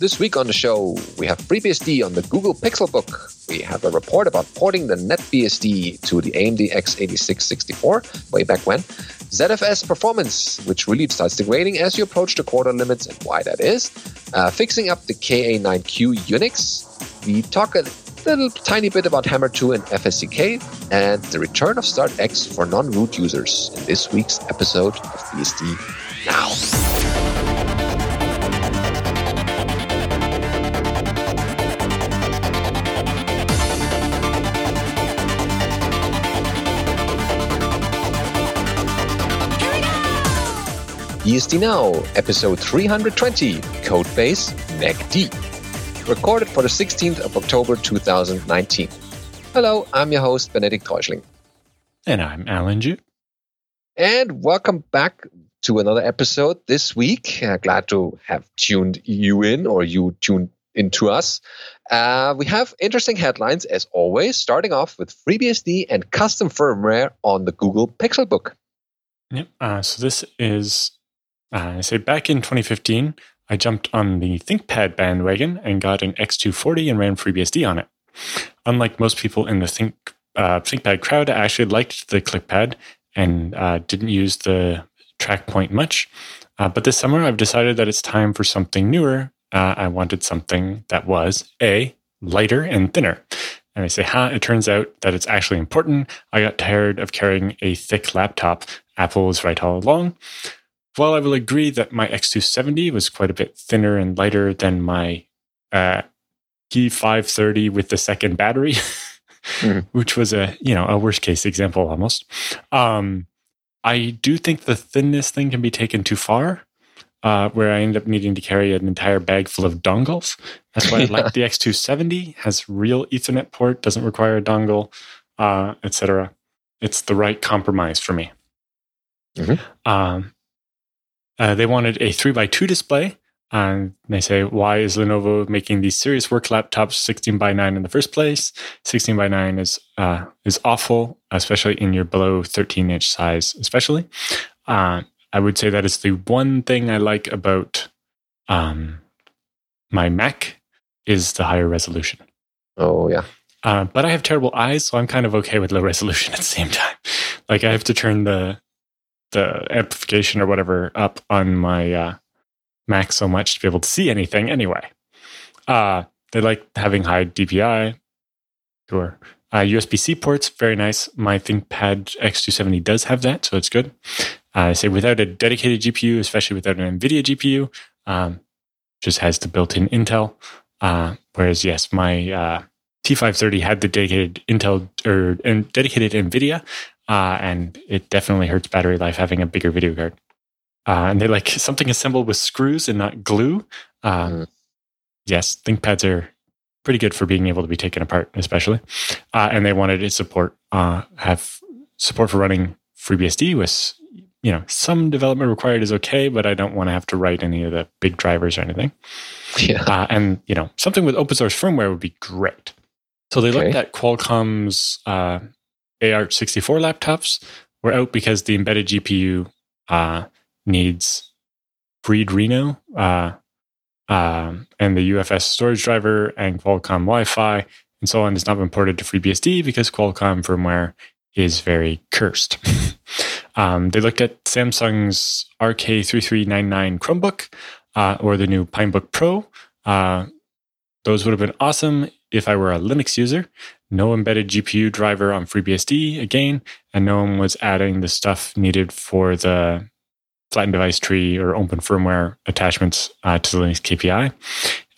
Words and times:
This 0.00 0.18
week 0.18 0.34
on 0.34 0.46
the 0.46 0.54
show, 0.54 0.96
we 1.18 1.26
have 1.26 1.36
FreeBSD 1.36 2.02
on 2.02 2.14
the 2.14 2.22
Google 2.22 2.54
Pixelbook. 2.54 3.46
We 3.50 3.58
have 3.60 3.84
a 3.84 3.90
report 3.90 4.26
about 4.26 4.46
porting 4.54 4.86
the 4.86 4.94
NetBSD 4.96 6.00
to 6.08 6.22
the 6.22 6.30
AMD 6.30 6.72
x86-64 6.72 8.32
way 8.32 8.42
back 8.42 8.60
when. 8.66 8.78
ZFS 8.78 9.86
performance, 9.86 10.64
which 10.64 10.88
really 10.88 11.06
starts 11.08 11.36
degrading 11.36 11.76
as 11.76 11.98
you 11.98 12.04
approach 12.04 12.36
the 12.36 12.42
quota 12.42 12.72
limits 12.72 13.04
and 13.08 13.22
why 13.24 13.42
that 13.42 13.60
is. 13.60 13.90
Uh, 14.32 14.50
fixing 14.50 14.88
up 14.88 15.04
the 15.04 15.12
KA9Q 15.12 16.14
Unix. 16.14 17.26
We 17.26 17.42
talk 17.42 17.74
a 17.74 17.84
little 18.24 18.48
tiny 18.48 18.88
bit 18.88 19.04
about 19.04 19.26
Hammer 19.26 19.50
2 19.50 19.72
and 19.72 19.82
FSCK, 19.84 20.90
and 20.90 21.22
the 21.24 21.38
return 21.38 21.76
of 21.76 21.84
StartX 21.84 22.54
for 22.54 22.64
non-root 22.64 23.18
users 23.18 23.70
in 23.76 23.84
this 23.84 24.10
week's 24.10 24.40
episode 24.48 24.96
of 24.96 25.20
BSD 25.34 26.24
Now. 26.24 27.29
BSD 41.30 41.60
Now, 41.60 41.92
episode 42.16 42.58
320, 42.58 43.60
Codebase 43.84 44.52
NECD. 44.80 46.08
Recorded 46.08 46.48
for 46.48 46.60
the 46.60 46.68
16th 46.68 47.20
of 47.20 47.36
October 47.36 47.76
2019. 47.76 48.88
Hello, 49.52 49.86
I'm 49.92 50.10
your 50.10 50.22
host, 50.22 50.52
Benedict 50.52 50.84
Reuschling. 50.84 51.22
And 52.04 52.20
I'm 52.20 52.48
Allan 52.48 52.80
Jude. 52.80 53.00
And 53.96 54.42
welcome 54.42 54.82
back 54.90 55.24
to 55.62 55.78
another 55.78 56.02
episode 56.02 56.66
this 56.66 56.96
week. 56.96 57.40
Uh, 57.40 57.58
glad 57.58 57.86
to 57.90 58.18
have 58.26 58.50
tuned 58.56 59.00
you 59.04 59.44
in 59.44 59.68
or 59.68 59.84
you 59.84 60.16
tuned 60.20 60.48
into 60.74 61.10
us. 61.10 61.40
Uh, 61.88 62.34
we 62.36 62.46
have 62.46 62.74
interesting 62.80 63.14
headlines 63.14 63.66
as 63.66 63.86
always, 63.92 64.34
starting 64.34 64.72
off 64.72 64.98
with 64.98 65.14
FreeBSD 65.14 65.86
and 65.90 66.10
custom 66.10 66.48
firmware 66.48 67.12
on 67.22 67.44
the 67.44 67.52
Google 67.52 67.86
Pixelbook. 67.86 68.54
Yep. 69.30 69.46
Uh, 69.60 69.80
so 69.80 70.02
this 70.02 70.24
is 70.40 70.90
uh, 71.52 71.82
say 71.82 71.96
back 71.96 72.30
in 72.30 72.38
2015, 72.38 73.14
I 73.48 73.56
jumped 73.56 73.88
on 73.92 74.20
the 74.20 74.38
ThinkPad 74.38 74.96
bandwagon 74.96 75.60
and 75.64 75.80
got 75.80 76.02
an 76.02 76.12
X240 76.12 76.90
and 76.90 76.98
ran 76.98 77.16
FreeBSD 77.16 77.68
on 77.68 77.78
it. 77.78 77.88
Unlike 78.64 79.00
most 79.00 79.16
people 79.16 79.46
in 79.46 79.58
the 79.58 79.66
Think 79.66 80.14
uh, 80.36 80.60
ThinkPad 80.60 81.00
crowd, 81.00 81.28
I 81.28 81.44
actually 81.44 81.66
liked 81.66 82.10
the 82.10 82.20
ClickPad 82.20 82.74
and 83.16 83.54
uh, 83.54 83.80
didn't 83.80 84.08
use 84.08 84.36
the 84.38 84.84
TrackPoint 85.18 85.70
much. 85.70 86.08
Uh, 86.58 86.68
but 86.68 86.84
this 86.84 86.96
summer, 86.96 87.22
I've 87.24 87.36
decided 87.36 87.76
that 87.76 87.88
it's 87.88 88.02
time 88.02 88.32
for 88.34 88.44
something 88.44 88.90
newer. 88.90 89.32
Uh, 89.52 89.74
I 89.76 89.88
wanted 89.88 90.22
something 90.22 90.84
that 90.88 91.06
was 91.06 91.50
a 91.60 91.94
lighter 92.20 92.62
and 92.62 92.92
thinner. 92.92 93.24
And 93.74 93.84
I 93.84 93.88
say, 93.88 94.02
ha, 94.02 94.26
it 94.26 94.42
turns 94.42 94.68
out 94.68 94.88
that 95.00 95.14
it's 95.14 95.26
actually 95.26 95.58
important. 95.58 96.10
I 96.32 96.42
got 96.42 96.58
tired 96.58 96.98
of 96.98 97.12
carrying 97.12 97.56
a 97.62 97.74
thick 97.74 98.14
laptop. 98.14 98.64
Apple 98.96 99.26
was 99.26 99.42
right 99.42 99.62
all 99.62 99.78
along. 99.78 100.16
While 100.96 101.14
I 101.14 101.20
will 101.20 101.34
agree 101.34 101.70
that 101.70 101.92
my 101.92 102.08
X270 102.08 102.90
was 102.90 103.08
quite 103.08 103.30
a 103.30 103.34
bit 103.34 103.56
thinner 103.56 103.96
and 103.96 104.18
lighter 104.18 104.52
than 104.52 104.82
my 104.82 105.24
uh, 105.72 106.02
T530 106.72 107.70
with 107.70 107.88
the 107.88 107.96
second 107.96 108.36
battery, 108.36 108.72
mm. 109.60 109.86
which 109.92 110.16
was 110.16 110.32
a 110.32 110.56
you 110.60 110.74
know 110.74 110.86
a 110.86 110.98
worst 110.98 111.22
case 111.22 111.46
example 111.46 111.88
almost. 111.88 112.24
Um, 112.72 113.26
I 113.84 114.18
do 114.22 114.36
think 114.36 114.62
the 114.62 114.76
thinness 114.76 115.30
thing 115.30 115.50
can 115.50 115.62
be 115.62 115.70
taken 115.70 116.04
too 116.04 116.16
far, 116.16 116.62
uh, 117.22 117.50
where 117.50 117.72
I 117.72 117.80
end 117.80 117.96
up 117.96 118.06
needing 118.06 118.34
to 118.34 118.40
carry 118.40 118.74
an 118.74 118.86
entire 118.86 119.20
bag 119.20 119.48
full 119.48 119.64
of 119.64 119.82
dongles. 119.82 120.38
That's 120.74 120.90
why. 120.90 121.02
I 121.02 121.04
like 121.06 121.32
the 121.32 121.42
X270 121.42 122.36
has 122.36 122.68
real 122.68 123.06
Ethernet 123.06 123.52
port, 123.52 123.82
doesn't 123.82 124.04
require 124.04 124.36
a 124.36 124.42
dongle, 124.42 124.92
uh, 125.38 125.74
etc. 125.82 126.32
It's 126.80 127.02
the 127.02 127.14
right 127.14 127.40
compromise 127.40 128.00
for 128.00 128.12
me. 128.12 128.32
Mm-hmm. 129.36 129.90
Um, 129.90 130.34
uh, 131.40 131.54
they 131.54 131.66
wanted 131.66 131.96
a 132.00 132.10
3x2 132.10 132.68
display. 132.68 133.16
And 133.52 133.94
they 134.08 134.20
say, 134.20 134.44
why 134.44 134.78
is 134.78 134.96
Lenovo 134.96 135.48
making 135.48 135.80
these 135.80 135.96
serious 135.96 136.30
work 136.30 136.46
laptops 136.48 136.92
16 136.92 137.36
by 137.36 137.52
9 137.52 137.76
in 137.76 137.82
the 137.82 137.88
first 137.88 138.12
place? 138.12 138.52
16 138.84 139.16
by 139.16 139.26
9 139.26 139.58
is 139.58 139.80
uh, 139.98 140.26
is 140.44 140.60
awful, 140.64 141.18
especially 141.32 141.74
in 141.74 141.92
your 141.92 142.04
below 142.04 142.44
13 142.44 142.92
inch 142.92 143.08
size, 143.08 143.56
especially. 143.56 144.08
Uh, 144.68 145.02
I 145.32 145.40
would 145.40 145.58
say 145.58 145.68
that 145.68 145.84
is 145.84 145.96
the 145.98 146.12
one 146.12 146.62
thing 146.62 146.90
I 146.90 146.98
like 146.98 147.26
about 147.32 147.88
um, 148.48 149.00
my 149.90 150.08
Mac 150.08 150.60
is 151.04 151.32
the 151.32 151.44
higher 151.44 151.66
resolution. 151.66 152.20
Oh 152.76 153.08
yeah. 153.08 153.24
Uh, 153.64 153.84
but 153.84 154.04
I 154.04 154.10
have 154.10 154.22
terrible 154.22 154.52
eyes, 154.54 154.86
so 154.86 154.96
I'm 154.96 155.08
kind 155.08 155.26
of 155.26 155.34
okay 155.34 155.58
with 155.58 155.72
low 155.72 155.80
resolution 155.80 156.32
at 156.32 156.38
the 156.38 156.44
same 156.44 156.68
time. 156.68 156.96
Like 157.48 157.64
I 157.64 157.72
have 157.72 157.82
to 157.84 157.94
turn 157.94 158.22
the 158.22 158.60
the 159.32 159.66
amplification 159.70 160.40
or 160.40 160.46
whatever 160.46 160.90
up 160.94 161.20
on 161.30 161.56
my 161.56 161.92
uh, 161.92 162.14
Mac 162.88 163.12
so 163.12 163.28
much 163.28 163.54
to 163.54 163.60
be 163.60 163.68
able 163.68 163.80
to 163.80 163.88
see 163.88 164.10
anything 164.10 164.50
anyway. 164.50 164.90
Uh, 165.68 166.04
they 166.32 166.40
like 166.40 166.66
having 166.76 167.04
high 167.04 167.24
DPI. 167.24 167.98
Sure. 168.88 169.18
Uh, 169.52 169.58
USB 169.58 169.98
C 169.98 170.14
ports, 170.14 170.48
very 170.48 170.76
nice. 170.76 171.08
My 171.16 171.38
ThinkPad 171.38 172.16
X270 172.18 172.82
does 172.84 173.04
have 173.04 173.22
that, 173.22 173.44
so 173.44 173.56
it's 173.56 173.68
good. 173.68 173.92
I 174.54 174.72
say 174.72 174.88
without 174.88 175.20
a 175.20 175.26
dedicated 175.26 175.80
GPU, 175.80 176.18
especially 176.18 176.54
without 176.54 176.78
an 176.78 176.98
NVIDIA 176.98 177.22
GPU, 177.22 177.72
um, 178.06 178.40
just 179.00 179.18
has 179.18 179.38
the 179.38 179.48
built 179.48 179.76
in 179.76 179.88
Intel. 179.88 180.34
Uh, 180.80 181.16
whereas, 181.34 181.64
yes, 181.64 181.92
my 181.92 182.30
uh, 182.30 182.62
T530 183.04 183.60
had 183.60 183.80
the 183.80 183.88
dedicated 183.88 184.42
Intel 184.48 184.88
or 185.06 185.34
dedicated 185.34 186.12
NVIDIA, 186.12 186.64
uh, 187.10 187.36
and 187.40 187.76
it 187.88 188.08
definitely 188.08 188.46
hurts 188.46 188.68
battery 188.68 188.96
life 188.96 189.16
having 189.16 189.42
a 189.42 189.46
bigger 189.46 189.72
video 189.72 189.94
card. 189.94 190.14
Uh, 190.86 191.08
and 191.10 191.20
they 191.20 191.26
like 191.26 191.48
something 191.48 191.90
assembled 191.90 192.26
with 192.28 192.36
screws 192.36 192.88
and 192.88 192.96
not 192.96 193.24
glue. 193.24 193.66
Uh, 194.04 194.28
mm. 194.28 194.46
Yes, 195.26 195.56
ThinkPads 195.56 196.08
are 196.08 196.30
pretty 196.84 196.98
good 196.98 197.12
for 197.12 197.26
being 197.26 197.48
able 197.48 197.62
to 197.62 197.68
be 197.68 197.76
taken 197.76 198.00
apart, 198.00 198.30
especially. 198.34 198.80
Uh, 199.34 199.48
and 199.50 199.66
they 199.66 199.72
wanted 199.72 199.98
to 199.98 200.10
support 200.10 200.56
uh, 200.72 201.02
have 201.16 201.58
support 201.96 202.30
for 202.30 202.38
running 202.38 202.76
FreeBSD 202.96 203.56
with 203.56 203.92
you 204.42 204.52
know 204.52 204.62
some 204.68 205.10
development 205.10 205.50
required 205.50 205.82
is 205.82 205.92
okay, 205.92 206.28
but 206.28 206.46
I 206.46 206.54
don't 206.54 206.74
want 206.74 206.88
to 206.88 206.92
have 206.92 207.06
to 207.06 207.16
write 207.16 207.42
any 207.42 207.64
of 207.64 207.72
the 207.72 207.88
big 208.00 208.16
drivers 208.16 208.56
or 208.56 208.62
anything. 208.62 208.92
Yeah. 209.58 209.82
Uh, 209.82 210.06
and 210.08 210.40
you 210.46 210.54
know 210.54 210.70
something 210.76 211.04
with 211.04 211.16
open 211.16 211.36
source 211.36 211.60
firmware 211.60 211.90
would 211.90 212.00
be 212.00 212.14
great. 212.20 212.72
So 213.32 213.40
they 213.40 213.50
okay. 213.50 213.64
looked 213.64 213.76
at 213.76 213.92
Qualcomm's 213.92 215.00
AArch64 216.00 216.80
laptops 216.80 217.42
were 217.82 217.92
out 217.92 218.12
because 218.12 218.42
the 218.42 218.54
embedded 218.54 218.88
GPU 218.88 219.50
uh, 219.88 220.24
needs 220.66 221.32
FreeDRENO 222.04 222.78
uh, 222.96 223.32
um, 224.08 224.66
and 224.78 224.96
the 224.96 225.10
UFS 225.12 225.42
storage 225.42 225.82
driver 225.82 226.28
and 226.36 226.62
Qualcomm 226.62 227.04
Wi 227.04 227.24
Fi 227.24 227.66
and 228.00 228.08
so 228.08 228.22
on 228.22 228.32
has 228.32 228.46
not 228.46 228.58
been 228.58 228.70
ported 228.70 228.98
to 228.98 229.04
FreeBSD 229.04 229.64
because 229.64 229.90
Qualcomm 229.90 230.42
firmware 230.42 230.94
is 231.34 231.60
very 231.60 232.02
cursed. 232.10 232.58
um, 233.56 233.90
they 233.90 234.00
looked 234.00 234.20
at 234.20 234.42
Samsung's 234.44 235.46
RK3399 235.60 236.98
Chromebook 236.98 237.52
uh, 237.94 238.16
or 238.20 238.36
the 238.36 238.46
new 238.46 238.64
Pinebook 238.64 239.12
Pro. 239.12 239.46
Uh, 239.84 240.26
those 241.04 241.24
would 241.24 241.32
have 241.32 241.40
been 241.40 241.56
awesome 241.60 242.10
if 242.32 242.48
I 242.48 242.56
were 242.56 242.72
a 242.72 242.78
Linux 242.78 243.16
user 243.16 243.48
no 243.90 244.14
embedded 244.14 244.48
GPU 244.48 244.90
driver 244.92 245.32
on 245.32 245.46
FreeBSD 245.46 246.20
again, 246.20 246.62
and 246.94 247.04
no 247.04 247.18
one 247.18 247.38
was 247.38 247.56
adding 247.60 248.00
the 248.00 248.08
stuff 248.08 248.56
needed 248.56 248.92
for 248.92 249.36
the 249.36 249.88
flattened 250.52 250.72
device 250.72 250.98
tree 250.98 251.36
or 251.36 251.54
open 251.54 251.80
firmware 251.80 252.36
attachments 252.46 253.10
uh, 253.24 253.38
to 253.38 253.56
the 253.56 253.62
Linux 253.62 253.80
KPI. 253.80 254.32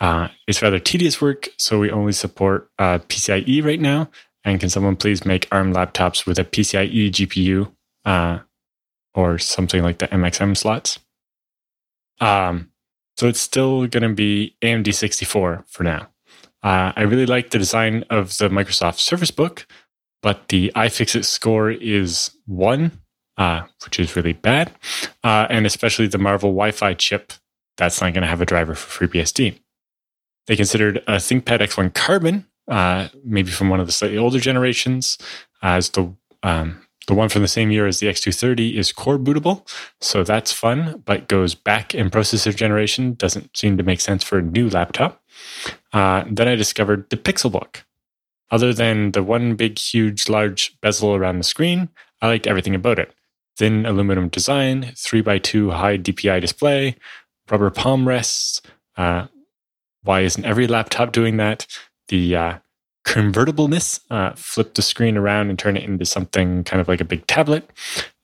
Uh, 0.01 0.29
it's 0.47 0.63
rather 0.63 0.79
tedious 0.79 1.21
work, 1.21 1.49
so 1.59 1.79
we 1.79 1.91
only 1.91 2.13
support 2.13 2.71
uh, 2.79 2.99
PCIe 2.99 3.65
right 3.65 3.81
now. 3.81 4.11
And 4.45 4.59
can 4.59 4.69
someone 4.69 4.97
please 4.97 5.25
make 5.25 5.47
ARM 5.53 5.73
laptops 5.73 6.27
with 6.27 6.39
a 6.39 6.45
PCIe 6.45 7.11
GPU 7.11 7.73
uh, 8.05 8.41
or 9.15 9.39
something 9.39 9.83
like 9.83 9.99
the 9.99 10.09
MXM 10.09 10.57
slots? 10.57 10.99
Um, 12.21 12.73
so 13.17 13.29
it's 13.29 13.41
still 13.41 13.87
going 13.87 14.03
to 14.03 14.15
be 14.15 14.57
AMD 14.63 14.93
64 14.93 15.65
for 15.69 15.83
now. 15.85 16.12
Uh, 16.63 16.93
I 16.95 17.03
really 17.03 17.27
like 17.27 17.51
the 17.51 17.59
design 17.59 18.05
of 18.11 18.37
the 18.39 18.49
Microsoft 18.49 18.99
Surface 18.99 19.31
Book, 19.31 19.67
but 20.23 20.49
the 20.49 20.71
iFixit 20.77 21.25
score 21.25 21.71
is 21.71 22.37
one, 22.47 23.01
uh, 23.37 23.63
which 23.85 23.99
is 23.99 24.15
really 24.15 24.33
bad. 24.33 24.73
Uh, 25.25 25.47
and 25.51 25.67
especially 25.67 26.07
the 26.07 26.19
Marvell 26.19 26.51
Wi 26.51 26.71
Fi 26.71 26.95
chip, 26.95 27.33
that's 27.77 28.01
not 28.01 28.13
going 28.15 28.23
to 28.23 28.29
have 28.29 28.41
a 28.41 28.47
driver 28.47 28.75
for 28.75 29.07
FreeBSD. 29.07 29.59
They 30.47 30.57
considered 30.57 30.99
a 31.07 31.17
ThinkPad 31.17 31.61
X1 31.61 31.95
Carbon, 31.95 32.47
uh, 32.69 33.09
maybe 33.25 33.51
from 33.51 33.69
one 33.69 33.81
of 33.81 33.87
the 33.87 33.93
slightly 33.93 34.19
older 34.19 34.39
generations, 34.39 35.19
as 35.63 35.91
the 35.91 36.15
um, 36.43 36.87
the 37.07 37.15
one 37.15 37.29
from 37.29 37.43
the 37.43 37.49
same 37.49 37.71
year 37.71 37.87
as 37.87 37.99
the 37.99 38.07
X230 38.07 38.77
is 38.77 38.93
core 38.93 39.19
bootable, 39.19 39.69
so 40.01 40.23
that's 40.23 40.53
fun, 40.53 41.03
but 41.05 41.29
goes 41.29 41.55
back 41.55 41.95
in 41.95 42.11
processor 42.11 42.55
generation. 42.55 43.15
Doesn't 43.15 43.57
seem 43.57 43.77
to 43.77 43.83
make 43.83 44.01
sense 44.01 44.23
for 44.23 44.39
a 44.39 44.43
new 44.43 44.69
laptop. 44.69 45.23
Uh, 45.93 46.25
then 46.31 46.49
I 46.49 46.55
discovered 46.55 47.11
the 47.11 47.17
Pixelbook. 47.17 47.83
Other 48.51 48.73
than 48.73 49.13
the 49.13 49.23
one 49.23 49.57
big, 49.57 49.79
huge, 49.79 50.29
large 50.29 50.79
bezel 50.81 51.15
around 51.15 51.39
the 51.39 51.45
screen, 51.45 51.89
I 52.21 52.29
liked 52.29 52.47
everything 52.47 52.75
about 52.75 52.99
it. 52.99 53.15
Thin 53.57 53.87
aluminum 53.87 54.29
design, 54.29 54.93
3x2 54.95 55.73
high 55.73 55.99
DPI 55.99 56.41
display, 56.41 56.97
rubber 57.51 57.71
palm 57.71 58.07
rests. 58.07 58.61
Uh, 58.97 59.27
why 60.03 60.21
isn't 60.21 60.45
every 60.45 60.67
laptop 60.67 61.13
doing 61.13 61.39
that? 61.39 61.67
The 62.09 62.37
uh, 62.37 62.59
convertibleness, 63.05 64.01
uh, 64.11 64.33
flip 64.37 64.75
the 64.75 64.83
screen 64.83 65.17
around 65.17 65.51
and 65.51 65.59
turn 65.59 65.77
it 65.77 65.85
into 65.85 66.05
something 66.05 66.65
kind 66.65 66.81
of 66.81 66.89
like 66.89 67.01
a 67.01 67.05
big 67.05 67.27
tablet. 67.27 67.69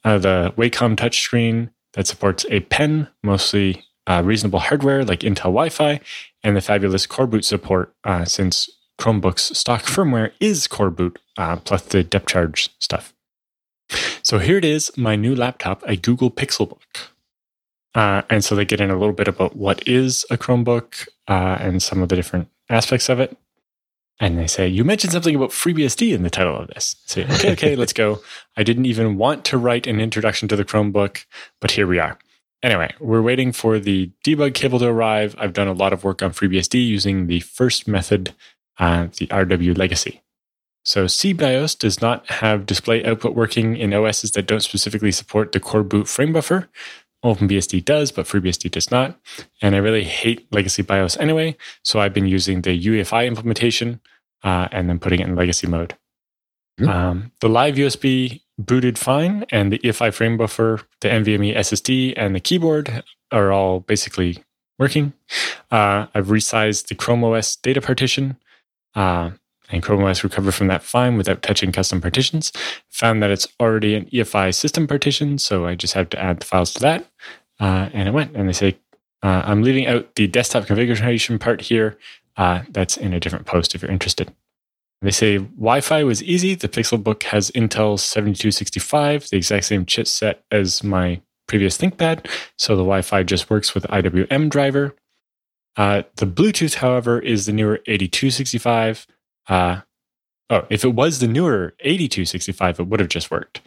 Uh, 0.05 0.19
the 0.19 0.55
Wacom 0.57 0.97
touchscreen 0.97 1.71
that 1.95 2.07
supports 2.07 2.47
a 2.51 2.61
pen, 2.61 3.09
mostly 3.23 3.85
uh, 4.07 4.23
reasonable 4.25 4.61
hardware 4.61 5.05
like 5.05 5.21
Intel 5.21 5.53
Wi 5.53 5.69
Fi, 5.69 6.01
and 6.43 6.57
the 6.57 6.61
fabulous 6.61 7.07
Core 7.07 7.27
Boot 7.27 7.45
support 7.45 7.95
uh, 8.05 8.25
since 8.25 8.71
Chromebook's 9.01 9.57
stock 9.59 9.83
firmware 9.83 10.33
is 10.41 10.67
Core 10.67 10.91
Boot 10.91 11.19
uh, 11.37 11.57
plus 11.57 11.83
the 11.83 12.05
depthcharge 12.05 12.71
stuff. 12.79 13.13
So 14.23 14.39
here 14.39 14.59
it 14.59 14.65
is, 14.65 14.97
my 14.97 15.17
new 15.17 15.35
laptop, 15.35 15.83
a 15.87 15.97
Google 15.97 16.31
Pixelbook. 16.31 16.81
Uh, 17.95 18.23
and 18.29 18.45
so 18.45 18.55
they 18.55 18.65
get 18.65 18.81
in 18.81 18.91
a 18.91 18.99
little 18.99 19.15
bit 19.15 19.29
about 19.29 19.57
what 19.57 19.87
is 19.89 20.25
a 20.31 20.37
Chromebook 20.37 21.09
and 21.27 21.83
some 21.83 22.03
of 22.03 22.09
the 22.09 22.17
different 22.17 22.49
aspects 22.69 23.09
of 23.09 23.19
it. 23.19 23.37
And 24.21 24.39
they 24.39 24.47
say, 24.47 24.67
You 24.67 24.85
mentioned 24.85 25.13
something 25.13 25.35
about 25.35 25.51
FreeBSD 25.51 26.13
in 26.13 26.23
the 26.23 26.31
title 26.31 26.57
of 26.57 26.69
this. 26.69 26.97
I 27.05 27.09
say, 27.09 27.25
okay, 27.25 27.53
okay, 27.53 27.77
let's 27.77 27.93
go. 27.93 28.21
I 28.57 28.63
didn't 28.63 28.87
even 28.87 29.17
want 29.17 29.45
to 29.47 29.59
write 29.59 29.87
an 29.87 30.01
introduction 30.01 30.49
to 30.49 30.57
the 30.57 30.65
Chromebook, 30.65 31.25
but 31.61 31.71
here 31.71 31.87
we 31.87 31.99
are. 31.99 32.19
Anyway, 32.63 32.93
we're 32.99 33.23
waiting 33.23 33.53
for 33.53 33.79
the 33.79 34.11
debug 34.25 34.55
cable 34.55 34.81
to 34.81 34.87
arrive. 34.89 35.37
I've 35.39 35.53
done 35.53 35.69
a 35.69 35.73
lot 35.73 35.93
of 35.93 36.03
work 36.03 36.23
on 36.23 36.33
FreeBSD 36.33 36.85
using 36.85 37.29
the 37.29 37.41
first 37.41 37.87
method, 37.87 38.35
uh, 38.79 39.09
the 39.19 39.29
RW 39.29 39.79
legacy. 39.79 40.23
So 40.83 41.05
SeaBIOS 41.05 41.79
does 41.79 42.01
not 42.01 42.27
have 42.29 42.67
display 42.67 43.05
output 43.05 43.35
working 43.35 43.77
in 43.77 43.93
OSs 43.93 44.33
that 44.33 44.47
don't 44.47 44.63
specifically 44.63 45.13
support 45.13 45.53
the 45.53 45.61
core 45.61 45.83
boot 45.83 46.09
frame 46.09 46.33
buffer. 46.33 46.69
OpenBSD 47.25 47.85
does, 47.85 48.13
but 48.13 48.27
FreeBSD 48.27 48.71
does 48.71 48.91
not. 48.91 49.19
And 49.61 49.75
I 49.75 49.79
really 49.79 50.05
hate 50.05 50.53
legacy 50.53 50.83
BIOS 50.83 51.17
anyway, 51.17 51.57
so 51.83 52.01
I've 52.01 52.15
been 52.15 52.27
using 52.27 52.63
the 52.63 52.79
UEFI 52.79 53.27
implementation 53.27 54.01
uh, 54.45 54.69
and 54.71 54.89
then 54.89 54.99
putting 54.99 55.21
it 55.21 55.27
in 55.27 55.35
legacy 55.35 55.67
mode. 55.67 55.97
Mm-hmm. 56.81 56.89
Um, 56.89 57.33
the 57.41 57.49
live 57.49 57.75
USB 57.75 58.41
booted 58.59 58.99
fine, 58.99 59.45
and 59.51 59.73
the 59.73 59.79
EFI 59.79 60.13
frame 60.13 60.37
buffer, 60.37 60.81
the 61.01 61.09
NVMe 61.09 61.57
SSD, 61.57 62.15
and 62.17 62.35
the 62.35 62.41
keyboard 62.41 63.03
are 63.31 63.53
all 63.53 63.81
basically 63.81 64.45
working. 64.79 65.13
Uh, 65.71 66.07
I've 66.15 66.27
resized 66.27 66.89
the 66.89 66.95
Chrome 66.95 67.25
OS 67.25 67.57
data 67.57 67.81
partition. 67.81 68.37
Uh, 68.95 69.33
and 69.71 69.83
Chrome 69.83 70.03
OS 70.05 70.25
recovered 70.25 70.53
from 70.53 70.69
that 70.69 70.83
fine 70.83 71.17
without 71.17 71.43
touching 71.43 71.73
custom 71.73 72.01
partitions. 72.01 72.53
Found 72.91 73.23
that 73.23 73.31
it's 73.31 73.47
already 73.61 73.95
an 73.95 74.07
EFI 74.07 74.55
system 74.55 74.87
partition, 74.87 75.39
so 75.39 75.67
I 75.67 75.75
just 75.75 75.95
have 75.95 76.09
to 76.11 76.23
add 76.23 76.41
the 76.41 76.47
files 76.47 76.73
to 76.75 76.81
that. 76.81 77.07
Uh, 77.61 77.89
and 77.93 78.09
it 78.09 78.13
went. 78.13 78.37
And 78.37 78.49
they 78.49 78.53
say, 78.53 78.79
uh, 79.23 79.43
I'm 79.45 79.63
leaving 79.63 79.87
out 79.87 80.15
the 80.15 80.27
desktop 80.27 80.67
configuration 80.67 81.39
part 81.39 81.61
here. 81.61 81.99
Uh, 82.37 82.63
that's 82.71 82.97
in 82.97 83.13
a 83.13 83.21
different 83.21 83.47
post 83.47 83.75
if 83.75 83.83
you're 83.83 83.91
interested. 83.91 84.33
They 85.03 85.11
say 85.11 85.39
Wi 85.39 85.81
Fi 85.81 86.05
was 86.05 86.23
easy. 86.23 86.55
The 86.55 86.69
Pixelbook 86.69 87.23
has 87.25 87.51
Intel 87.53 87.99
7265, 87.99 89.31
the 89.31 89.37
exact 89.37 89.67
same 89.67 89.85
chipset 89.85 90.37
as 90.51 90.83
my 90.83 91.21
previous 91.47 91.79
ThinkPad. 91.79 92.27
So 92.57 92.75
the 92.75 92.83
Wi 92.83 93.03
Fi 93.03 93.23
just 93.23 93.51
works 93.51 93.75
with 93.75 93.85
IWM 93.85 94.51
driver. 94.51 94.95
Uh, 95.77 96.03
the 96.17 96.27
Bluetooth, 96.27 96.75
however, 96.75 97.21
is 97.21 97.47
the 97.47 97.53
newer 97.53 97.81
8265. 97.87 99.07
Uh, 99.49 99.81
oh, 100.51 100.67
if 100.71 100.85
it 100.85 100.95
was 100.95 101.19
the 101.19 101.29
newer 101.29 101.75
8265, 101.81 102.81
it 102.81 102.87
would 102.87 103.01
have 103.01 103.09
just 103.09 103.31
worked. 103.31 103.61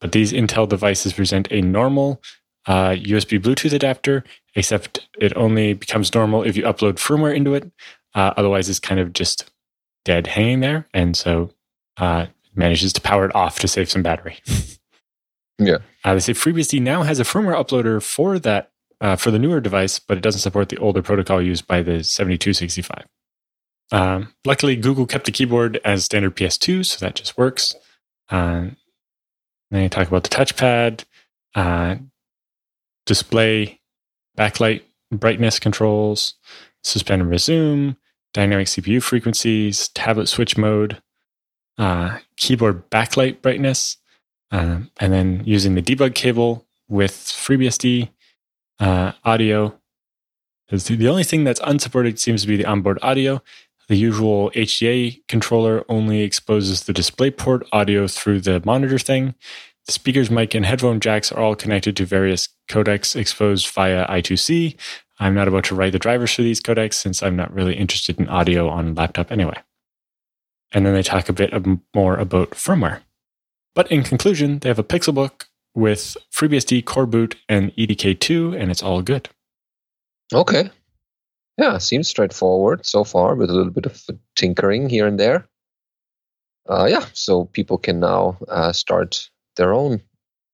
But 0.00 0.12
these 0.12 0.32
Intel 0.32 0.68
devices 0.68 1.12
present 1.12 1.48
a 1.50 1.60
normal 1.60 2.20
uh, 2.66 2.90
USB 2.90 3.40
Bluetooth 3.40 3.72
adapter, 3.72 4.24
except 4.54 5.08
it 5.18 5.36
only 5.36 5.74
becomes 5.74 6.14
normal 6.14 6.42
if 6.42 6.56
you 6.56 6.64
upload 6.64 6.94
firmware 6.94 7.34
into 7.34 7.54
it. 7.54 7.70
Uh, 8.14 8.34
otherwise, 8.36 8.68
it's 8.68 8.80
kind 8.80 9.00
of 9.00 9.12
just 9.12 9.50
dead 10.04 10.26
hanging 10.26 10.60
there. 10.60 10.88
And 10.92 11.16
so 11.16 11.50
uh, 11.96 12.26
manages 12.54 12.92
to 12.94 13.00
power 13.00 13.24
it 13.24 13.34
off 13.34 13.58
to 13.60 13.68
save 13.68 13.90
some 13.90 14.02
battery. 14.02 14.38
yeah. 15.58 15.78
Uh, 16.04 16.14
they 16.14 16.20
say 16.20 16.32
FreeBSD 16.32 16.80
now 16.82 17.02
has 17.02 17.20
a 17.20 17.24
firmware 17.24 17.54
uploader 17.54 18.02
for 18.02 18.38
that 18.40 18.70
uh, 19.00 19.16
for 19.16 19.30
the 19.30 19.38
newer 19.38 19.60
device, 19.60 19.98
but 19.98 20.16
it 20.16 20.22
doesn't 20.22 20.40
support 20.40 20.68
the 20.68 20.78
older 20.78 21.02
protocol 21.02 21.42
used 21.42 21.66
by 21.66 21.82
the 21.82 22.04
7265. 22.04 23.04
Um, 23.90 24.34
luckily, 24.44 24.76
Google 24.76 25.06
kept 25.06 25.26
the 25.26 25.32
keyboard 25.32 25.80
as 25.84 26.04
standard 26.04 26.36
PS2, 26.36 26.86
so 26.86 27.04
that 27.04 27.14
just 27.14 27.36
works. 27.36 27.74
Uh, 28.30 28.66
then 29.70 29.82
you 29.82 29.88
talk 29.88 30.08
about 30.08 30.22
the 30.22 30.28
touchpad, 30.30 31.04
uh, 31.54 31.96
display, 33.06 33.80
backlight 34.38 34.82
brightness 35.10 35.58
controls, 35.58 36.34
suspend 36.82 37.22
and 37.22 37.30
resume, 37.30 37.96
dynamic 38.32 38.66
CPU 38.66 39.02
frequencies, 39.02 39.88
tablet 39.88 40.26
switch 40.26 40.56
mode, 40.56 41.02
uh, 41.78 42.18
keyboard 42.36 42.88
backlight 42.90 43.42
brightness, 43.42 43.98
uh, 44.50 44.78
and 44.98 45.12
then 45.12 45.42
using 45.44 45.74
the 45.74 45.82
debug 45.82 46.14
cable 46.14 46.66
with 46.88 47.12
FreeBSD 47.12 48.10
uh, 48.80 49.12
audio. 49.24 49.78
The 50.70 51.08
only 51.08 51.24
thing 51.24 51.44
that's 51.44 51.60
unsupported 51.64 52.18
seems 52.18 52.42
to 52.42 52.48
be 52.48 52.56
the 52.56 52.64
onboard 52.64 52.98
audio. 53.02 53.42
The 53.92 53.98
usual 53.98 54.50
HDA 54.52 55.20
controller 55.28 55.84
only 55.86 56.22
exposes 56.22 56.84
the 56.84 56.94
DisplayPort 56.94 57.68
audio 57.72 58.06
through 58.06 58.40
the 58.40 58.62
monitor 58.64 58.98
thing. 58.98 59.34
The 59.84 59.92
speakers, 59.92 60.30
mic, 60.30 60.54
and 60.54 60.64
headphone 60.64 60.98
jacks 60.98 61.30
are 61.30 61.38
all 61.38 61.54
connected 61.54 61.94
to 61.98 62.06
various 62.06 62.48
codecs 62.70 63.14
exposed 63.14 63.68
via 63.68 64.08
I2C. 64.08 64.78
I'm 65.18 65.34
not 65.34 65.46
about 65.46 65.64
to 65.64 65.74
write 65.74 65.92
the 65.92 65.98
drivers 65.98 66.32
for 66.32 66.40
these 66.40 66.62
codecs 66.62 66.94
since 66.94 67.22
I'm 67.22 67.36
not 67.36 67.52
really 67.52 67.74
interested 67.74 68.18
in 68.18 68.30
audio 68.30 68.66
on 68.66 68.94
laptop 68.94 69.30
anyway. 69.30 69.60
And 70.72 70.86
then 70.86 70.94
they 70.94 71.02
talk 71.02 71.28
a 71.28 71.34
bit 71.34 71.52
more 71.94 72.16
about 72.16 72.52
firmware. 72.52 73.02
But 73.74 73.92
in 73.92 74.04
conclusion, 74.04 74.60
they 74.60 74.70
have 74.70 74.78
a 74.78 74.82
Pixelbook 74.82 75.48
with 75.74 76.16
FreeBSD 76.34 76.86
Core 76.86 77.04
Boot 77.04 77.36
and 77.46 77.76
EDK2, 77.76 78.58
and 78.58 78.70
it's 78.70 78.82
all 78.82 79.02
good. 79.02 79.28
Okay. 80.32 80.70
Yeah, 81.58 81.78
seems 81.78 82.08
straightforward 82.08 82.86
so 82.86 83.04
far 83.04 83.34
with 83.34 83.50
a 83.50 83.52
little 83.52 83.72
bit 83.72 83.86
of 83.86 84.02
tinkering 84.34 84.88
here 84.88 85.06
and 85.06 85.20
there. 85.20 85.46
Uh, 86.68 86.86
yeah, 86.88 87.04
so 87.12 87.44
people 87.44 87.76
can 87.78 88.00
now 88.00 88.38
uh, 88.48 88.72
start 88.72 89.28
their 89.56 89.74
own 89.74 90.00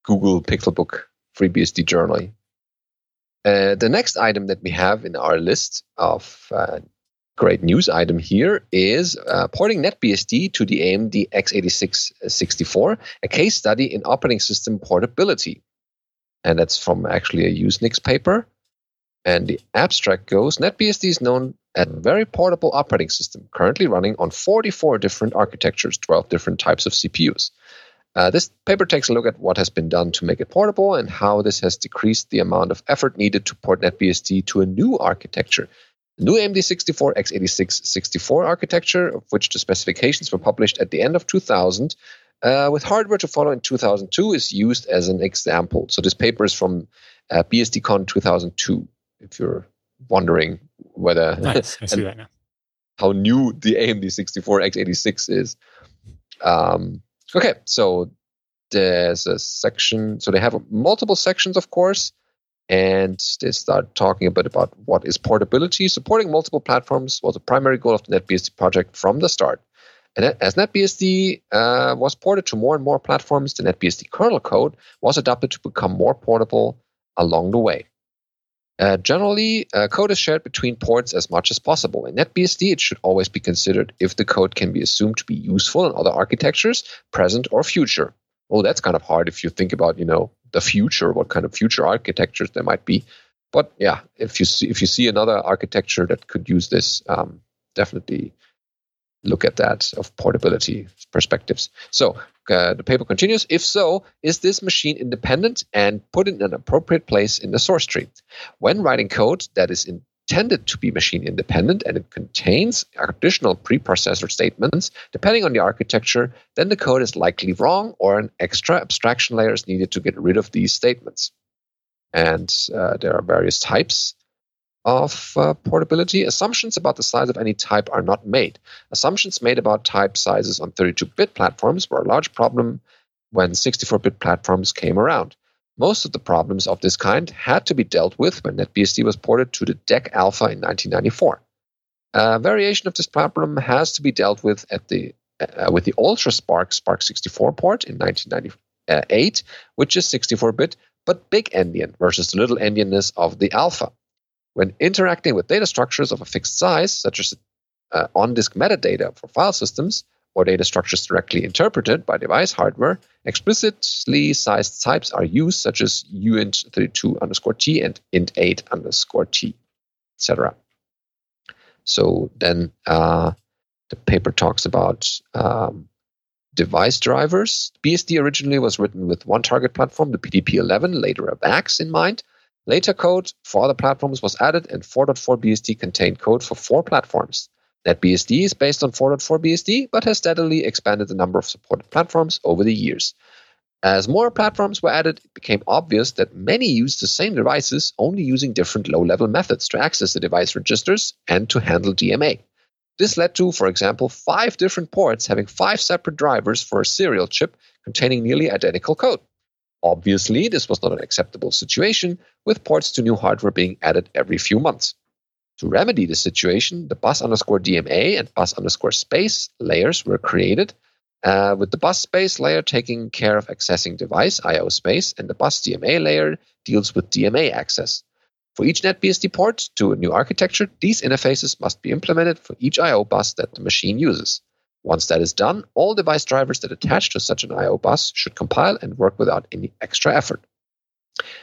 Google 0.04 0.42
Pixelbook 0.42 1.02
FreeBSD 1.36 1.84
journal. 1.86 2.28
Uh, 3.44 3.74
the 3.76 3.88
next 3.88 4.16
item 4.16 4.48
that 4.48 4.62
we 4.62 4.70
have 4.70 5.04
in 5.04 5.14
our 5.14 5.38
list 5.38 5.84
of 5.96 6.48
uh, 6.50 6.80
great 7.36 7.62
news 7.62 7.88
item 7.88 8.18
here 8.18 8.66
is 8.72 9.16
uh, 9.16 9.46
porting 9.48 9.82
NetBSD 9.82 10.52
to 10.54 10.64
the 10.64 10.80
AMD 10.80 11.30
x86-64, 11.30 12.98
a 13.22 13.28
case 13.28 13.54
study 13.54 13.92
in 13.94 14.02
operating 14.04 14.40
system 14.40 14.78
portability. 14.78 15.62
And 16.42 16.58
that's 16.58 16.78
from 16.78 17.06
actually 17.06 17.46
a 17.46 17.64
Usenix 17.66 18.02
paper. 18.02 18.48
And 19.24 19.46
the 19.46 19.60
abstract 19.74 20.26
goes 20.26 20.58
NetBSD 20.58 21.08
is 21.08 21.20
known 21.20 21.54
as 21.74 21.86
a 21.86 22.00
very 22.00 22.24
portable 22.24 22.70
operating 22.72 23.10
system, 23.10 23.48
currently 23.52 23.86
running 23.86 24.16
on 24.18 24.30
44 24.30 24.98
different 24.98 25.34
architectures, 25.34 25.98
12 25.98 26.28
different 26.28 26.60
types 26.60 26.86
of 26.86 26.92
CPUs. 26.92 27.50
Uh, 28.14 28.30
this 28.30 28.50
paper 28.64 28.86
takes 28.86 29.08
a 29.08 29.12
look 29.12 29.26
at 29.26 29.38
what 29.38 29.58
has 29.58 29.68
been 29.68 29.88
done 29.88 30.10
to 30.12 30.24
make 30.24 30.40
it 30.40 30.50
portable 30.50 30.94
and 30.94 31.08
how 31.08 31.42
this 31.42 31.60
has 31.60 31.76
decreased 31.76 32.30
the 32.30 32.40
amount 32.40 32.70
of 32.70 32.82
effort 32.88 33.16
needed 33.16 33.46
to 33.46 33.54
port 33.54 33.82
NetBSD 33.82 34.46
to 34.46 34.60
a 34.60 34.66
new 34.66 34.98
architecture. 34.98 35.68
The 36.16 36.24
new 36.24 36.32
AMD 36.32 36.64
64 36.64 37.14
x86 37.14 37.86
64 37.86 38.44
architecture, 38.44 39.08
of 39.08 39.24
which 39.30 39.50
the 39.50 39.58
specifications 39.58 40.32
were 40.32 40.38
published 40.38 40.78
at 40.78 40.90
the 40.90 41.00
end 41.00 41.14
of 41.14 41.26
2000, 41.26 41.94
uh, 42.42 42.70
with 42.72 42.82
hardware 42.82 43.18
to 43.18 43.28
follow 43.28 43.52
in 43.52 43.60
2002, 43.60 44.32
is 44.32 44.52
used 44.52 44.86
as 44.86 45.08
an 45.08 45.22
example. 45.22 45.86
So 45.88 46.02
this 46.02 46.14
paper 46.14 46.44
is 46.44 46.54
from 46.54 46.88
uh, 47.30 47.44
BSDCon 47.44 48.08
2002 48.08 48.88
if 49.20 49.38
you're 49.38 49.66
wondering 50.08 50.60
whether 50.78 51.36
nice. 51.40 51.78
I 51.80 51.86
see 51.86 52.02
that 52.02 52.16
now. 52.16 52.28
how 52.98 53.12
new 53.12 53.52
the 53.52 53.74
AMD 53.74 54.10
64 54.10 54.60
x86 54.60 55.30
is. 55.30 55.56
Um, 56.42 57.02
okay, 57.34 57.54
so 57.64 58.10
there's 58.70 59.26
a 59.26 59.38
section. 59.38 60.20
So 60.20 60.30
they 60.30 60.40
have 60.40 60.60
multiple 60.70 61.16
sections, 61.16 61.56
of 61.56 61.70
course, 61.70 62.12
and 62.68 63.22
they 63.40 63.50
start 63.52 63.94
talking 63.94 64.26
a 64.26 64.30
bit 64.30 64.46
about 64.46 64.72
what 64.84 65.06
is 65.06 65.16
portability. 65.16 65.88
Supporting 65.88 66.30
multiple 66.30 66.60
platforms 66.60 67.20
was 67.22 67.36
a 67.36 67.40
primary 67.40 67.78
goal 67.78 67.94
of 67.94 68.02
the 68.04 68.20
NetBSD 68.20 68.56
project 68.56 68.96
from 68.96 69.20
the 69.20 69.28
start. 69.28 69.62
And 70.16 70.36
as 70.40 70.54
NetBSD 70.54 71.42
uh, 71.52 71.94
was 71.96 72.14
ported 72.14 72.46
to 72.46 72.56
more 72.56 72.74
and 72.74 72.84
more 72.84 72.98
platforms, 72.98 73.54
the 73.54 73.62
NetBSD 73.62 74.10
kernel 74.10 74.40
code 74.40 74.76
was 75.00 75.16
adapted 75.16 75.50
to 75.52 75.60
become 75.60 75.92
more 75.92 76.14
portable 76.14 76.82
along 77.16 77.52
the 77.52 77.58
way. 77.58 77.86
Uh, 78.78 78.96
generally, 78.96 79.66
uh, 79.74 79.88
code 79.88 80.12
is 80.12 80.18
shared 80.18 80.44
between 80.44 80.76
ports 80.76 81.12
as 81.12 81.30
much 81.30 81.50
as 81.50 81.58
possible. 81.58 82.06
In 82.06 82.14
NetBSD, 82.14 82.72
it 82.72 82.80
should 82.80 82.98
always 83.02 83.28
be 83.28 83.40
considered 83.40 83.92
if 83.98 84.14
the 84.14 84.24
code 84.24 84.54
can 84.54 84.72
be 84.72 84.82
assumed 84.82 85.16
to 85.16 85.24
be 85.24 85.34
useful 85.34 85.86
in 85.86 85.92
other 85.96 86.10
architectures, 86.10 86.84
present 87.10 87.48
or 87.50 87.64
future. 87.64 88.14
Oh, 88.50 88.62
that's 88.62 88.80
kind 88.80 88.94
of 88.94 89.02
hard 89.02 89.28
if 89.28 89.42
you 89.42 89.50
think 89.50 89.72
about, 89.72 89.98
you 89.98 90.04
know, 90.04 90.30
the 90.52 90.60
future, 90.60 91.12
what 91.12 91.28
kind 91.28 91.44
of 91.44 91.54
future 91.54 91.86
architectures 91.86 92.50
there 92.52 92.62
might 92.62 92.84
be. 92.84 93.04
But 93.52 93.72
yeah, 93.78 94.00
if 94.16 94.40
you 94.40 94.46
see 94.46 94.68
if 94.68 94.80
you 94.80 94.86
see 94.86 95.08
another 95.08 95.38
architecture 95.38 96.06
that 96.06 96.26
could 96.26 96.48
use 96.48 96.68
this, 96.68 97.02
um, 97.08 97.40
definitely 97.74 98.32
look 99.24 99.44
at 99.44 99.56
that 99.56 99.92
of 99.96 100.14
portability 100.16 100.88
perspectives. 101.12 101.70
So 101.90 102.16
uh, 102.50 102.74
the 102.74 102.84
paper 102.84 103.04
continues. 103.04 103.46
If 103.48 103.62
so, 103.62 104.04
is 104.22 104.38
this 104.38 104.62
machine 104.62 104.96
independent 104.96 105.64
and 105.72 106.00
put 106.12 106.28
in 106.28 106.42
an 106.42 106.54
appropriate 106.54 107.06
place 107.06 107.38
in 107.38 107.50
the 107.50 107.58
source 107.58 107.86
tree? 107.86 108.08
When 108.58 108.82
writing 108.82 109.08
code 109.08 109.46
that 109.54 109.70
is 109.70 109.84
intended 109.84 110.66
to 110.66 110.78
be 110.78 110.90
machine 110.90 111.26
independent 111.26 111.82
and 111.84 111.96
it 111.96 112.10
contains 112.10 112.84
additional 112.98 113.56
preprocessor 113.56 114.30
statements, 114.30 114.90
depending 115.12 115.44
on 115.44 115.52
the 115.52 115.58
architecture, 115.58 116.34
then 116.56 116.68
the 116.68 116.76
code 116.76 117.02
is 117.02 117.16
likely 117.16 117.52
wrong 117.52 117.94
or 117.98 118.18
an 118.18 118.30
extra 118.38 118.76
abstraction 118.76 119.36
layer 119.36 119.52
is 119.52 119.66
needed 119.66 119.90
to 119.92 120.00
get 120.00 120.18
rid 120.18 120.36
of 120.36 120.50
these 120.52 120.72
statements. 120.72 121.32
And 122.12 122.54
uh, 122.74 122.96
there 122.96 123.14
are 123.14 123.22
various 123.22 123.58
types 123.58 124.14
of 124.84 125.32
uh, 125.36 125.54
portability, 125.54 126.24
assumptions 126.24 126.76
about 126.76 126.96
the 126.96 127.02
size 127.02 127.28
of 127.28 127.36
any 127.36 127.54
type 127.54 127.88
are 127.92 128.02
not 128.02 128.26
made. 128.26 128.58
Assumptions 128.90 129.42
made 129.42 129.58
about 129.58 129.84
type 129.84 130.16
sizes 130.16 130.60
on 130.60 130.72
32 130.72 131.06
bit 131.16 131.34
platforms 131.34 131.90
were 131.90 132.00
a 132.00 132.08
large 132.08 132.32
problem 132.32 132.80
when 133.30 133.54
64 133.54 133.98
bit 133.98 134.20
platforms 134.20 134.72
came 134.72 134.98
around. 134.98 135.36
Most 135.76 136.04
of 136.04 136.12
the 136.12 136.18
problems 136.18 136.66
of 136.66 136.80
this 136.80 136.96
kind 136.96 137.30
had 137.30 137.66
to 137.66 137.74
be 137.74 137.84
dealt 137.84 138.18
with 138.18 138.42
when 138.42 138.56
NetBSD 138.56 139.04
was 139.04 139.16
ported 139.16 139.52
to 139.54 139.64
the 139.64 139.74
DEC 139.74 140.12
Alpha 140.12 140.44
in 140.44 140.60
1994. 140.60 141.40
A 142.14 142.38
variation 142.38 142.88
of 142.88 142.94
this 142.94 143.06
problem 143.06 143.56
has 143.56 143.92
to 143.92 144.02
be 144.02 144.10
dealt 144.10 144.42
with 144.42 144.64
at 144.70 144.88
the 144.88 145.14
uh, 145.40 145.70
with 145.72 145.84
the 145.84 145.92
UltraSPARC 145.92 146.72
Spark 146.72 147.02
64 147.02 147.52
port 147.52 147.84
in 147.84 147.96
1998, 147.96 149.42
which 149.76 149.96
is 149.96 150.08
64 150.08 150.52
bit 150.52 150.76
but 151.06 151.30
big 151.30 151.50
endian 151.50 151.96
versus 151.98 152.28
the 152.28 152.38
little 152.38 152.56
endianness 152.56 153.12
of 153.16 153.38
the 153.38 153.52
Alpha. 153.52 153.92
When 154.58 154.74
interacting 154.80 155.36
with 155.36 155.46
data 155.46 155.66
structures 155.66 156.10
of 156.10 156.20
a 156.20 156.24
fixed 156.24 156.58
size, 156.58 156.92
such 156.92 157.20
as 157.20 157.32
uh, 157.92 158.08
on 158.16 158.34
disk 158.34 158.54
metadata 158.54 159.16
for 159.16 159.28
file 159.28 159.52
systems, 159.52 160.02
or 160.34 160.44
data 160.44 160.64
structures 160.64 161.06
directly 161.06 161.44
interpreted 161.44 162.04
by 162.04 162.16
device 162.18 162.50
hardware, 162.50 162.98
explicitly 163.24 164.32
sized 164.32 164.82
types 164.82 165.12
are 165.12 165.22
used, 165.22 165.60
such 165.60 165.80
as 165.80 166.04
uint32 166.12 167.20
underscore 167.22 167.54
t 167.54 167.80
and 167.82 168.00
int8 168.12 168.68
underscore 168.72 169.26
t, 169.26 169.54
etc. 170.16 170.56
So 171.84 172.32
then 172.36 172.72
uh, 172.84 173.34
the 173.90 173.96
paper 173.96 174.32
talks 174.32 174.64
about 174.66 175.08
um, 175.34 175.88
device 176.54 176.98
drivers. 176.98 177.70
BSD 177.84 178.20
originally 178.20 178.58
was 178.58 178.80
written 178.80 179.06
with 179.06 179.24
one 179.24 179.42
target 179.42 179.72
platform, 179.72 180.10
the 180.10 180.18
PDP-11, 180.18 181.00
later 181.00 181.28
a 181.28 181.36
VAX 181.36 181.78
in 181.78 181.92
mind. 181.92 182.24
Later 182.68 182.92
code 182.92 183.32
for 183.44 183.64
other 183.64 183.72
platforms 183.72 184.20
was 184.20 184.36
added, 184.42 184.70
and 184.70 184.82
4.4 184.82 185.38
BSD 185.38 185.80
contained 185.80 186.18
code 186.18 186.44
for 186.44 186.54
four 186.54 186.82
platforms. 186.82 187.48
NetBSD 187.86 188.44
is 188.44 188.52
based 188.52 188.84
on 188.84 188.92
4.4 188.92 189.38
BSD, 189.38 189.88
but 189.90 190.04
has 190.04 190.18
steadily 190.18 190.64
expanded 190.64 191.08
the 191.08 191.14
number 191.14 191.38
of 191.38 191.46
supported 191.46 191.90
platforms 191.90 192.40
over 192.44 192.64
the 192.64 192.74
years. 192.74 193.14
As 193.82 194.06
more 194.06 194.30
platforms 194.30 194.82
were 194.82 194.90
added, 194.90 195.18
it 195.24 195.32
became 195.32 195.62
obvious 195.66 196.12
that 196.12 196.34
many 196.34 196.66
used 196.66 197.00
the 197.00 197.06
same 197.06 197.34
devices, 197.34 197.94
only 197.98 198.22
using 198.22 198.52
different 198.52 198.90
low 198.90 199.02
level 199.02 199.28
methods 199.28 199.68
to 199.68 199.82
access 199.82 200.12
the 200.12 200.20
device 200.20 200.54
registers 200.54 201.14
and 201.26 201.48
to 201.48 201.60
handle 201.60 201.94
DMA. 201.94 202.40
This 202.98 203.16
led 203.16 203.34
to, 203.36 203.50
for 203.50 203.68
example, 203.68 204.10
five 204.10 204.58
different 204.58 204.90
ports 204.90 205.26
having 205.26 205.46
five 205.46 205.80
separate 205.80 206.16
drivers 206.16 206.62
for 206.62 206.82
a 206.82 206.86
serial 206.86 207.28
chip 207.28 207.56
containing 207.84 208.24
nearly 208.24 208.50
identical 208.50 208.94
code. 208.94 209.20
Obviously, 209.82 210.48
this 210.48 210.68
was 210.68 210.82
not 210.82 210.92
an 210.92 211.00
acceptable 211.00 211.52
situation, 211.52 212.18
with 212.44 212.64
ports 212.64 212.92
to 212.92 213.02
new 213.02 213.16
hardware 213.16 213.52
being 213.52 213.76
added 213.80 214.10
every 214.14 214.38
few 214.38 214.58
months. 214.58 214.94
To 215.58 215.68
remedy 215.68 216.06
the 216.06 216.14
situation, 216.14 216.88
the 216.88 216.94
bus 216.94 217.22
underscore 217.22 217.60
DMA 217.60 218.18
and 218.18 218.32
bus 218.34 218.52
underscore 218.52 218.92
space 218.92 219.50
layers 219.60 220.04
were 220.04 220.18
created, 220.18 220.72
uh, 221.24 221.56
with 221.58 221.70
the 221.70 221.78
bus 221.78 222.00
space 222.00 222.38
layer 222.38 222.62
taking 222.62 223.10
care 223.10 223.36
of 223.36 223.48
accessing 223.48 223.96
device 223.96 224.40
I/O 224.44 224.68
space, 224.68 225.14
and 225.18 225.28
the 225.28 225.34
bus 225.34 225.60
DMA 225.60 226.00
layer 226.02 226.38
deals 226.64 226.94
with 226.94 227.10
DMA 227.10 227.50
access. 227.50 228.02
For 228.54 228.64
each 228.64 228.82
NetBSD 228.82 229.32
port 229.32 229.68
to 229.76 229.92
a 229.92 229.96
new 229.96 230.12
architecture, 230.12 230.68
these 230.80 231.02
interfaces 231.02 231.60
must 231.60 231.82
be 231.82 231.90
implemented 231.90 232.38
for 232.38 232.56
each 232.58 232.78
I/O 232.78 233.04
bus 233.04 233.34
that 233.34 233.54
the 233.54 233.62
machine 233.62 233.98
uses. 233.98 234.42
Once 234.88 235.04
that 235.08 235.20
is 235.20 235.34
done, 235.34 235.64
all 235.74 235.94
device 235.94 236.24
drivers 236.24 236.60
that 236.60 236.72
attach 236.72 237.10
to 237.10 237.20
such 237.20 237.44
an 237.44 237.52
I/O 237.52 237.76
bus 237.76 238.10
should 238.14 238.34
compile 238.34 238.78
and 238.80 238.96
work 238.96 239.18
without 239.18 239.46
any 239.52 239.70
extra 239.82 240.16
effort. 240.16 240.42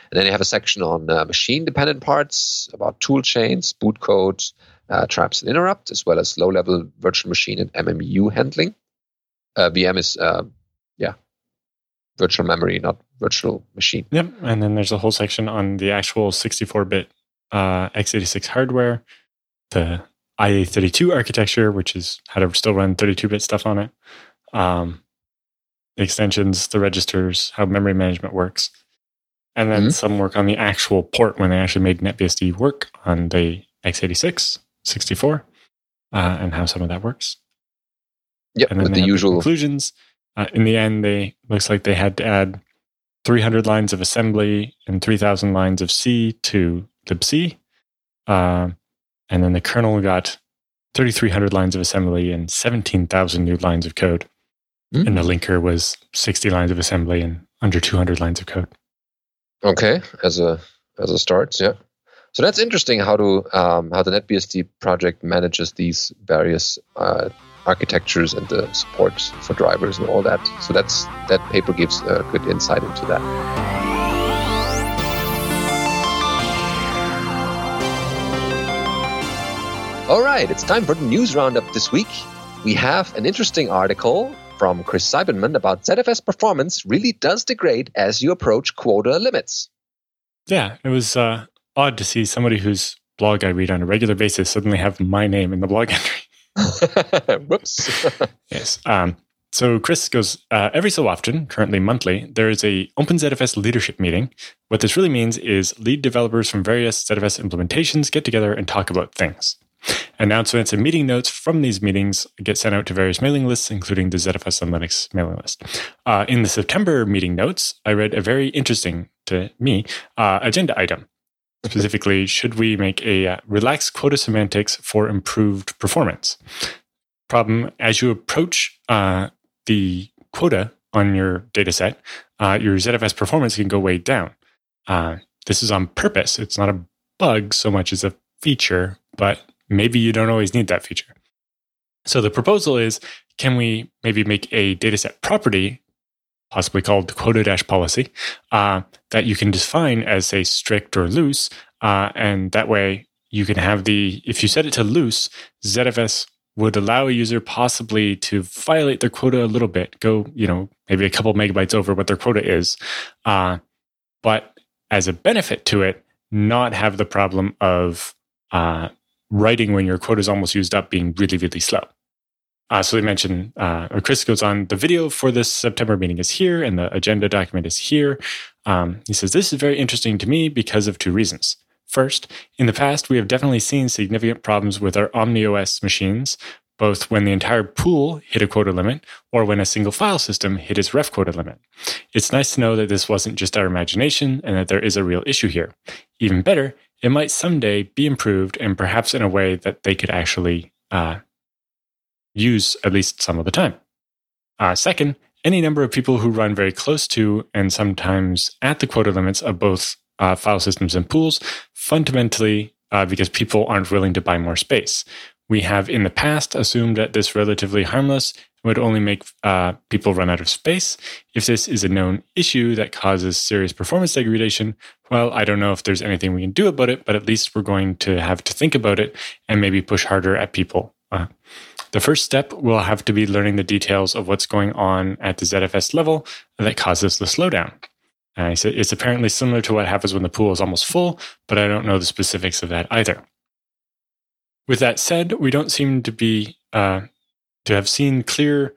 And 0.10 0.18
then 0.18 0.26
you 0.26 0.32
have 0.32 0.42
a 0.42 0.46
section 0.46 0.82
on 0.82 1.08
uh, 1.12 1.26
machine-dependent 1.26 2.02
parts 2.02 2.70
about 2.74 3.00
tool 3.00 3.22
chains, 3.22 3.72
boot 3.74 4.00
codes, 4.00 4.56
uh, 4.90 5.06
traps 5.06 5.44
and 5.44 5.50
interrupt, 5.52 5.92
as 5.92 6.04
well 6.08 6.18
as 6.18 6.40
low-level 6.40 6.88
virtual 7.00 7.30
machine 7.30 7.60
and 7.60 7.72
MMU 7.74 8.34
handling. 8.34 8.74
Uh, 9.56 9.70
VM 9.70 10.00
is, 10.00 10.18
uh, 10.18 10.42
yeah, 10.98 11.14
virtual 12.18 12.48
memory, 12.48 12.80
not 12.80 12.98
virtual 13.20 13.64
machine. 13.76 14.08
Yep. 14.10 14.34
And 14.42 14.64
then 14.64 14.74
there's 14.74 14.92
a 14.92 14.98
whole 14.98 15.12
section 15.12 15.48
on 15.48 15.78
the 15.78 15.92
actual 15.92 16.32
64-bit 16.32 17.12
uh, 17.52 17.90
x86 17.90 18.48
hardware, 18.48 19.04
the 19.70 20.02
IA32 20.40 21.14
architecture, 21.14 21.72
which 21.72 21.96
is 21.96 22.22
how 22.28 22.42
to 22.42 22.54
still 22.54 22.74
run 22.74 22.96
32 22.96 23.28
bit 23.28 23.42
stuff 23.42 23.66
on 23.66 23.80
it, 23.80 23.92
um, 24.54 25.04
the 25.98 26.04
extensions, 26.04 26.68
the 26.68 26.80
registers, 26.80 27.52
how 27.52 27.66
memory 27.66 27.94
management 27.94 28.34
works, 28.34 28.70
and 29.56 29.72
then 29.72 29.84
mm-hmm. 29.84 29.90
some 29.92 30.20
work 30.20 30.36
on 30.36 30.46
the 30.46 30.58
actual 30.58 31.04
port 31.04 31.40
when 31.40 31.50
they 31.50 31.58
actually 31.58 31.84
made 31.84 32.00
NetBSD 32.00 32.58
work 32.58 32.90
on 33.06 33.30
the 33.30 33.64
x86 33.86 34.58
64 34.84 35.46
uh, 36.14 36.38
and 36.40 36.54
how 36.54 36.66
some 36.66 36.82
of 36.82 36.90
that 36.90 37.04
works. 37.04 37.38
Yep, 38.56 38.72
and 38.72 38.80
then 38.80 38.86
with 38.86 38.96
the 38.96 39.06
usual 39.06 39.32
conclusions. 39.34 39.94
Uh, 40.38 40.48
in 40.54 40.66
the 40.66 40.76
end, 40.76 41.04
they 41.04 41.36
looks 41.50 41.70
like 41.70 41.84
they 41.84 41.94
had 41.94 42.18
to 42.18 42.26
add 42.26 42.62
300 43.24 43.66
lines 43.66 43.94
of 43.94 44.02
assembly 44.02 44.76
and 44.88 45.02
3,000 45.02 45.54
lines 45.54 45.82
of 45.82 45.92
C 45.92 46.34
to 46.44 46.88
libc. 47.08 47.58
Uh, 48.28 48.70
and 49.30 49.44
then 49.44 49.54
the 49.54 49.62
kernel 49.62 50.02
got 50.02 50.38
3,300 50.96 51.54
lines 51.54 51.76
of 51.76 51.82
assembly 51.82 52.32
and 52.32 52.50
17,000 52.50 53.44
new 53.44 53.58
lines 53.58 53.86
of 53.86 53.96
code. 53.96 54.28
Mm. 54.94 55.08
And 55.08 55.18
the 55.18 55.22
linker 55.24 55.62
was 55.62 55.98
60 56.14 56.50
lines 56.50 56.72
of 56.72 56.80
assembly 56.80 57.22
and 57.22 57.46
under 57.62 57.80
200 57.80 58.20
lines 58.20 58.40
of 58.40 58.46
code. 58.46 58.68
Okay, 59.64 60.02
as 60.24 60.40
a 60.40 60.60
as 61.00 61.12
a 61.12 61.18
start, 61.18 61.60
yeah. 61.60 61.74
So 62.34 62.44
that's 62.44 62.60
interesting 62.60 63.00
how 63.00 63.18
to 63.18 63.44
um, 63.58 63.92
how 63.92 64.04
the 64.04 64.12
NetBSD 64.12 64.68
project 64.80 65.24
manages 65.24 65.72
these 65.74 66.12
various 66.26 66.78
uh, 66.96 67.30
architectures 67.66 68.34
and 68.34 68.48
the 68.50 68.72
support 68.74 69.20
for 69.42 69.54
drivers 69.54 69.98
and 69.98 70.08
all 70.08 70.22
that. 70.22 70.46
So 70.62 70.72
that's 70.72 71.06
that 71.30 71.42
paper 71.52 71.74
gives 71.74 72.02
a 72.02 72.28
good 72.32 72.46
insight 72.48 72.84
into 72.84 73.06
that. 73.08 73.95
All 80.08 80.22
right, 80.22 80.52
it's 80.52 80.62
time 80.62 80.86
for 80.86 80.94
the 80.94 81.04
news 81.04 81.36
roundup 81.36 81.74
this 81.74 81.92
week. 81.92 82.08
We 82.64 82.76
have 82.76 83.16
an 83.18 83.26
interesting 83.26 83.72
article 83.72 84.36
from 84.60 84.84
Chris 84.84 85.04
Siebenmann 85.04 85.56
about 85.56 85.82
ZFS 85.82 86.24
performance 86.24 86.86
really 86.86 87.14
does 87.14 87.44
degrade 87.44 87.92
as 87.96 88.22
you 88.22 88.30
approach 88.30 88.76
quota 88.76 89.18
limits. 89.18 89.68
Yeah, 90.46 90.78
it 90.84 90.90
was 90.90 91.16
uh, 91.16 91.48
odd 91.76 91.98
to 91.98 92.04
see 92.04 92.24
somebody 92.24 92.60
whose 92.60 92.96
blog 93.18 93.44
I 93.44 93.50
read 93.50 93.72
on 93.72 93.82
a 93.82 93.88
regular 93.88 94.14
basis 94.14 94.52
suddenly 94.52 94.78
have 94.78 95.00
my 95.00 95.26
name 95.26 95.52
in 95.52 95.60
the 95.60 95.66
blog 95.66 95.90
entry. 96.56 97.40
Whoops. 97.48 98.06
yes. 98.52 98.78
Um, 98.86 99.18
so 99.52 99.80
Chris 99.80 100.08
goes 100.08 100.38
uh, 100.52 100.70
every 100.72 100.92
so 100.92 101.08
often, 101.08 101.48
currently 101.48 101.80
monthly, 101.80 102.32
there 102.32 102.52
is 102.52 102.64
a 102.64 102.88
OpenZFS 103.00 103.58
leadership 103.58 104.00
meeting. 104.00 104.30
What 104.68 104.82
this 104.82 104.96
really 104.96 105.10
means 105.10 105.40
is 105.40 105.80
lead 105.80 106.04
developers 106.04 106.48
from 106.48 106.64
various 106.64 107.04
ZFS 107.04 107.44
implementations 107.44 108.12
get 108.12 108.24
together 108.24 108.54
and 108.54 108.68
talk 108.68 108.92
about 108.92 109.16
things. 109.16 109.58
Announcements 110.18 110.72
and 110.72 110.82
meeting 110.82 111.06
notes 111.06 111.30
from 111.30 111.62
these 111.62 111.82
meetings 111.82 112.26
get 112.44 112.58
sent 112.58 112.74
out 112.74 112.86
to 112.88 112.94
various 112.94 113.22
mailing 113.22 113.46
lists, 113.48 113.70
including 113.70 114.10
the 114.10 114.18
ZFS 114.18 114.62
on 114.62 114.70
Linux 114.70 115.14
mailing 115.14 115.38
list. 115.38 115.64
Uh, 116.06 116.26
in 116.28 116.42
the 116.42 116.50
September 116.50 117.06
meeting 117.06 117.36
notes, 117.36 117.76
I 117.86 117.92
read 117.92 118.14
a 118.14 118.22
very 118.22 118.50
interesting 118.50 119.10
to 119.28 119.50
me 119.60 119.86
uh, 120.18 120.40
agenda 120.42 120.78
item. 120.80 121.08
Specifically, 121.66 122.28
should 122.28 122.56
we 122.56 122.78
make 122.78 123.04
a 123.04 123.28
uh, 123.28 123.38
relaxed 123.48 123.94
quota 123.94 124.18
semantics 124.18 124.76
for 124.78 125.10
improved 125.10 125.78
performance? 125.80 126.38
problem 127.28 127.72
as 127.80 128.02
you 128.02 128.12
approach 128.12 128.80
uh, 128.90 129.30
the 129.66 130.10
quota 130.34 130.72
on 130.94 131.16
your 131.16 131.40
data 131.54 131.72
set, 131.72 132.00
uh, 132.40 132.58
your 132.62 132.78
ZFS 132.78 133.16
performance 133.16 133.56
can 133.56 133.68
go 133.68 133.80
way 133.80 133.98
down. 133.98 134.32
Uh, 134.88 135.18
this 135.46 135.62
is 135.64 135.72
on 135.72 135.88
purpose. 135.88 136.40
It's 136.40 136.58
not 136.58 136.70
a 136.70 136.80
bug 137.20 137.54
so 137.54 137.70
much 137.72 137.92
as 137.92 138.04
a 138.04 138.14
feature, 138.42 138.98
but 139.18 139.42
maybe 139.70 140.00
you 140.00 140.12
don't 140.12 140.30
always 140.30 140.54
need 140.54 140.68
that 140.68 140.84
feature. 140.84 141.14
So 142.06 142.22
the 142.22 142.30
proposal 142.30 142.78
is 142.78 143.00
can 143.38 143.58
we 143.58 143.92
maybe 144.04 144.24
make 144.24 144.48
a 144.52 144.76
dataset 144.76 145.22
property, 145.22 145.82
possibly 146.52 146.82
called 146.82 147.16
quota 147.16 147.64
policy, 147.68 148.10
uh, 148.52 148.82
that 149.12 149.26
you 149.26 149.36
can 149.36 149.52
define 149.52 150.04
as 150.04 150.28
say 150.28 150.44
strict 150.44 150.96
or 150.96 151.08
loose, 151.08 151.50
uh, 151.82 152.10
and 152.16 152.52
that 152.52 152.68
way 152.68 153.08
you 153.30 153.46
can 153.46 153.58
have 153.58 153.84
the 153.84 154.22
if 154.26 154.42
you 154.42 154.48
set 154.48 154.66
it 154.66 154.74
to 154.74 154.84
loose, 154.84 155.30
ZFS 155.66 156.28
would 156.56 156.78
allow 156.78 157.08
a 157.08 157.12
user 157.12 157.42
possibly 157.42 158.16
to 158.16 158.42
violate 158.44 159.02
their 159.02 159.10
quota 159.10 159.44
a 159.44 159.48
little 159.48 159.68
bit, 159.68 160.00
go 160.00 160.26
you 160.34 160.48
know 160.48 160.70
maybe 160.90 161.06
a 161.06 161.10
couple 161.10 161.34
megabytes 161.34 161.74
over 161.74 161.94
what 161.94 162.08
their 162.08 162.18
quota 162.18 162.46
is, 162.46 162.78
uh, 163.26 163.58
but 164.24 164.54
as 164.92 165.08
a 165.08 165.14
benefit 165.14 165.66
to 165.66 165.82
it, 165.82 166.06
not 166.32 166.74
have 166.74 166.98
the 166.98 167.06
problem 167.06 167.56
of 167.60 168.16
uh, 168.52 168.90
writing 169.36 169.74
when 169.74 169.86
your 169.86 169.98
quota 169.98 170.20
is 170.20 170.30
almost 170.30 170.56
used 170.56 170.74
up 170.74 170.90
being 170.90 171.14
really 171.18 171.38
really 171.38 171.60
slow. 171.60 171.84
Uh, 172.72 172.82
so 172.82 172.96
they 172.96 173.02
mentioned, 173.02 173.54
uh, 173.58 173.88
or 173.92 174.02
Chris 174.02 174.24
goes 174.24 174.42
on, 174.42 174.66
the 174.68 174.76
video 174.76 175.10
for 175.10 175.32
this 175.32 175.52
September 175.52 175.96
meeting 175.98 176.18
is 176.18 176.32
here 176.32 176.64
and 176.64 176.80
the 176.80 176.92
agenda 176.96 177.30
document 177.30 177.68
is 177.68 177.78
here. 177.78 178.20
Um, 178.66 179.02
he 179.06 179.14
says, 179.14 179.34
This 179.34 179.54
is 179.54 179.60
very 179.60 179.78
interesting 179.78 180.18
to 180.18 180.28
me 180.28 180.50
because 180.50 180.88
of 180.88 180.98
two 180.98 181.12
reasons. 181.12 181.58
First, 181.86 182.32
in 182.58 182.66
the 182.66 182.74
past, 182.74 183.10
we 183.10 183.18
have 183.18 183.28
definitely 183.28 183.60
seen 183.60 183.88
significant 183.90 184.42
problems 184.42 184.80
with 184.80 184.98
our 184.98 185.10
OmniOS 185.10 185.84
machines, 185.84 186.38
both 186.78 187.12
when 187.12 187.24
the 187.24 187.32
entire 187.32 187.64
pool 187.64 188.20
hit 188.28 188.42
a 188.42 188.48
quota 188.48 188.72
limit 188.72 189.06
or 189.32 189.46
when 189.46 189.60
a 189.60 189.66
single 189.66 189.92
file 189.92 190.20
system 190.20 190.58
hit 190.58 190.78
its 190.80 190.94
ref 190.94 191.12
quota 191.12 191.32
limit. 191.32 191.60
It's 192.14 192.32
nice 192.32 192.56
to 192.56 192.62
know 192.62 192.76
that 192.76 192.90
this 192.90 193.08
wasn't 193.08 193.38
just 193.38 193.56
our 193.56 193.68
imagination 193.68 194.42
and 194.44 194.56
that 194.58 194.68
there 194.68 194.80
is 194.80 194.98
a 194.98 195.04
real 195.04 195.24
issue 195.28 195.48
here. 195.48 195.74
Even 196.20 196.42
better, 196.42 196.76
it 197.02 197.10
might 197.10 197.32
someday 197.32 197.84
be 197.84 198.06
improved 198.06 198.58
and 198.60 198.78
perhaps 198.78 199.14
in 199.14 199.22
a 199.22 199.30
way 199.30 199.56
that 199.56 199.84
they 199.84 199.96
could 199.96 200.10
actually 200.10 200.72
uh, 200.92 201.20
use 202.34 202.76
at 202.84 202.94
least 202.94 203.22
some 203.22 203.40
of 203.40 203.46
the 203.46 203.52
time. 203.52 203.76
Uh, 204.60 204.76
second, 204.76 205.16
any 205.44 205.62
number 205.62 205.84
of 205.84 205.92
people 205.92 206.18
who 206.18 206.30
run 206.30 206.56
very 206.56 206.72
close 206.72 207.08
to 207.08 207.46
and 207.54 207.72
sometimes 207.72 208.56
at 208.62 208.80
the 208.80 208.88
quota 208.88 209.12
limits 209.12 209.42
of 209.42 209.60
both 209.60 209.96
uh, 210.20 210.36
file 210.36 210.60
systems 210.60 210.96
and 210.96 211.10
pools, 211.10 211.40
fundamentally 211.74 212.74
uh, 212.92 213.06
because 213.06 213.30
people 213.30 213.66
aren't 213.68 213.92
willing 213.92 214.14
to 214.14 214.22
buy 214.22 214.38
more 214.38 214.56
space. 214.56 215.04
We 215.48 215.62
have 215.62 215.90
in 215.90 216.04
the 216.04 216.10
past 216.10 216.56
assumed 216.56 216.98
that 216.98 217.14
this 217.14 217.36
relatively 217.36 217.84
harmless 217.84 218.34
would 218.66 218.80
only 218.80 219.00
make 219.00 219.24
uh, 219.44 219.74
people 219.90 220.14
run 220.14 220.30
out 220.30 220.42
of 220.42 220.50
space. 220.50 220.98
If 221.34 221.46
this 221.46 221.68
is 221.68 221.84
a 221.84 221.90
known 221.90 222.24
issue 222.36 222.76
that 222.76 222.92
causes 222.92 223.38
serious 223.38 223.72
performance 223.72 224.14
degradation, 224.14 224.76
well, 225.12 225.32
I 225.32 225.46
don't 225.46 225.60
know 225.60 225.72
if 225.72 225.84
there's 225.84 226.02
anything 226.02 226.34
we 226.34 226.42
can 226.42 226.52
do 226.52 226.68
about 226.68 226.90
it, 226.90 227.06
but 227.06 227.16
at 227.16 227.28
least 227.28 227.56
we're 227.56 227.62
going 227.62 227.96
to 227.98 228.20
have 228.20 228.44
to 228.44 228.54
think 228.54 228.74
about 228.74 229.00
it 229.00 229.16
and 229.48 229.62
maybe 229.62 229.82
push 229.82 230.06
harder 230.06 230.36
at 230.36 230.52
people. 230.52 230.96
Uh, 231.12 231.28
the 231.92 232.00
first 232.00 232.26
step 232.26 232.52
will 232.52 232.80
have 232.80 233.06
to 233.06 233.14
be 233.14 233.28
learning 233.28 233.56
the 233.56 233.64
details 233.64 234.16
of 234.16 234.28
what's 234.28 234.48
going 234.48 234.74
on 234.74 235.18
at 235.22 235.38
the 235.38 235.46
ZFS 235.46 235.94
level 235.94 236.26
that 236.58 236.76
causes 236.76 237.20
the 237.20 237.26
slowdown. 237.26 237.72
It's 238.38 238.92
apparently 238.92 239.30
similar 239.30 239.62
to 239.62 239.74
what 239.74 239.88
happens 239.88 240.14
when 240.14 240.24
the 240.24 240.30
pool 240.30 240.52
is 240.52 240.60
almost 240.60 240.86
full, 240.86 241.20
but 241.48 241.58
I 241.58 241.68
don't 241.70 241.86
know 241.86 241.98
the 241.98 242.06
specifics 242.06 242.62
of 242.64 242.70
that 242.70 242.88
either. 242.92 243.24
With 244.68 244.80
that 244.80 245.00
said, 245.00 245.34
we 245.34 245.52
don't 245.52 245.72
seem 245.72 246.02
to 246.04 246.12
be 246.12 246.58
uh, 246.74 247.02
to 247.66 247.74
have 247.74 247.90
seen 247.90 248.24
clear 248.24 248.74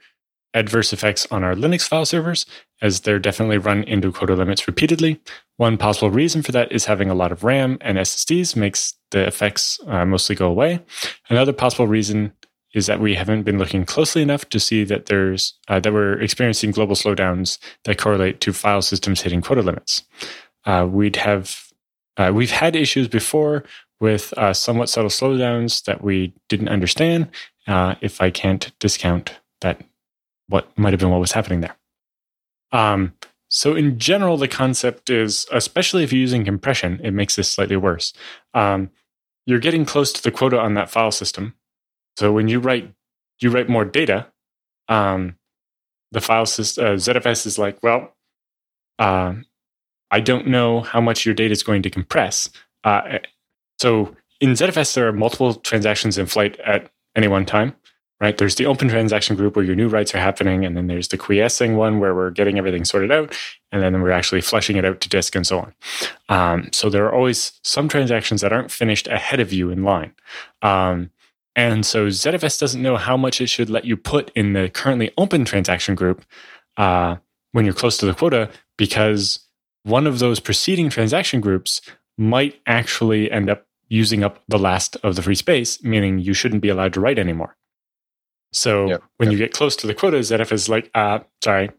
adverse 0.54 0.92
effects 0.92 1.26
on 1.30 1.44
our 1.44 1.54
Linux 1.54 1.86
file 1.86 2.06
servers, 2.06 2.46
as 2.80 3.00
they're 3.00 3.18
definitely 3.18 3.58
run 3.58 3.84
into 3.84 4.12
quota 4.12 4.34
limits 4.34 4.66
repeatedly. 4.66 5.20
One 5.56 5.76
possible 5.76 6.10
reason 6.10 6.42
for 6.42 6.52
that 6.52 6.72
is 6.72 6.86
having 6.86 7.10
a 7.10 7.14
lot 7.14 7.32
of 7.32 7.44
RAM 7.44 7.78
and 7.80 7.98
SSDs 7.98 8.56
makes 8.56 8.94
the 9.10 9.26
effects 9.26 9.78
uh, 9.86 10.04
mostly 10.04 10.36
go 10.36 10.48
away. 10.48 10.80
Another 11.28 11.52
possible 11.52 11.86
reason 11.86 12.32
is 12.74 12.86
that 12.86 13.00
we 13.00 13.14
haven't 13.14 13.42
been 13.42 13.58
looking 13.58 13.84
closely 13.84 14.22
enough 14.22 14.48
to 14.50 14.60
see 14.60 14.84
that 14.84 15.06
there's 15.06 15.54
uh, 15.68 15.80
that 15.80 15.92
we're 15.92 16.20
experiencing 16.20 16.70
global 16.70 16.94
slowdowns 16.94 17.58
that 17.84 17.98
correlate 17.98 18.40
to 18.40 18.52
file 18.52 18.82
systems 18.82 19.22
hitting 19.22 19.40
quota 19.40 19.62
limits. 19.62 20.04
Uh, 20.64 20.86
we'd 20.88 21.16
have 21.16 21.72
uh, 22.16 22.30
we've 22.34 22.50
had 22.50 22.76
issues 22.76 23.08
before 23.08 23.64
with 24.00 24.32
uh, 24.36 24.52
somewhat 24.52 24.88
subtle 24.88 25.10
slowdowns 25.10 25.84
that 25.84 26.02
we 26.02 26.32
didn't 26.48 26.68
understand. 26.68 27.28
Uh, 27.68 27.94
if 28.00 28.20
I 28.20 28.30
can't 28.30 28.72
discount 28.80 29.38
that, 29.60 29.80
what 30.48 30.76
might 30.78 30.94
have 30.94 31.00
been 31.00 31.10
what 31.10 31.20
was 31.20 31.32
happening 31.32 31.60
there. 31.60 31.76
Um, 32.72 33.12
so 33.50 33.74
in 33.74 33.98
general, 33.98 34.36
the 34.36 34.48
concept 34.48 35.10
is, 35.10 35.46
especially 35.52 36.02
if 36.02 36.12
you're 36.12 36.20
using 36.20 36.44
compression, 36.44 37.00
it 37.04 37.12
makes 37.12 37.36
this 37.36 37.50
slightly 37.50 37.76
worse. 37.76 38.12
Um, 38.54 38.90
you're 39.46 39.58
getting 39.58 39.84
close 39.84 40.12
to 40.14 40.22
the 40.22 40.30
quota 40.30 40.58
on 40.58 40.74
that 40.74 40.90
file 40.90 41.10
system, 41.10 41.54
so 42.16 42.32
when 42.32 42.48
you 42.48 42.58
write 42.58 42.92
you 43.40 43.50
write 43.50 43.68
more 43.68 43.84
data, 43.84 44.26
um, 44.88 45.36
the 46.10 46.20
file 46.20 46.46
system 46.46 46.84
uh, 46.84 46.88
ZFS 46.90 47.46
is 47.46 47.58
like, 47.58 47.80
well, 47.82 48.16
uh, 48.98 49.34
I 50.10 50.20
don't 50.20 50.48
know 50.48 50.80
how 50.80 51.00
much 51.00 51.24
your 51.24 51.34
data 51.34 51.52
is 51.52 51.62
going 51.62 51.82
to 51.82 51.90
compress. 51.90 52.50
Uh, 52.82 53.18
so 53.80 54.16
in 54.40 54.50
ZFS, 54.50 54.94
there 54.94 55.06
are 55.06 55.12
multiple 55.12 55.54
transactions 55.54 56.18
in 56.18 56.26
flight 56.26 56.58
at 56.60 56.90
any 57.18 57.28
one 57.28 57.44
time, 57.44 57.74
right? 58.20 58.38
There's 58.38 58.54
the 58.54 58.66
open 58.66 58.88
transaction 58.88 59.36
group 59.36 59.56
where 59.56 59.64
your 59.64 59.74
new 59.74 59.88
writes 59.88 60.14
are 60.14 60.18
happening, 60.18 60.64
and 60.64 60.76
then 60.76 60.86
there's 60.86 61.08
the 61.08 61.18
quiescing 61.18 61.76
one 61.76 62.00
where 62.00 62.14
we're 62.14 62.30
getting 62.30 62.56
everything 62.56 62.84
sorted 62.84 63.12
out, 63.12 63.36
and 63.70 63.82
then 63.82 64.00
we're 64.00 64.10
actually 64.10 64.40
flushing 64.40 64.76
it 64.76 64.84
out 64.84 65.00
to 65.02 65.08
disk 65.08 65.34
and 65.34 65.46
so 65.46 65.58
on. 65.58 65.74
Um, 66.28 66.68
so 66.72 66.88
there 66.88 67.04
are 67.04 67.14
always 67.14 67.52
some 67.62 67.88
transactions 67.88 68.40
that 68.40 68.52
aren't 68.52 68.70
finished 68.70 69.06
ahead 69.08 69.40
of 69.40 69.52
you 69.52 69.70
in 69.70 69.84
line. 69.84 70.14
Um, 70.62 71.10
and 71.54 71.84
so 71.84 72.06
ZFS 72.06 72.60
doesn't 72.60 72.82
know 72.82 72.96
how 72.96 73.16
much 73.16 73.40
it 73.40 73.48
should 73.48 73.68
let 73.68 73.84
you 73.84 73.96
put 73.96 74.30
in 74.36 74.52
the 74.52 74.70
currently 74.70 75.10
open 75.18 75.44
transaction 75.44 75.96
group 75.96 76.24
uh, 76.76 77.16
when 77.50 77.64
you're 77.64 77.74
close 77.74 77.96
to 77.98 78.06
the 78.06 78.14
quota 78.14 78.48
because 78.76 79.40
one 79.82 80.06
of 80.06 80.20
those 80.20 80.38
preceding 80.38 80.88
transaction 80.88 81.40
groups 81.40 81.80
might 82.16 82.60
actually 82.66 83.30
end 83.30 83.50
up 83.50 83.66
using 83.88 84.22
up 84.24 84.42
the 84.48 84.58
last 84.58 84.96
of 85.02 85.16
the 85.16 85.22
free 85.22 85.34
space, 85.34 85.82
meaning 85.82 86.18
you 86.18 86.34
shouldn't 86.34 86.62
be 86.62 86.68
allowed 86.68 86.92
to 86.94 87.00
write 87.00 87.18
anymore. 87.18 87.56
So 88.52 88.88
yep, 88.88 89.02
when 89.18 89.30
yep. 89.30 89.32
you 89.32 89.44
get 89.44 89.52
close 89.52 89.76
to 89.76 89.86
the 89.86 89.94
quota, 89.94 90.18
ZFS 90.18 90.52
is 90.52 90.68
like, 90.68 90.90
uh, 90.94 91.20
sorry, 91.42 91.70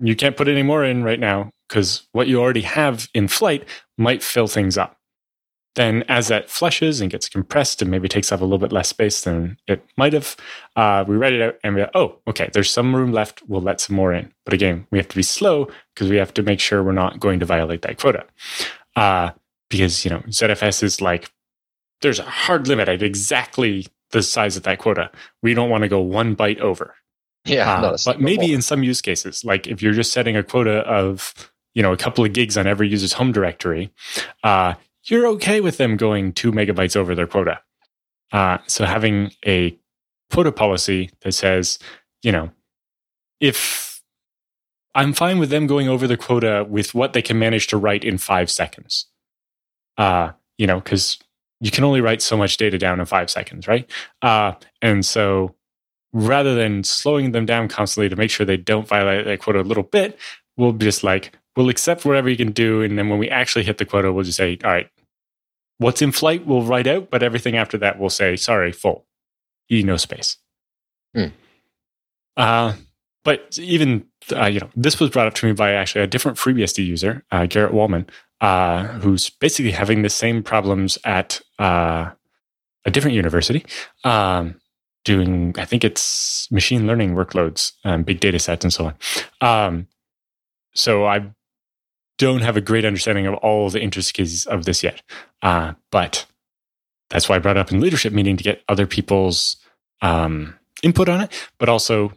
you 0.00 0.16
can't 0.16 0.36
put 0.36 0.48
any 0.48 0.62
more 0.62 0.84
in 0.84 1.04
right 1.04 1.20
now 1.20 1.50
because 1.68 2.06
what 2.12 2.28
you 2.28 2.40
already 2.40 2.62
have 2.62 3.08
in 3.14 3.28
flight 3.28 3.66
might 3.98 4.22
fill 4.22 4.46
things 4.46 4.78
up 4.78 4.96
then 5.76 6.02
as 6.08 6.28
that 6.28 6.50
flushes 6.50 7.00
and 7.00 7.10
gets 7.10 7.28
compressed 7.28 7.80
and 7.80 7.90
maybe 7.90 8.08
takes 8.08 8.32
up 8.32 8.40
a 8.40 8.44
little 8.44 8.58
bit 8.58 8.72
less 8.72 8.88
space 8.88 9.20
than 9.20 9.56
it 9.68 9.84
might 9.96 10.14
have, 10.14 10.34
uh, 10.74 11.04
we 11.06 11.16
write 11.16 11.34
it 11.34 11.42
out 11.42 11.56
and 11.62 11.74
we 11.74 11.82
go, 11.82 11.90
oh, 11.94 12.18
okay, 12.26 12.50
there's 12.52 12.70
some 12.70 12.96
room 12.96 13.12
left. 13.12 13.42
We'll 13.46 13.60
let 13.60 13.80
some 13.80 13.94
more 13.94 14.12
in. 14.12 14.32
But 14.44 14.54
again, 14.54 14.86
we 14.90 14.98
have 14.98 15.08
to 15.08 15.16
be 15.16 15.22
slow 15.22 15.68
because 15.94 16.10
we 16.10 16.16
have 16.16 16.34
to 16.34 16.42
make 16.42 16.60
sure 16.60 16.82
we're 16.82 16.92
not 16.92 17.20
going 17.20 17.40
to 17.40 17.46
violate 17.46 17.82
that 17.82 17.98
quota. 17.98 18.24
Uh, 18.96 19.30
because, 19.68 20.04
you 20.04 20.10
know, 20.10 20.20
ZFS 20.20 20.82
is 20.82 21.00
like, 21.00 21.30
there's 22.02 22.18
a 22.18 22.24
hard 22.24 22.68
limit 22.68 22.88
at 22.88 23.02
exactly 23.02 23.86
the 24.10 24.22
size 24.22 24.56
of 24.56 24.62
that 24.64 24.78
quota. 24.78 25.10
We 25.42 25.54
don't 25.54 25.70
want 25.70 25.82
to 25.82 25.88
go 25.88 26.00
one 26.00 26.36
byte 26.36 26.60
over. 26.60 26.94
Yeah. 27.44 27.76
Uh, 27.76 27.80
no, 27.80 27.96
but 28.04 28.20
maybe 28.20 28.52
in 28.52 28.62
some 28.62 28.82
use 28.82 29.00
cases, 29.00 29.44
like 29.44 29.66
if 29.66 29.80
you're 29.82 29.92
just 29.92 30.12
setting 30.12 30.36
a 30.36 30.42
quota 30.42 30.78
of, 30.80 31.32
you 31.74 31.82
know, 31.82 31.92
a 31.92 31.96
couple 31.96 32.24
of 32.24 32.32
gigs 32.32 32.56
on 32.56 32.66
every 32.66 32.88
user's 32.88 33.12
home 33.12 33.32
directory, 33.32 33.92
uh, 34.42 34.74
you're 35.04 35.26
okay 35.28 35.60
with 35.60 35.76
them 35.76 35.96
going 35.96 36.32
two 36.32 36.50
megabytes 36.50 36.96
over 36.96 37.14
their 37.14 37.26
quota. 37.26 37.60
Uh, 38.32 38.58
so 38.66 38.84
having 38.84 39.30
a 39.46 39.78
quota 40.32 40.50
policy 40.50 41.10
that 41.20 41.32
says, 41.32 41.78
you 42.22 42.32
know, 42.32 42.50
if 43.40 44.02
I'm 44.94 45.12
fine 45.12 45.38
with 45.38 45.50
them 45.50 45.66
going 45.66 45.88
over 45.88 46.06
the 46.06 46.16
quota 46.16 46.66
with 46.68 46.94
what 46.94 47.12
they 47.12 47.22
can 47.22 47.38
manage 47.38 47.68
to 47.68 47.76
write 47.76 48.02
in 48.02 48.18
five 48.18 48.50
seconds, 48.50 49.06
uh, 49.98 50.32
you 50.58 50.66
know, 50.66 50.80
because 50.80 51.18
you 51.60 51.70
can 51.70 51.84
only 51.84 52.00
write 52.00 52.22
so 52.22 52.36
much 52.36 52.56
data 52.56 52.78
down 52.78 53.00
in 53.00 53.06
five 53.06 53.30
seconds, 53.30 53.66
right? 53.66 53.90
Uh, 54.22 54.52
and 54.82 55.04
so 55.04 55.54
rather 56.12 56.54
than 56.54 56.84
slowing 56.84 57.32
them 57.32 57.46
down 57.46 57.68
constantly 57.68 58.08
to 58.08 58.16
make 58.16 58.30
sure 58.30 58.46
they 58.46 58.56
don't 58.56 58.88
violate 58.88 59.24
that 59.26 59.40
quota 59.40 59.60
a 59.60 59.62
little 59.62 59.82
bit, 59.82 60.18
we'll 60.56 60.72
just 60.72 61.02
like, 61.04 61.32
we'll 61.56 61.68
accept 61.68 62.04
whatever 62.04 62.28
you 62.28 62.36
can 62.36 62.52
do. 62.52 62.82
And 62.82 62.98
then 62.98 63.08
when 63.08 63.18
we 63.18 63.28
actually 63.28 63.64
hit 63.64 63.78
the 63.78 63.84
quota, 63.84 64.12
we'll 64.12 64.24
just 64.24 64.36
say, 64.36 64.58
all 64.64 64.70
right, 64.70 64.90
What's 65.78 66.00
in 66.00 66.12
flight 66.12 66.46
we'll 66.46 66.62
write 66.62 66.86
out, 66.86 67.10
but 67.10 67.22
everything 67.22 67.56
after 67.56 67.76
that 67.78 67.98
we'll 67.98 68.10
say, 68.10 68.36
sorry, 68.36 68.72
full. 68.72 69.06
E 69.70 69.82
no 69.82 69.96
space. 69.96 70.38
Hmm. 71.14 71.26
Uh, 72.36 72.74
but 73.24 73.58
even, 73.60 74.06
uh, 74.34 74.46
you 74.46 74.60
know, 74.60 74.70
this 74.76 75.00
was 75.00 75.10
brought 75.10 75.26
up 75.26 75.34
to 75.34 75.46
me 75.46 75.52
by 75.52 75.72
actually 75.72 76.02
a 76.02 76.06
different 76.06 76.38
FreeBSD 76.38 76.86
user, 76.86 77.24
uh, 77.30 77.46
Garrett 77.46 77.74
Wollman, 77.74 78.06
uh, 78.40 78.84
who's 79.00 79.30
basically 79.30 79.72
having 79.72 80.02
the 80.02 80.10
same 80.10 80.42
problems 80.42 80.98
at 81.04 81.40
uh, 81.58 82.10
a 82.84 82.90
different 82.90 83.14
university. 83.14 83.64
Um, 84.04 84.60
doing, 85.04 85.54
I 85.56 85.64
think 85.64 85.84
it's 85.84 86.50
machine 86.50 86.86
learning 86.86 87.14
workloads, 87.14 87.72
um, 87.84 88.02
big 88.02 88.20
data 88.20 88.38
sets, 88.38 88.64
and 88.64 88.72
so 88.72 88.92
on. 89.40 89.66
Um, 89.66 89.86
so 90.74 91.06
I 91.06 91.30
don't 92.18 92.42
have 92.42 92.56
a 92.56 92.60
great 92.60 92.84
understanding 92.84 93.26
of 93.26 93.34
all 93.34 93.70
the 93.70 93.80
intricacies 93.80 94.46
of 94.46 94.64
this 94.64 94.82
yet. 94.82 95.02
Uh, 95.42 95.74
but 95.90 96.26
that's 97.10 97.28
why 97.28 97.36
I 97.36 97.38
brought 97.38 97.56
up 97.56 97.70
in 97.70 97.80
leadership 97.80 98.12
meeting 98.12 98.36
to 98.36 98.44
get 98.44 98.62
other 98.68 98.86
people's 98.86 99.56
um, 100.02 100.58
input 100.82 101.08
on 101.08 101.20
it. 101.20 101.50
But 101.58 101.68
also, 101.68 102.12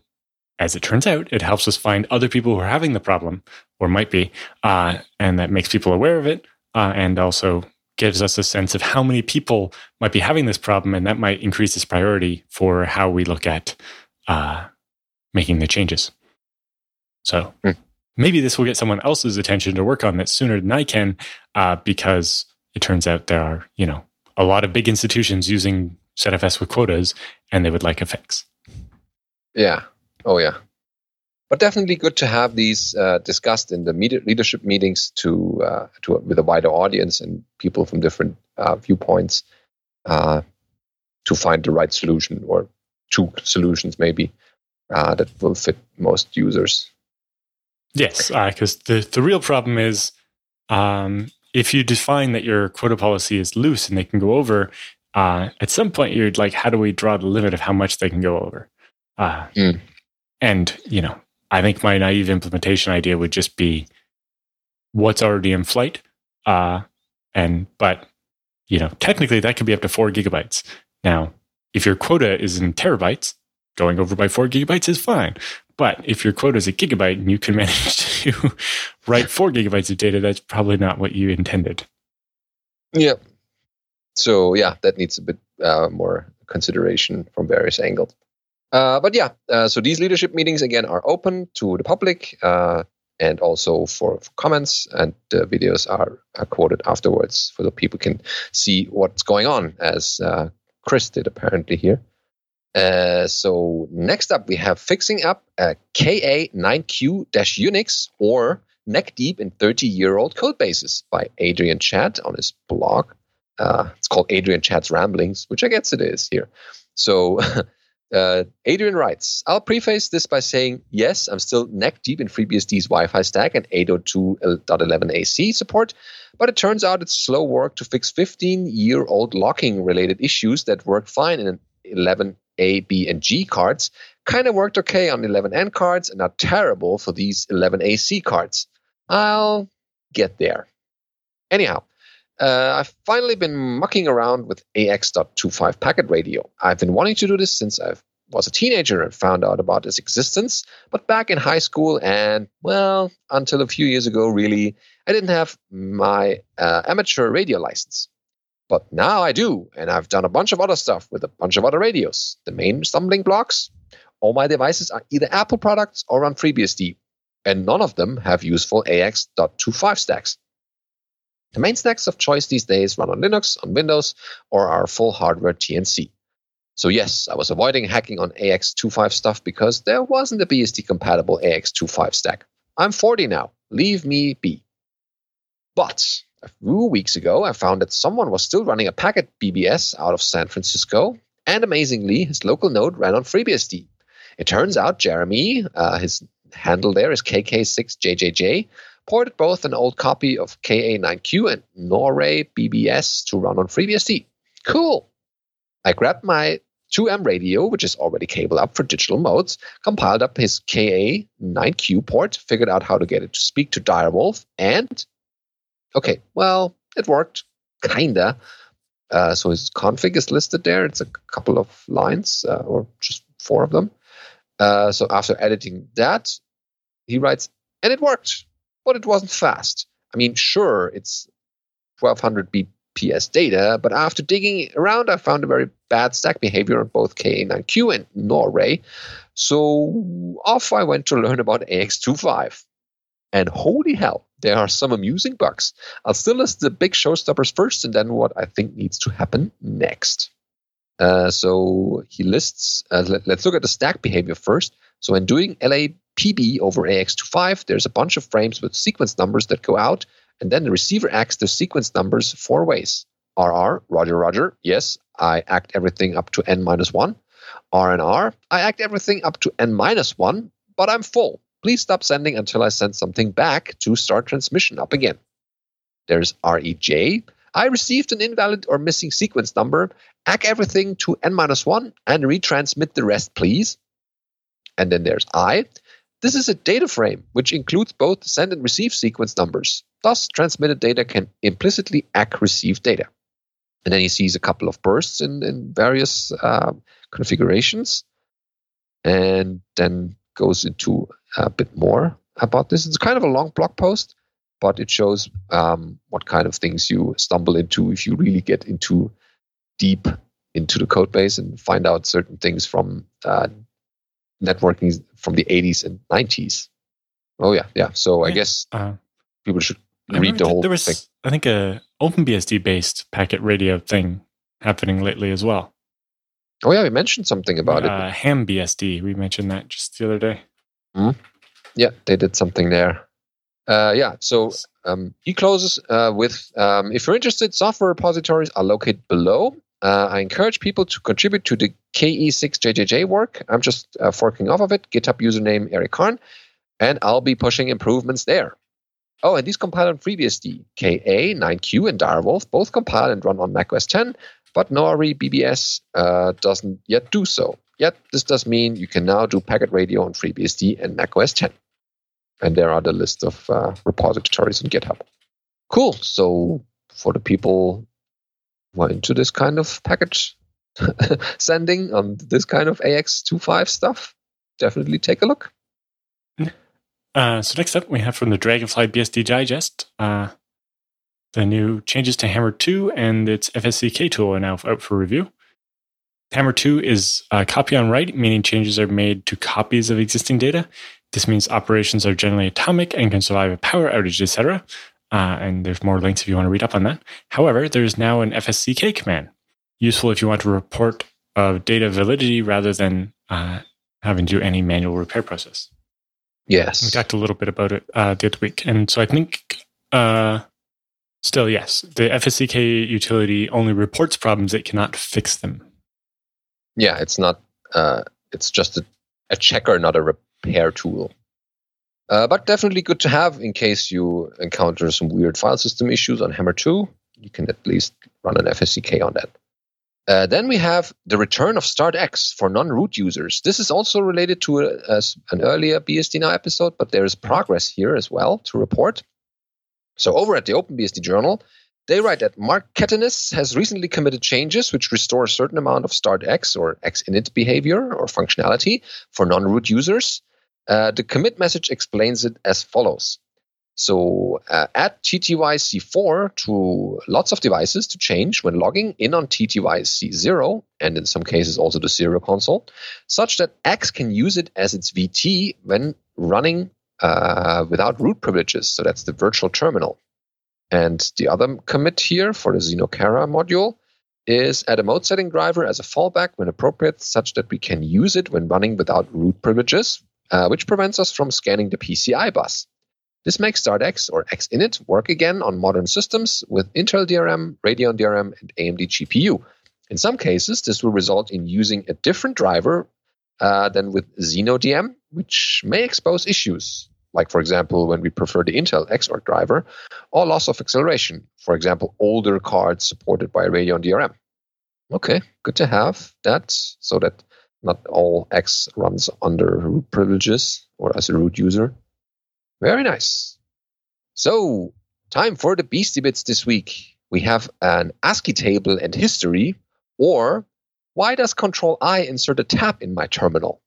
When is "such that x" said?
463.07-463.89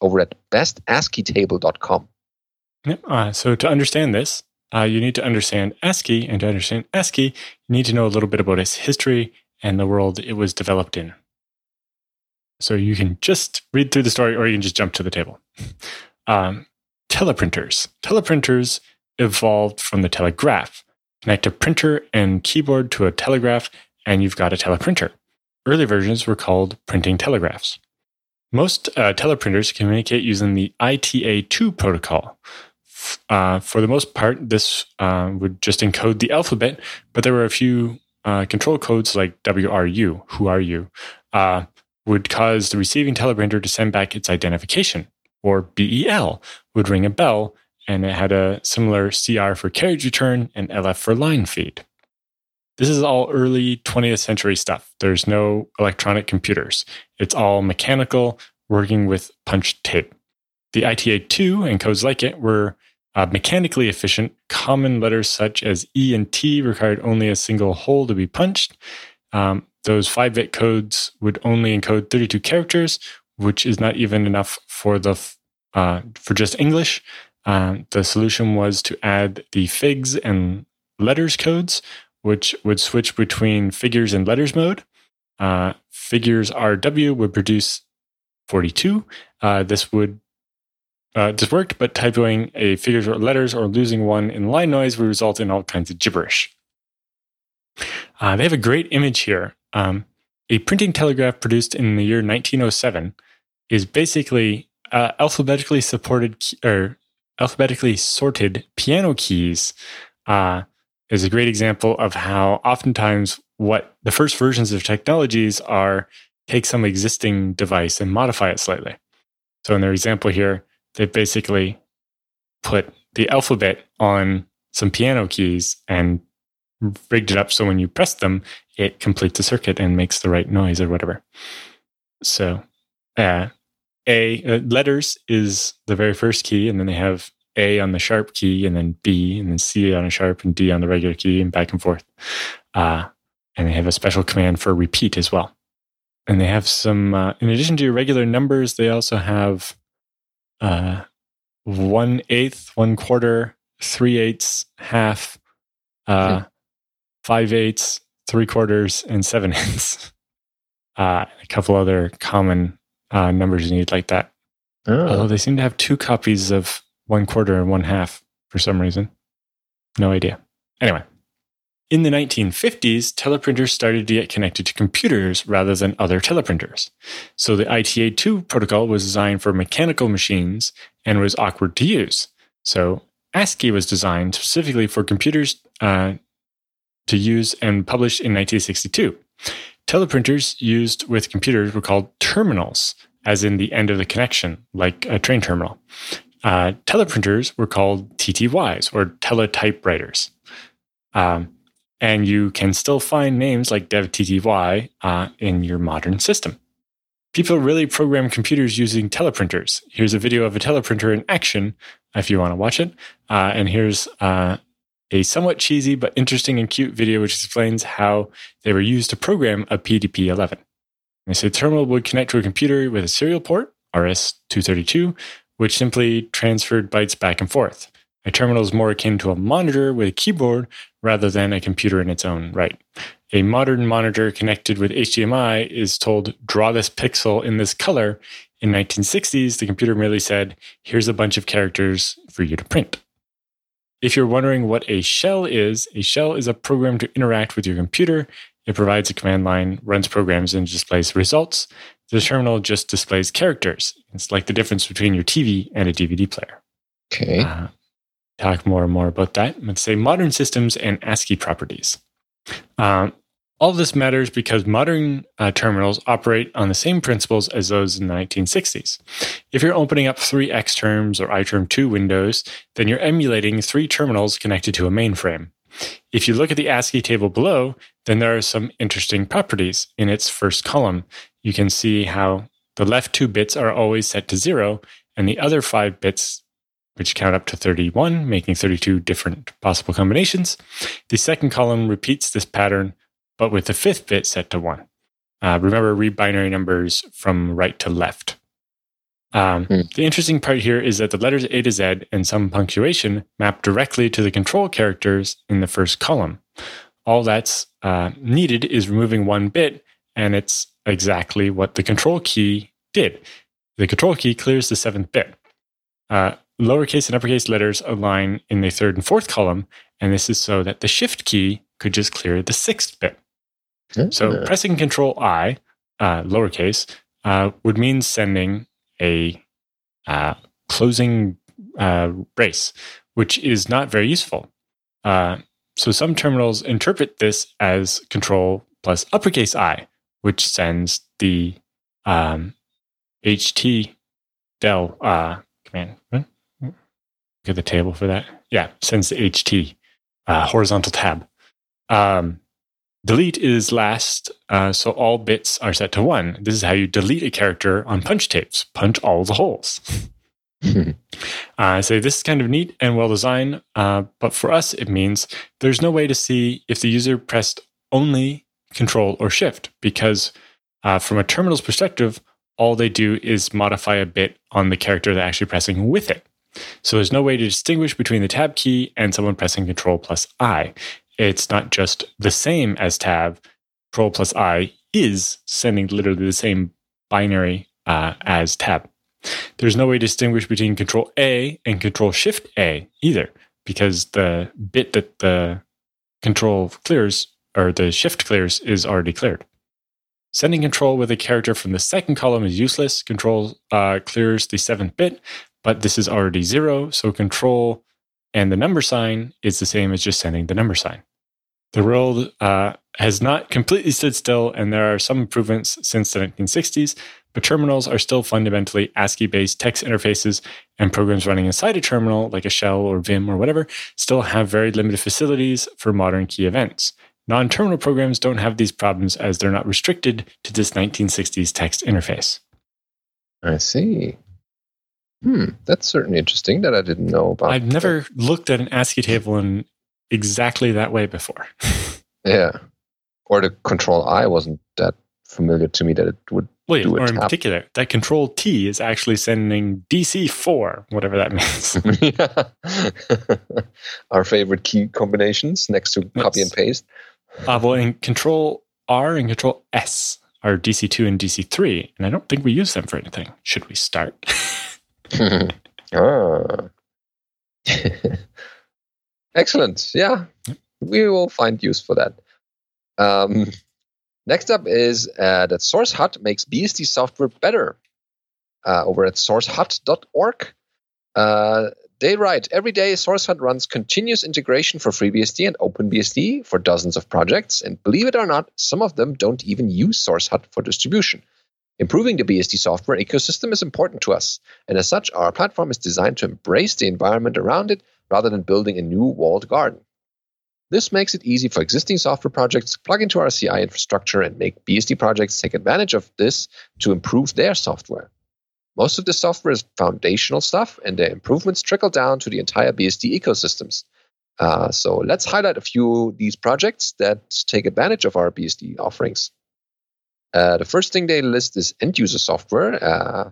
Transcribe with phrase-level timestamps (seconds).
[0.00, 2.08] Over at bestasciitable.com.
[2.84, 3.00] Yep.
[3.08, 4.42] Uh, so, to understand this,
[4.74, 7.32] uh, you need to understand ASCII, and to understand ASCII, you
[7.68, 10.96] need to know a little bit about its history and the world it was developed
[10.96, 11.14] in.
[12.60, 15.10] So, you can just read through the story, or you can just jump to the
[15.10, 15.40] table.
[16.26, 16.66] Um,
[17.08, 17.88] teleprinters.
[18.02, 18.80] Teleprinters
[19.18, 20.84] evolved from the telegraph.
[21.22, 23.70] Connect a printer and keyboard to a telegraph,
[24.04, 25.12] and you've got a teleprinter.
[25.66, 27.78] Early versions were called printing telegraphs.
[28.52, 32.38] Most uh, teleprinters communicate using the ITA2 protocol.
[33.28, 36.80] Uh, for the most part, this uh, would just encode the alphabet,
[37.12, 40.88] but there were a few uh, control codes like WRU, who are you,
[41.32, 41.64] uh,
[42.06, 45.08] would cause the receiving teleprinter to send back its identification
[45.46, 46.42] or BEL
[46.74, 47.54] would ring a bell,
[47.86, 51.84] and it had a similar CR for carriage return and LF for line feed.
[52.78, 54.92] this is all early 20th century stuff.
[55.00, 56.84] There's no electronic computers.
[57.18, 58.38] It's all mechanical,
[58.68, 60.14] working with punched tape.
[60.72, 62.76] The ITA2 and codes like it were
[63.14, 64.34] uh, mechanically efficient.
[64.50, 68.76] Common letters such as E and T required only a single hole to be punched.
[69.32, 72.98] Um, those 5 bit codes would only encode 32 characters,
[73.36, 75.18] which is not even enough for the
[75.74, 77.02] uh, for just English.
[77.44, 80.66] Uh, the solution was to add the figs and
[80.98, 81.80] letters codes,
[82.22, 84.82] which would switch between figures and letters mode.
[85.38, 87.82] Uh, figures RW would produce
[88.48, 89.04] 42.
[89.40, 90.20] Uh, this would
[91.14, 94.98] uh, this worked, but typoing a figures or letters or losing one in line noise
[94.98, 96.55] would result in all kinds of gibberish.
[98.20, 99.54] Uh, they have a great image here.
[99.72, 100.04] Um,
[100.48, 103.14] a printing telegraph produced in the year 1907
[103.68, 106.98] is basically uh, alphabetically supported or
[107.40, 109.74] alphabetically sorted piano keys.
[110.26, 110.62] Uh,
[111.10, 116.08] is a great example of how oftentimes what the first versions of technologies are
[116.46, 118.96] take some existing device and modify it slightly.
[119.64, 121.78] So in their example here, they basically
[122.62, 126.20] put the alphabet on some piano keys and
[127.10, 128.42] rigged it up so when you press them,
[128.76, 131.22] it completes the circuit and makes the right noise or whatever.
[132.22, 132.62] So,
[133.16, 133.48] uh,
[134.06, 137.98] A, uh, letters is the very first key, and then they have A on the
[137.98, 140.88] sharp key, and then B, and then C on a sharp, and D on the
[140.88, 142.04] regular key, and back and forth.
[142.74, 143.06] Uh,
[143.56, 145.56] and they have a special command for repeat as well.
[146.26, 149.76] And they have some, uh, in addition to your regular numbers, they also have
[150.60, 151.02] uh,
[151.64, 155.38] one eighth, one quarter, three eighths, half,
[156.06, 156.46] uh, hmm.
[157.26, 160.12] Five eighths, three quarters, and seven eighths.
[160.98, 162.78] Uh, a couple other common
[163.10, 164.32] uh, numbers you need like that.
[164.86, 165.08] Oh.
[165.08, 168.80] Although they seem to have two copies of one quarter and one half for some
[168.80, 169.10] reason.
[169.98, 170.40] No idea.
[170.80, 171.02] Anyway,
[171.90, 176.88] in the 1950s, teleprinters started to get connected to computers rather than other teleprinters.
[177.36, 180.72] So the ITA2 protocol was designed for mechanical machines
[181.04, 182.28] and was awkward to use.
[182.64, 183.02] So
[183.34, 186.14] ASCII was designed specifically for computers uh,
[187.06, 189.16] to use and published in 1962.
[189.86, 195.06] Teleprinters used with computers were called terminals, as in the end of the connection, like
[195.06, 195.78] a train terminal.
[196.42, 200.30] Uh, teleprinters were called TTYs or teletypewriters.
[201.14, 201.52] Um,
[202.00, 206.58] and you can still find names like DevTTY uh, in your modern system.
[207.32, 209.82] People really program computers using teleprinters.
[209.90, 211.74] Here's a video of a teleprinter in action
[212.14, 212.94] if you want to watch it.
[213.28, 214.56] Uh, and here's uh,
[215.10, 218.30] a somewhat cheesy but interesting and cute video which explains how
[218.64, 220.58] they were used to program a PDP 11.
[221.26, 225.16] They say terminal would connect to a computer with a serial port, RS232,
[225.56, 227.90] which simply transferred bytes back and forth.
[228.24, 230.66] A terminal is more akin to a monitor with a keyboard
[231.02, 232.80] rather than a computer in its own right.
[233.32, 238.20] A modern monitor connected with HDMI is told, draw this pixel in this color.
[238.60, 243.00] In 1960s, the computer merely said, here's a bunch of characters for you to print.
[244.02, 247.66] If you're wondering what a shell is, a shell is a program to interact with
[247.66, 248.26] your computer.
[248.66, 251.68] It provides a command line, runs programs, and displays results.
[252.10, 253.94] The terminal just displays characters.
[254.12, 256.62] It's like the difference between your TV and a DVD player.
[257.12, 257.40] Okay.
[257.40, 257.68] Uh,
[258.38, 259.64] talk more and more about that.
[259.64, 261.98] Let's say modern systems and ASCII properties.
[262.78, 263.12] Um,
[263.58, 268.06] all this matters because modern uh, terminals operate on the same principles as those in
[268.06, 268.98] the 1960s.
[269.52, 274.74] If you're opening up three Xterms or iTerm2 windows, then you're emulating three terminals connected
[274.74, 275.50] to a mainframe.
[276.12, 279.88] If you look at the ASCII table below, then there are some interesting properties.
[279.98, 281.04] In its first column,
[281.42, 284.80] you can see how the left two bits are always set to zero,
[285.16, 286.42] and the other five bits
[286.94, 290.56] which count up to 31, making 32 different possible combinations.
[291.10, 292.94] The second column repeats this pattern,
[293.38, 294.86] but with the fifth bit set to 1.
[295.42, 298.36] Uh, remember, read binary numbers from right to left.
[299.32, 299.92] Um, mm.
[299.94, 303.62] The interesting part here is that the letters A to Z and some punctuation map
[303.62, 306.40] directly to the control characters in the first column.
[307.04, 312.72] All that's uh, needed is removing one bit, and it's exactly what the control key
[312.92, 313.20] did.
[313.76, 315.34] The control key clears the seventh bit.
[316.08, 319.66] Uh, lowercase and uppercase letters align in the third and fourth column,
[320.00, 323.18] and this is so that the shift key could just clear the sixth bit.
[323.92, 324.10] Mm-hmm.
[324.10, 325.58] So pressing Control I,
[326.00, 326.90] uh, lowercase,
[327.24, 328.66] uh, would mean sending
[329.00, 329.42] a
[330.06, 330.34] uh,
[330.68, 331.36] closing
[331.78, 332.72] uh, brace,
[333.14, 334.50] which is not very useful.
[335.04, 335.38] Uh,
[335.76, 339.88] so some terminals interpret this as Control plus uppercase I,
[340.22, 341.54] which sends the
[342.04, 342.54] um,
[343.24, 343.94] HT
[344.60, 345.96] del uh, command.
[347.44, 348.24] Get the table for that.
[348.50, 349.76] Yeah, sends the HT
[350.26, 351.28] uh, horizontal tab.
[351.88, 352.40] Um,
[353.06, 356.36] delete is last, uh, so all bits are set to one.
[356.40, 358.64] This is how you delete a character on punch tapes.
[358.74, 359.80] Punch all the holes.
[360.64, 360.94] I
[361.58, 364.88] uh, say this is kind of neat and well designed, uh, but for us, it
[364.88, 365.28] means
[365.60, 367.60] there's no way to see if the user pressed
[367.92, 368.44] only
[368.74, 370.32] Control or Shift because,
[370.82, 372.20] uh, from a terminal's perspective,
[372.58, 376.26] all they do is modify a bit on the character they're actually pressing with it.
[376.82, 380.26] So there's no way to distinguish between the tab key and someone pressing Control plus
[380.40, 380.74] I.
[381.18, 383.40] It's not just the same as tab.
[383.92, 386.72] Control plus I is sending literally the same
[387.08, 388.88] binary uh, as tab.
[389.58, 393.30] There's no way to distinguish between Control A and Control Shift A either,
[393.64, 395.62] because the bit that the
[396.22, 399.44] Control clears or the Shift clears is already cleared.
[400.32, 403.02] Sending control with a character from the second column is useless.
[403.02, 405.18] Control uh, clears the seventh bit,
[405.64, 407.82] but this is already zero, so control
[408.34, 411.02] and the number sign is the same as just sending the number sign.
[411.72, 416.20] The world uh, has not completely stood still, and there are some improvements since the
[416.20, 416.96] 1960s,
[417.34, 420.40] but terminals are still fundamentally ASCII based text interfaces,
[420.78, 423.66] and programs running inside a terminal, like a shell or Vim or whatever,
[423.96, 426.94] still have very limited facilities for modern key events.
[427.28, 431.84] Non terminal programs don't have these problems as they're not restricted to this 1960s text
[431.84, 432.40] interface.
[433.42, 434.16] I see.
[435.22, 437.50] Hmm, that's certainly interesting that I didn't know about.
[437.50, 439.64] I've never looked at an ASCII table in
[440.10, 441.46] exactly that way before.
[442.24, 442.52] yeah.
[443.26, 444.94] Or the control I wasn't that
[445.26, 448.80] familiar to me that it would well, yeah, or in particular, that control T is
[448.80, 451.76] actually sending DC4, whatever that means.
[454.10, 456.84] Our favorite key combinations next to That's, copy and paste.
[457.46, 462.28] Uh, well, in Control R and Control S are DC2 and DC3, and I don't
[462.28, 463.32] think we use them for anything.
[463.44, 464.14] Should we start?
[465.94, 466.68] ah.
[469.34, 469.90] Excellent.
[469.94, 470.24] Yeah,
[470.80, 472.14] we will find use for that.
[472.98, 473.50] Um,
[474.26, 477.76] next up is uh, that SourceHut makes BSD software better.
[478.64, 480.52] Uh, over at sourcehut.org,
[481.14, 486.96] uh, they write every day SourceHut runs continuous integration for FreeBSD and OpenBSD for dozens
[486.96, 490.62] of projects, and believe it or not, some of them don't even use SourceHut for
[490.62, 491.22] distribution.
[491.78, 495.76] Improving the BSD software ecosystem is important to us, and as such, our platform is
[495.76, 499.80] designed to embrace the environment around it rather than building a new walled garden.
[500.70, 504.38] This makes it easy for existing software projects to plug into our CI infrastructure and
[504.38, 506.48] make BSD projects take advantage of this
[506.80, 508.10] to improve their software.
[508.76, 512.72] Most of the software is foundational stuff, and the improvements trickle down to the entire
[512.72, 513.84] BSD ecosystems.
[514.38, 518.78] Uh, so let's highlight a few of these projects that take advantage of our BSD
[518.78, 519.30] offerings.
[520.34, 523.30] Uh, the first thing they list is end user software, uh,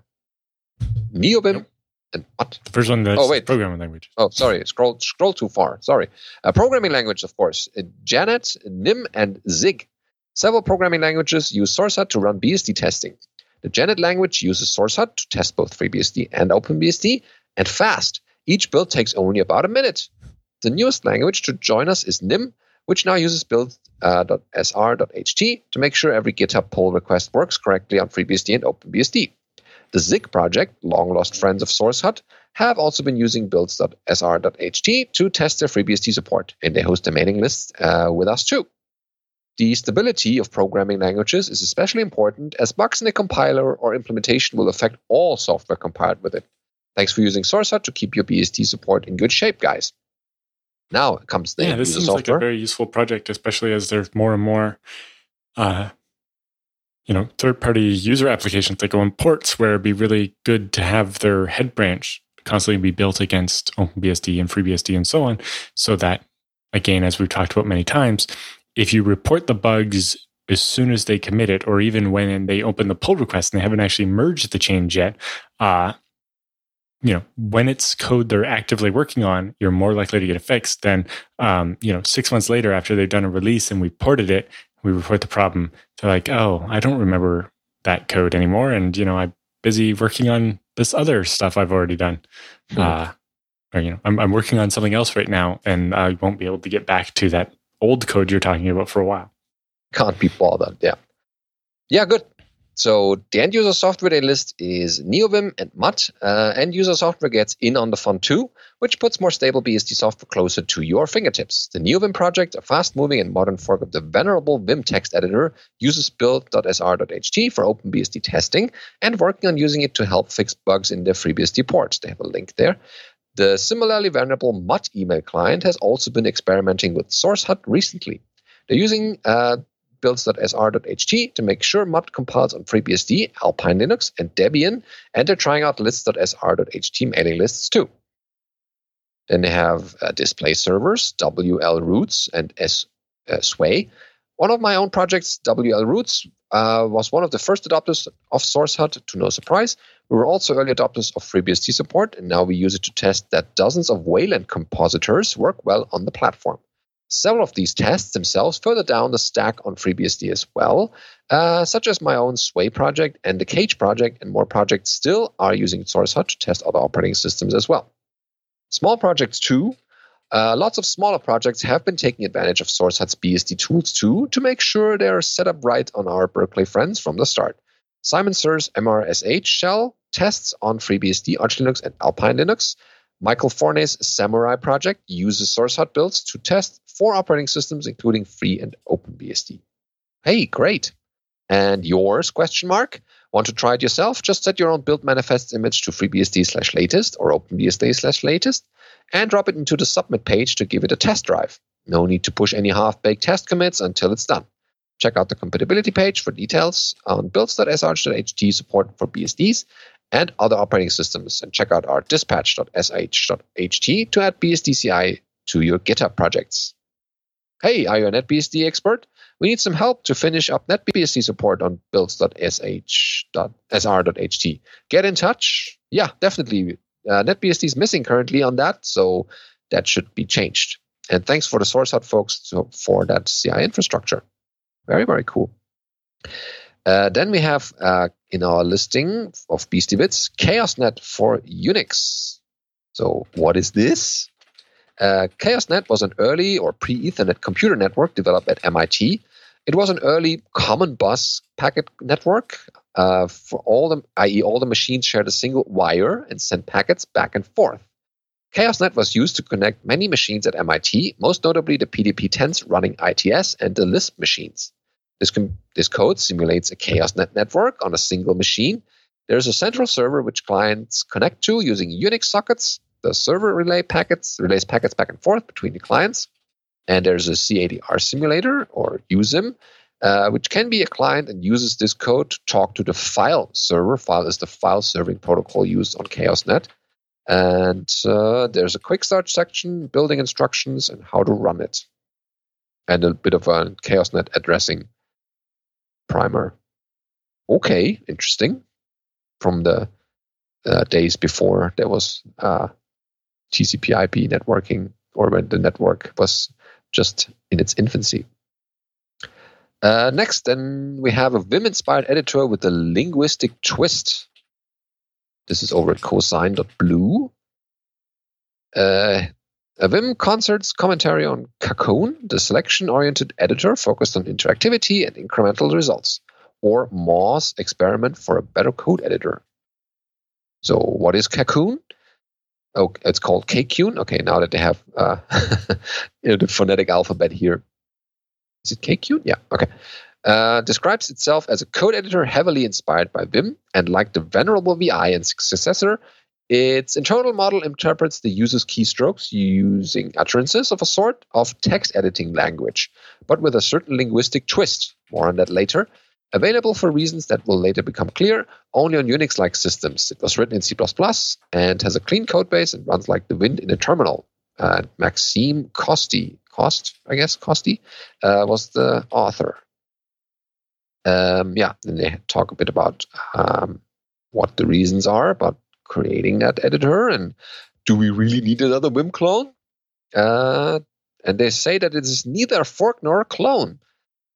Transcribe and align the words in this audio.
NeoVim. 1.13 1.55
Yep. 1.55 1.67
And 2.15 2.25
what? 2.37 2.59
The 2.65 2.71
first 2.71 2.91
one 2.91 3.03
that's 3.03 3.21
oh, 3.21 3.29
wait. 3.29 3.45
programming 3.45 3.81
language. 3.81 4.11
Oh, 4.17 4.31
sorry. 4.31 4.65
Scroll 4.67 5.01
scroll 5.01 5.33
too 5.33 5.49
far. 5.49 5.79
Sorry. 5.81 6.09
Uh, 6.45 6.53
programming 6.53 6.93
language, 6.93 7.25
of 7.25 7.37
course. 7.37 7.69
Uh, 7.77 7.83
Janet, 8.05 8.57
Nim, 8.65 9.07
and 9.13 9.41
Zig. 9.51 9.89
Several 10.35 10.63
programming 10.63 11.01
languages 11.01 11.53
use 11.53 11.77
SourceHut 11.77 12.11
to 12.11 12.21
run 12.21 12.41
BSD 12.41 12.75
testing. 12.75 13.17
The 13.63 13.69
Janet 13.69 13.99
language 13.99 14.43
uses 14.43 14.69
SourceHut 14.69 15.17
to 15.17 15.29
test 15.29 15.57
both 15.57 15.79
FreeBSD 15.79 16.29
and 16.33 16.51
OpenBSD, 16.51 17.23
and 17.57 17.69
fast. 17.69 18.21
Each 18.47 18.71
build 18.71 18.91
takes 18.91 19.15
only 19.15 19.41
about 19.41 19.65
a 19.65 19.69
minute. 19.69 20.09
The 20.63 20.71
newest 20.71 21.05
language 21.05 21.43
to 21.43 21.53
join 21.53 21.89
us 21.89 22.05
is 22.05 22.23
Nim, 22.23 22.53
which 22.87 23.07
now 23.07 23.15
uses 23.15 23.45
build.sr.ht 23.45 23.94
uh, 24.05 24.23
to 24.25 25.79
make 25.79 25.95
sure 25.95 26.13
every 26.13 26.33
GitHub 26.33 26.71
pull 26.71 26.93
request 26.93 27.33
works 27.33 27.57
correctly 27.57 27.99
on 27.99 28.09
FreeBSD 28.09 28.55
and 28.55 28.65
OpenBSD. 28.65 29.33
The 29.93 29.99
Zig 29.99 30.31
project, 30.31 30.85
long 30.85 31.15
lost 31.15 31.37
friends 31.37 31.63
of 31.63 31.69
SourceHut, 31.69 32.21
have 32.53 32.79
also 32.79 33.03
been 33.03 33.17
using 33.17 33.49
builds.sr.ht 33.49 35.13
to 35.13 35.31
test 35.31 35.61
their 35.61 35.69
FreeBSD 35.69 36.13
support, 36.13 36.55
and 36.63 36.75
they 36.75 36.83
host 36.83 37.07
a 37.07 37.13
mailing 37.13 37.41
list 37.41 37.73
uh, 37.81 38.11
with 38.13 38.29
us 38.29 38.45
too. 38.45 38.67
The 39.57 39.75
stability 39.75 40.39
of 40.39 40.51
programming 40.51 40.99
languages 40.99 41.49
is 41.49 41.63
especially 41.63 42.03
important 42.03 42.57
as 42.59 42.73
bugs 42.73 43.01
in 43.01 43.07
a 43.07 43.13
compiler 43.13 43.75
or 43.75 43.95
implementation 43.95 44.59
will 44.59 44.69
affect 44.69 44.97
all 45.09 45.37
software 45.37 45.77
compiled 45.77 46.23
with 46.23 46.35
it. 46.35 46.45
Thanks 46.97 47.13
for 47.13 47.23
using 47.23 47.43
SourceHut 47.43 47.85
to 47.85 47.93
keep 47.93 48.17
your 48.17 48.25
BSD 48.25 48.67
support 48.67 49.07
in 49.07 49.17
good 49.17 49.33
shape, 49.33 49.61
guys. 49.61 49.93
Now 50.91 51.17
it 51.17 51.27
comes 51.27 51.55
the 51.55 51.65
yeah. 51.65 51.77
This 51.77 51.95
seems 51.95 52.09
like 52.09 52.29
a 52.29 52.39
very 52.39 52.59
useful 52.59 52.87
project, 52.87 53.29
especially 53.29 53.73
as 53.73 53.89
there's 53.89 54.15
more 54.15 54.35
and 54.35 54.43
more, 54.43 54.79
uh, 55.57 55.91
you 57.07 57.15
know, 57.15 57.29
third-party 57.39 57.83
user 57.83 58.29
applications 58.29 58.79
that 58.79 58.89
go 58.89 59.03
in 59.03 59.11
ports, 59.11 59.59
where 59.59 59.71
it'd 59.71 59.83
be 59.83 59.93
really 59.93 60.35
good 60.45 60.73
to 60.73 60.83
have 60.83 61.19
their 61.19 61.47
head 61.47 61.75
branch 61.75 62.23
constantly 62.45 62.81
be 62.81 62.91
built 62.91 63.21
against 63.21 63.75
OpenBSD 63.77 64.39
and 64.41 64.51
FreeBSD 64.51 64.95
and 64.95 65.07
so 65.07 65.23
on, 65.25 65.39
so 65.75 65.97
that 65.97 66.25
again, 66.73 67.05
as 67.05 67.19
we've 67.19 67.29
talked 67.29 67.53
about 67.53 67.67
many 67.67 67.85
times, 67.85 68.27
if 68.77 68.93
you 68.93 69.03
report 69.03 69.47
the 69.47 69.55
bugs 69.55 70.17
as 70.49 70.61
soon 70.61 70.93
as 70.93 71.07
they 71.07 71.19
commit 71.19 71.49
it, 71.49 71.67
or 71.67 71.81
even 71.81 72.11
when 72.11 72.47
they 72.47 72.63
open 72.63 72.89
the 72.89 72.95
pull 72.95 73.17
request 73.17 73.53
and 73.53 73.61
they 73.61 73.63
haven't 73.63 73.81
actually 73.81 74.05
merged 74.05 74.53
the 74.53 74.59
change 74.59 74.97
yet, 74.97 75.17
uh, 75.59 75.95
you 77.03 77.13
know, 77.13 77.23
when 77.37 77.69
it's 77.69 77.95
code 77.95 78.29
they're 78.29 78.45
actively 78.45 78.91
working 78.91 79.25
on, 79.25 79.55
you're 79.61 79.71
more 79.71 79.93
likely 79.93 80.21
to 80.21 80.27
get 80.27 80.37
it 80.37 80.43
fixed 80.43 80.83
than, 80.83 81.07
um, 81.39 81.77
you 81.81 81.93
know, 81.93 82.03
six 82.03 82.33
months 82.33 82.49
later 82.49 82.73
after 82.73 82.97
they've 82.97 83.09
done 83.09 83.25
a 83.25 83.31
release 83.31 83.71
and 83.71 83.81
we 83.81 83.91
ported 83.91 84.31
it, 84.31 84.49
we 84.83 84.93
report 84.93 85.21
the 85.21 85.27
problem. 85.27 85.71
They're 86.01 86.11
like, 86.11 86.29
oh, 86.29 86.65
I 86.69 86.81
don't 86.81 86.99
remember 86.99 87.51
that 87.85 88.09
code 88.09 88.35
anymore. 88.35 88.73
And, 88.73 88.97
you 88.97 89.05
know, 89.05 89.19
I'm 89.19 89.35
busy 89.63 89.93
working 89.93 90.29
on 90.29 90.59
this 90.77 90.95
other 90.95 91.25
stuff 91.25 91.57
I've 91.57 91.73
already 91.73 91.97
done. 91.97 92.21
Hmm. 92.73 92.81
Uh, 92.81 93.13
or, 93.75 93.81
you 93.81 93.91
know, 93.91 94.01
I'm, 94.05 94.19
I'm 94.19 94.33
working 94.33 94.59
on 94.59 94.71
something 94.71 94.95
else 94.95 95.17
right 95.17 95.29
now 95.29 95.61
and 95.65 95.95
I 95.95 96.17
won't 96.21 96.39
be 96.39 96.47
able 96.47 96.61
to 96.61 96.69
get 96.69 96.87
back 96.87 97.13
to 97.15 97.29
that 97.31 97.55
old 97.81 98.07
code 98.07 98.31
you're 98.31 98.41
talking 98.41 98.69
about 98.69 98.89
for 98.89 99.01
a 99.01 99.05
while. 99.05 99.31
Can't 99.93 100.19
be 100.19 100.29
bothered. 100.29 100.79
Yeah. 100.81 100.95
Yeah, 101.91 102.05
good. 102.07 102.23
So 102.75 103.23
the 103.31 103.41
end 103.41 103.55
user 103.55 103.73
software 103.73 104.11
they 104.11 104.21
list 104.21 104.55
is 104.59 105.01
NeoVim 105.01 105.53
and 105.59 105.71
Mutt. 105.75 106.11
Uh, 106.21 106.53
end 106.57 106.75
user 106.75 106.95
software 106.95 107.29
gets 107.29 107.57
in 107.61 107.77
on 107.77 107.91
the 107.91 107.97
fun 107.97 108.19
too, 108.19 108.51
which 108.81 108.99
puts 108.99 109.21
more 109.21 109.31
stable 109.31 109.63
BSD 109.63 109.95
software 109.95 110.29
closer 110.29 110.63
to 110.63 110.83
your 110.83 111.07
fingertips. 111.07 111.69
The 111.73 111.79
NeoVim 111.79 112.15
project, 112.15 112.57
a 112.57 112.63
fast 112.63 112.97
moving 112.97 113.21
and 113.21 113.33
modern 113.33 113.57
fork 113.59 113.83
of 113.83 113.93
the 113.93 114.01
venerable 114.01 114.59
Vim 114.59 114.83
text 114.83 115.15
editor, 115.15 115.55
uses 115.79 116.11
build.sr.ht 116.11 117.53
for 117.53 117.65
OpenBSD 117.65 118.23
testing 118.23 118.71
and 119.01 119.21
working 119.21 119.49
on 119.49 119.57
using 119.57 119.83
it 119.83 119.95
to 119.95 120.07
help 120.07 120.33
fix 120.33 120.55
bugs 120.55 120.91
in 120.91 121.05
their 121.05 121.15
FreeBSD 121.15 121.69
ports. 121.69 121.99
They 121.99 122.09
have 122.09 122.21
a 122.21 122.27
link 122.27 122.57
there. 122.57 122.77
The 123.37 123.57
similarly 123.57 124.09
venerable 124.09 124.53
Mutt 124.53 124.91
email 124.95 125.21
client 125.21 125.63
has 125.65 125.77
also 125.77 126.11
been 126.11 126.27
experimenting 126.27 126.95
with 126.95 127.09
SourceHut 127.09 127.61
recently. 127.67 128.21
They're 128.69 128.79
using 128.79 129.19
uh, 129.25 129.59
builds.sr.ht 130.05 131.35
to 131.35 131.43
make 131.43 131.63
sure 131.63 131.87
Mutt 131.87 132.13
compiles 132.13 132.53
on 132.53 132.65
FreeBSD, 132.65 133.33
Alpine 133.43 133.79
Linux, 133.79 134.13
and 134.19 134.35
Debian, 134.35 134.83
and 135.15 135.27
they're 135.27 135.35
trying 135.35 135.63
out 135.63 135.81
lists.sr.ht 135.81 137.09
mailing 137.09 137.39
lists 137.39 137.71
too. 137.71 137.89
Then 139.29 139.41
they 139.41 139.51
have 139.51 139.97
uh, 140.03 140.13
display 140.13 140.53
servers, 140.53 141.15
WL 141.19 141.81
Roots, 141.81 142.29
and 142.35 142.53
S, 142.59 142.85
uh, 143.31 143.41
Sway. 143.41 143.89
One 144.37 144.51
of 144.51 144.61
my 144.61 144.75
own 144.75 144.91
projects, 144.91 145.41
WL 145.47 145.87
Roots, 145.87 146.27
uh, 146.51 146.87
was 146.87 147.11
one 147.11 147.25
of 147.25 147.31
the 147.31 147.39
first 147.39 147.65
adopters 147.65 148.07
of 148.31 148.43
SourceHut, 148.43 149.07
to 149.07 149.19
no 149.19 149.31
surprise. 149.31 149.79
We 150.11 150.19
were 150.19 150.27
also 150.27 150.55
early 150.55 150.75
adopters 150.75 151.17
of 151.17 151.23
FreeBSD 151.23 151.73
support, 151.73 152.17
and 152.19 152.29
now 152.29 152.43
we 152.43 152.57
use 152.57 152.75
it 152.75 152.83
to 152.83 152.93
test 152.93 153.31
that 153.31 153.55
dozens 153.55 153.89
of 153.89 154.05
Wayland 154.05 154.49
compositors 154.49 155.35
work 155.35 155.65
well 155.65 155.89
on 155.93 156.05
the 156.05 156.13
platform. 156.13 156.59
Several 157.09 157.45
of 157.45 157.55
these 157.55 157.75
tests 157.75 158.13
themselves 158.13 158.59
further 158.59 158.83
down 158.83 159.13
the 159.13 159.19
stack 159.19 159.67
on 159.67 159.77
FreeBSD 159.77 160.33
as 160.33 160.47
well, 160.55 160.93
uh, 161.31 161.65
such 161.65 161.87
as 161.87 162.01
my 162.01 162.17
own 162.17 162.37
Sway 162.37 162.71
project 162.71 163.19
and 163.23 163.41
the 163.41 163.45
Cage 163.45 163.79
project, 163.79 164.19
and 164.21 164.33
more 164.33 164.47
projects 164.47 164.91
still 164.91 165.35
are 165.39 165.55
using 165.55 165.85
SourceHut 165.85 166.29
to 166.29 166.39
test 166.39 166.63
other 166.63 166.79
operating 166.79 167.15
systems 167.15 167.55
as 167.55 167.69
well. 167.69 167.93
Small 168.71 168.97
projects 168.97 169.39
too. 169.39 169.77
Uh, 170.33 170.57
lots 170.57 170.79
of 170.79 170.87
smaller 170.87 171.19
projects 171.19 171.63
have 171.63 171.85
been 171.85 171.97
taking 171.97 172.25
advantage 172.25 172.61
of 172.61 172.67
SourceHut's 172.67 173.15
BSD 173.15 173.59
tools 173.59 173.93
too 173.93 174.27
to 174.33 174.41
make 174.41 174.61
sure 174.61 174.99
they're 174.99 175.23
set 175.23 175.47
up 175.47 175.65
right 175.65 175.89
on 175.95 176.09
our 176.09 176.27
Berkeley 176.27 176.65
friends 176.65 176.99
from 176.99 177.17
the 177.17 177.27
start. 177.27 177.57
Simon 178.03 178.35
Ser's 178.35 178.69
MRSH 178.71 179.47
shell 179.47 179.97
tests 180.13 180.55
on 180.61 180.79
FreeBSD, 180.79 181.37
Arch 181.39 181.59
Linux, 181.59 181.83
and 181.83 181.95
Alpine 182.03 182.39
Linux. 182.39 182.77
Michael 183.25 183.49
Forney's 183.49 183.97
Samurai 184.07 184.57
project 184.57 185.01
uses 185.07 185.49
SourceHut 185.49 185.95
builds 185.95 186.25
to 186.25 186.39
test 186.39 186.83
four 186.87 187.15
operating 187.15 187.47
systems, 187.47 187.87
including 187.87 188.27
free 188.27 188.61
and 188.61 188.77
OpenBSD. 188.87 189.63
Hey, 190.23 190.45
great. 190.45 190.93
And 191.49 191.87
yours, 191.87 192.31
question 192.31 192.69
mark? 192.69 193.01
Want 193.33 193.47
to 193.47 193.55
try 193.55 193.75
it 193.75 193.83
yourself? 193.83 194.21
Just 194.21 194.45
set 194.45 194.61
your 194.61 194.69
own 194.69 194.83
build 194.83 195.05
manifest 195.05 195.55
image 195.55 195.81
to 195.83 195.91
FreeBSD 195.91 196.45
slash 196.47 196.75
latest 196.75 197.17
or 197.19 197.33
OpenBSD 197.33 197.95
slash 197.95 198.25
latest 198.25 198.67
and 199.11 199.31
drop 199.31 199.49
it 199.49 199.57
into 199.57 199.79
the 199.79 199.87
submit 199.87 200.27
page 200.27 200.57
to 200.57 200.67
give 200.67 200.85
it 200.85 200.93
a 200.93 200.97
test 200.97 201.25
drive. 201.25 201.59
No 201.87 202.05
need 202.05 202.25
to 202.25 202.31
push 202.31 202.53
any 202.53 202.69
half-baked 202.69 203.23
test 203.23 203.49
commits 203.49 203.81
until 203.81 204.13
it's 204.13 204.27
done. 204.27 204.45
Check 204.99 205.17
out 205.17 205.31
the 205.31 205.35
compatibility 205.35 205.91
page 205.91 206.23
for 206.23 206.31
details 206.31 206.95
on 207.07 207.29
builds.sr.ht 207.29 208.55
support 208.55 208.99
for 208.99 209.07
BSDs 209.07 209.65
and 210.15 210.33
other 210.39 210.57
operating 210.57 210.91
systems, 210.91 211.43
and 211.43 211.53
check 211.53 211.73
out 211.73 211.85
our 211.87 212.01
dispatch.sh.ht 212.03 212.67
to 214.13 214.21
add 214.23 214.41
BSDCI 214.41 215.21
to 215.47 215.61
your 215.61 215.81
GitHub 215.81 216.15
projects. 216.15 216.75
Hey, 217.61 217.87
are 217.87 217.99
you 217.99 218.07
a 218.07 218.13
NetBSD 218.13 218.65
expert? 218.65 219.09
We 219.41 219.49
need 219.49 219.59
some 219.59 219.73
help 219.73 220.05
to 220.05 220.15
finish 220.15 220.51
up 220.51 220.69
NetBSD 220.69 221.25
support 221.25 221.63
on 221.63 221.81
builds.sh.sr.ht. 221.91 222.21
Get 224.89 225.05
in 225.05 225.17
touch. 225.17 225.79
Yeah, 225.91 226.11
definitely. 226.21 226.79
Uh, 227.11 227.25
NetBSD 227.25 227.65
is 227.65 227.77
missing 227.77 228.05
currently 228.05 228.45
on 228.45 228.55
that, 228.57 228.87
so 228.87 229.27
that 229.73 229.89
should 229.89 230.15
be 230.15 230.27
changed. 230.27 230.79
And 231.11 231.27
thanks 231.27 231.49
for 231.49 231.59
the 231.59 231.65
SourceHut 231.65 232.05
folks 232.05 232.51
to, 232.51 232.69
for 232.73 233.05
that 233.07 233.27
CI 233.27 233.65
infrastructure. 233.65 234.23
Very, 234.87 235.05
very 235.05 235.25
cool. 235.25 235.51
Uh, 236.87 237.09
then 237.09 237.31
we 237.31 237.39
have 237.39 237.73
uh, 237.81 238.09
in 238.31 238.43
our 238.43 238.63
listing 238.63 239.33
of 239.49 239.69
BSD 239.71 239.97
bits 239.97 240.31
ChaosNet 240.39 241.01
for 241.01 241.39
Unix. 241.39 242.39
So, 242.93 243.27
what 243.35 243.57
is 243.57 243.73
this? 243.73 244.29
Uh, 245.01 245.29
ChaosNet 245.39 245.89
was 245.89 246.03
an 246.03 246.13
early 246.19 246.59
or 246.59 246.73
pre 246.73 247.11
Ethernet 247.11 247.41
computer 247.41 247.75
network 247.75 248.15
developed 248.15 248.49
at 248.49 248.65
MIT. 248.65 249.23
It 249.67 249.75
was 249.75 249.89
an 249.89 249.99
early 250.01 250.43
common 250.53 250.95
bus 250.95 251.41
packet 251.57 251.89
network 252.01 252.61
uh, 252.95 253.29
for 253.29 253.61
all 253.65 253.89
the, 253.89 254.03
i.e., 254.19 254.43
all 254.43 254.61
the 254.61 254.67
machines 254.67 255.07
shared 255.07 255.27
a 255.27 255.33
single 255.33 255.65
wire 255.67 256.27
and 256.29 256.41
sent 256.41 256.67
packets 256.67 257.07
back 257.07 257.35
and 257.35 257.47
forth. 257.47 257.81
ChaosNet 258.55 258.95
was 258.95 259.17
used 259.17 259.37
to 259.37 259.43
connect 259.43 259.85
many 259.85 260.07
machines 260.07 260.47
at 260.47 260.55
MIT, 260.55 261.17
most 261.19 261.43
notably 261.43 261.77
the 261.77 261.87
PDP-10s 261.87 262.65
running 262.69 262.95
ITS 263.03 263.55
and 263.55 263.75
the 263.75 263.87
Lisp 263.87 264.19
machines. 264.19 264.73
This, 265.21 265.31
com- 265.31 265.59
this 265.77 265.89
code 265.89 266.19
simulates 266.19 266.71
a 266.71 266.77
ChaosNet 266.77 267.35
network 267.35 267.85
on 267.85 267.95
a 267.95 267.99
single 267.99 268.35
machine. 268.35 268.83
There's 269.29 269.47
a 269.47 269.53
central 269.53 269.87
server 269.87 270.23
which 270.23 270.45
clients 270.45 271.03
connect 271.03 271.43
to 271.45 271.65
using 271.65 271.91
Unix 271.91 272.25
sockets 272.25 272.81
the 273.05 273.15
server 273.15 273.55
relay 273.55 273.83
packets, 273.83 274.39
relays 274.41 274.65
packets 274.65 274.95
back 274.95 275.11
and 275.11 275.23
forth 275.23 275.47
between 275.47 275.75
the 275.75 275.79
clients. 275.79 276.27
And 276.89 277.07
there's 277.07 277.29
a 277.29 277.33
CADR 277.33 278.01
simulator 278.01 278.67
or 278.71 279.01
USIM, 279.11 279.55
uh, 280.03 280.31
which 280.31 280.51
can 280.51 280.71
be 280.71 280.83
a 280.83 280.87
client 280.87 281.29
and 281.29 281.45
uses 281.45 281.77
this 281.77 281.95
code 281.95 282.31
to 282.31 282.41
talk 282.47 282.75
to 282.75 282.83
the 282.83 282.95
file 282.95 283.51
server. 283.53 283.97
File 283.97 284.27
is 284.27 284.39
the 284.39 284.47
file 284.47 284.83
serving 284.83 285.19
protocol 285.19 285.65
used 285.65 285.97
on 285.99 286.07
ChaosNet. 286.07 286.67
And 287.29 287.89
uh, 288.05 288.49
there's 288.49 288.75
a 288.75 288.81
quick 288.81 289.05
start 289.05 289.31
section, 289.31 289.87
building 289.87 290.19
instructions, 290.19 290.89
and 290.89 291.03
how 291.05 291.23
to 291.23 291.33
run 291.33 291.61
it. 291.61 291.85
And 292.89 293.05
a 293.05 293.15
bit 293.15 293.35
of 293.35 293.49
a 293.49 293.71
ChaosNet 293.83 294.29
addressing 294.35 294.89
primer. 296.09 296.55
Okay, 297.49 298.01
interesting. 298.09 298.63
From 299.41 299.63
the 299.63 299.89
uh, 300.65 300.85
days 300.85 301.17
before 301.17 301.75
there 301.77 301.89
was 301.89 302.23
uh, 302.39 302.69
TCP/IP 303.53 304.31
networking, 304.31 304.93
or 305.15 305.29
when 305.29 305.49
the 305.49 305.59
network 305.59 306.13
was 306.17 306.53
just 306.93 307.31
in 307.51 307.61
its 307.61 307.75
infancy. 307.77 308.27
Uh, 309.83 310.11
next, 310.15 310.47
then 310.47 310.97
we 310.99 311.11
have 311.11 311.35
a 311.35 311.41
Vim-inspired 311.41 312.07
editor 312.09 312.47
with 312.47 312.65
a 312.65 312.71
linguistic 312.71 313.61
twist. 313.61 314.29
This 315.47 315.63
is 315.63 315.73
over 315.73 315.91
at 315.91 316.01
cosine.blue. 316.01 317.31
Uh, 318.75 319.23
a 319.79 319.89
Vim 319.89 320.15
concerts 320.15 320.73
commentary 320.73 321.25
on 321.27 321.47
Kakoune, 321.61 322.17
the 322.29 322.39
selection-oriented 322.39 323.33
editor 323.39 323.77
focused 323.77 324.17
on 324.17 324.25
interactivity 324.25 325.07
and 325.07 325.17
incremental 325.17 325.75
results, 325.75 326.21
or 326.63 326.89
Maw's 326.93 327.55
experiment 327.59 328.17
for 328.17 328.37
a 328.37 328.43
better 328.43 328.73
code 328.73 329.03
editor. 329.03 329.43
So, 330.63 330.79
what 330.79 331.15
is 331.15 331.29
Kakoune? 331.29 331.79
Oh, 332.75 332.93
it's 333.05 333.19
called 333.19 333.47
Kakoune. 333.47 333.99
Okay, 333.99 334.19
now 334.19 334.41
that 334.41 334.51
they 334.51 334.59
have 334.59 334.83
uh, 334.97 335.17
you 336.23 336.31
know, 336.31 336.37
the 336.37 336.49
phonetic 336.49 336.89
alphabet 336.89 337.33
here. 337.33 337.63
Is 338.65 338.73
it 338.73 338.81
Kakoune? 338.81 339.23
Yeah, 339.25 339.37
okay. 339.53 339.67
Uh, 340.25 340.63
describes 340.63 341.11
itself 341.11 341.49
as 341.51 341.61
a 341.61 341.67
code 341.67 341.95
editor 341.95 342.25
heavily 342.25 342.65
inspired 342.65 343.13
by 343.13 343.27
Vim, 343.27 343.57
and 343.75 343.89
like 343.89 344.13
the 344.13 344.21
venerable 344.21 344.75
VI 344.75 345.09
and 345.09 345.27
successor, 345.27 346.01
its 346.55 346.97
internal 346.97 347.33
model 347.33 347.63
interprets 347.63 348.21
the 348.21 348.31
user's 348.31 348.65
keystrokes 348.65 349.33
using 349.33 350.13
utterances 350.17 350.71
of 350.71 350.81
a 350.83 350.87
sort 350.87 351.25
of 351.33 351.61
text 351.61 351.97
editing 351.97 352.33
language, 352.33 352.91
but 353.27 353.41
with 353.41 353.57
a 353.57 353.61
certain 353.61 353.97
linguistic 353.97 354.47
twist. 354.47 354.95
More 355.11 355.29
on 355.29 355.37
that 355.37 355.51
later. 355.51 355.89
Available 356.33 356.75
for 356.75 356.91
reasons 356.91 357.27
that 357.27 357.47
will 357.47 357.61
later 357.61 357.83
become 357.83 358.09
clear 358.09 358.47
only 358.73 358.99
on 358.99 359.07
Unix 359.07 359.39
like 359.39 359.57
systems. 359.57 360.11
It 360.11 360.23
was 360.23 360.39
written 360.39 360.55
in 360.55 360.63
C 360.63 360.77
and 361.53 361.83
has 361.83 361.97
a 361.97 362.01
clean 362.01 362.27
code 362.27 362.51
base 362.51 362.75
and 362.75 362.87
runs 362.87 363.09
like 363.09 363.29
the 363.29 363.37
wind 363.37 363.61
in 363.61 363.71
a 363.71 363.77
terminal. 363.77 364.27
Uh, 364.59 364.83
Maxime 364.99 365.71
Costi, 365.73 366.39
Cost, 366.51 366.99
I 367.09 367.17
guess, 367.17 367.37
Costi, 367.37 367.81
uh, 368.23 368.45
was 368.49 368.71
the 368.71 369.07
author. 369.11 369.59
Um, 371.05 371.57
yeah, 371.57 371.75
and 371.85 371.99
they 371.99 372.17
talk 372.29 372.53
a 372.53 372.57
bit 372.57 372.69
about 372.69 373.07
um, 373.35 373.81
what 374.31 374.57
the 374.57 374.67
reasons 374.67 375.07
are 375.07 375.31
about 375.31 375.59
creating 375.95 376.41
that 376.41 376.65
editor 376.65 377.09
and 377.09 377.35
do 377.87 377.95
we 377.97 378.11
really 378.11 378.41
need 378.41 378.61
another 378.61 378.91
Vim 378.91 379.11
clone? 379.11 379.53
Uh, 380.15 380.81
and 381.25 381.39
they 381.39 381.51
say 381.51 381.79
that 381.79 381.95
it 381.95 382.05
is 382.05 382.27
neither 382.27 382.61
a 382.61 382.65
fork 382.65 383.03
nor 383.03 383.21
a 383.21 383.25
clone. 383.25 383.79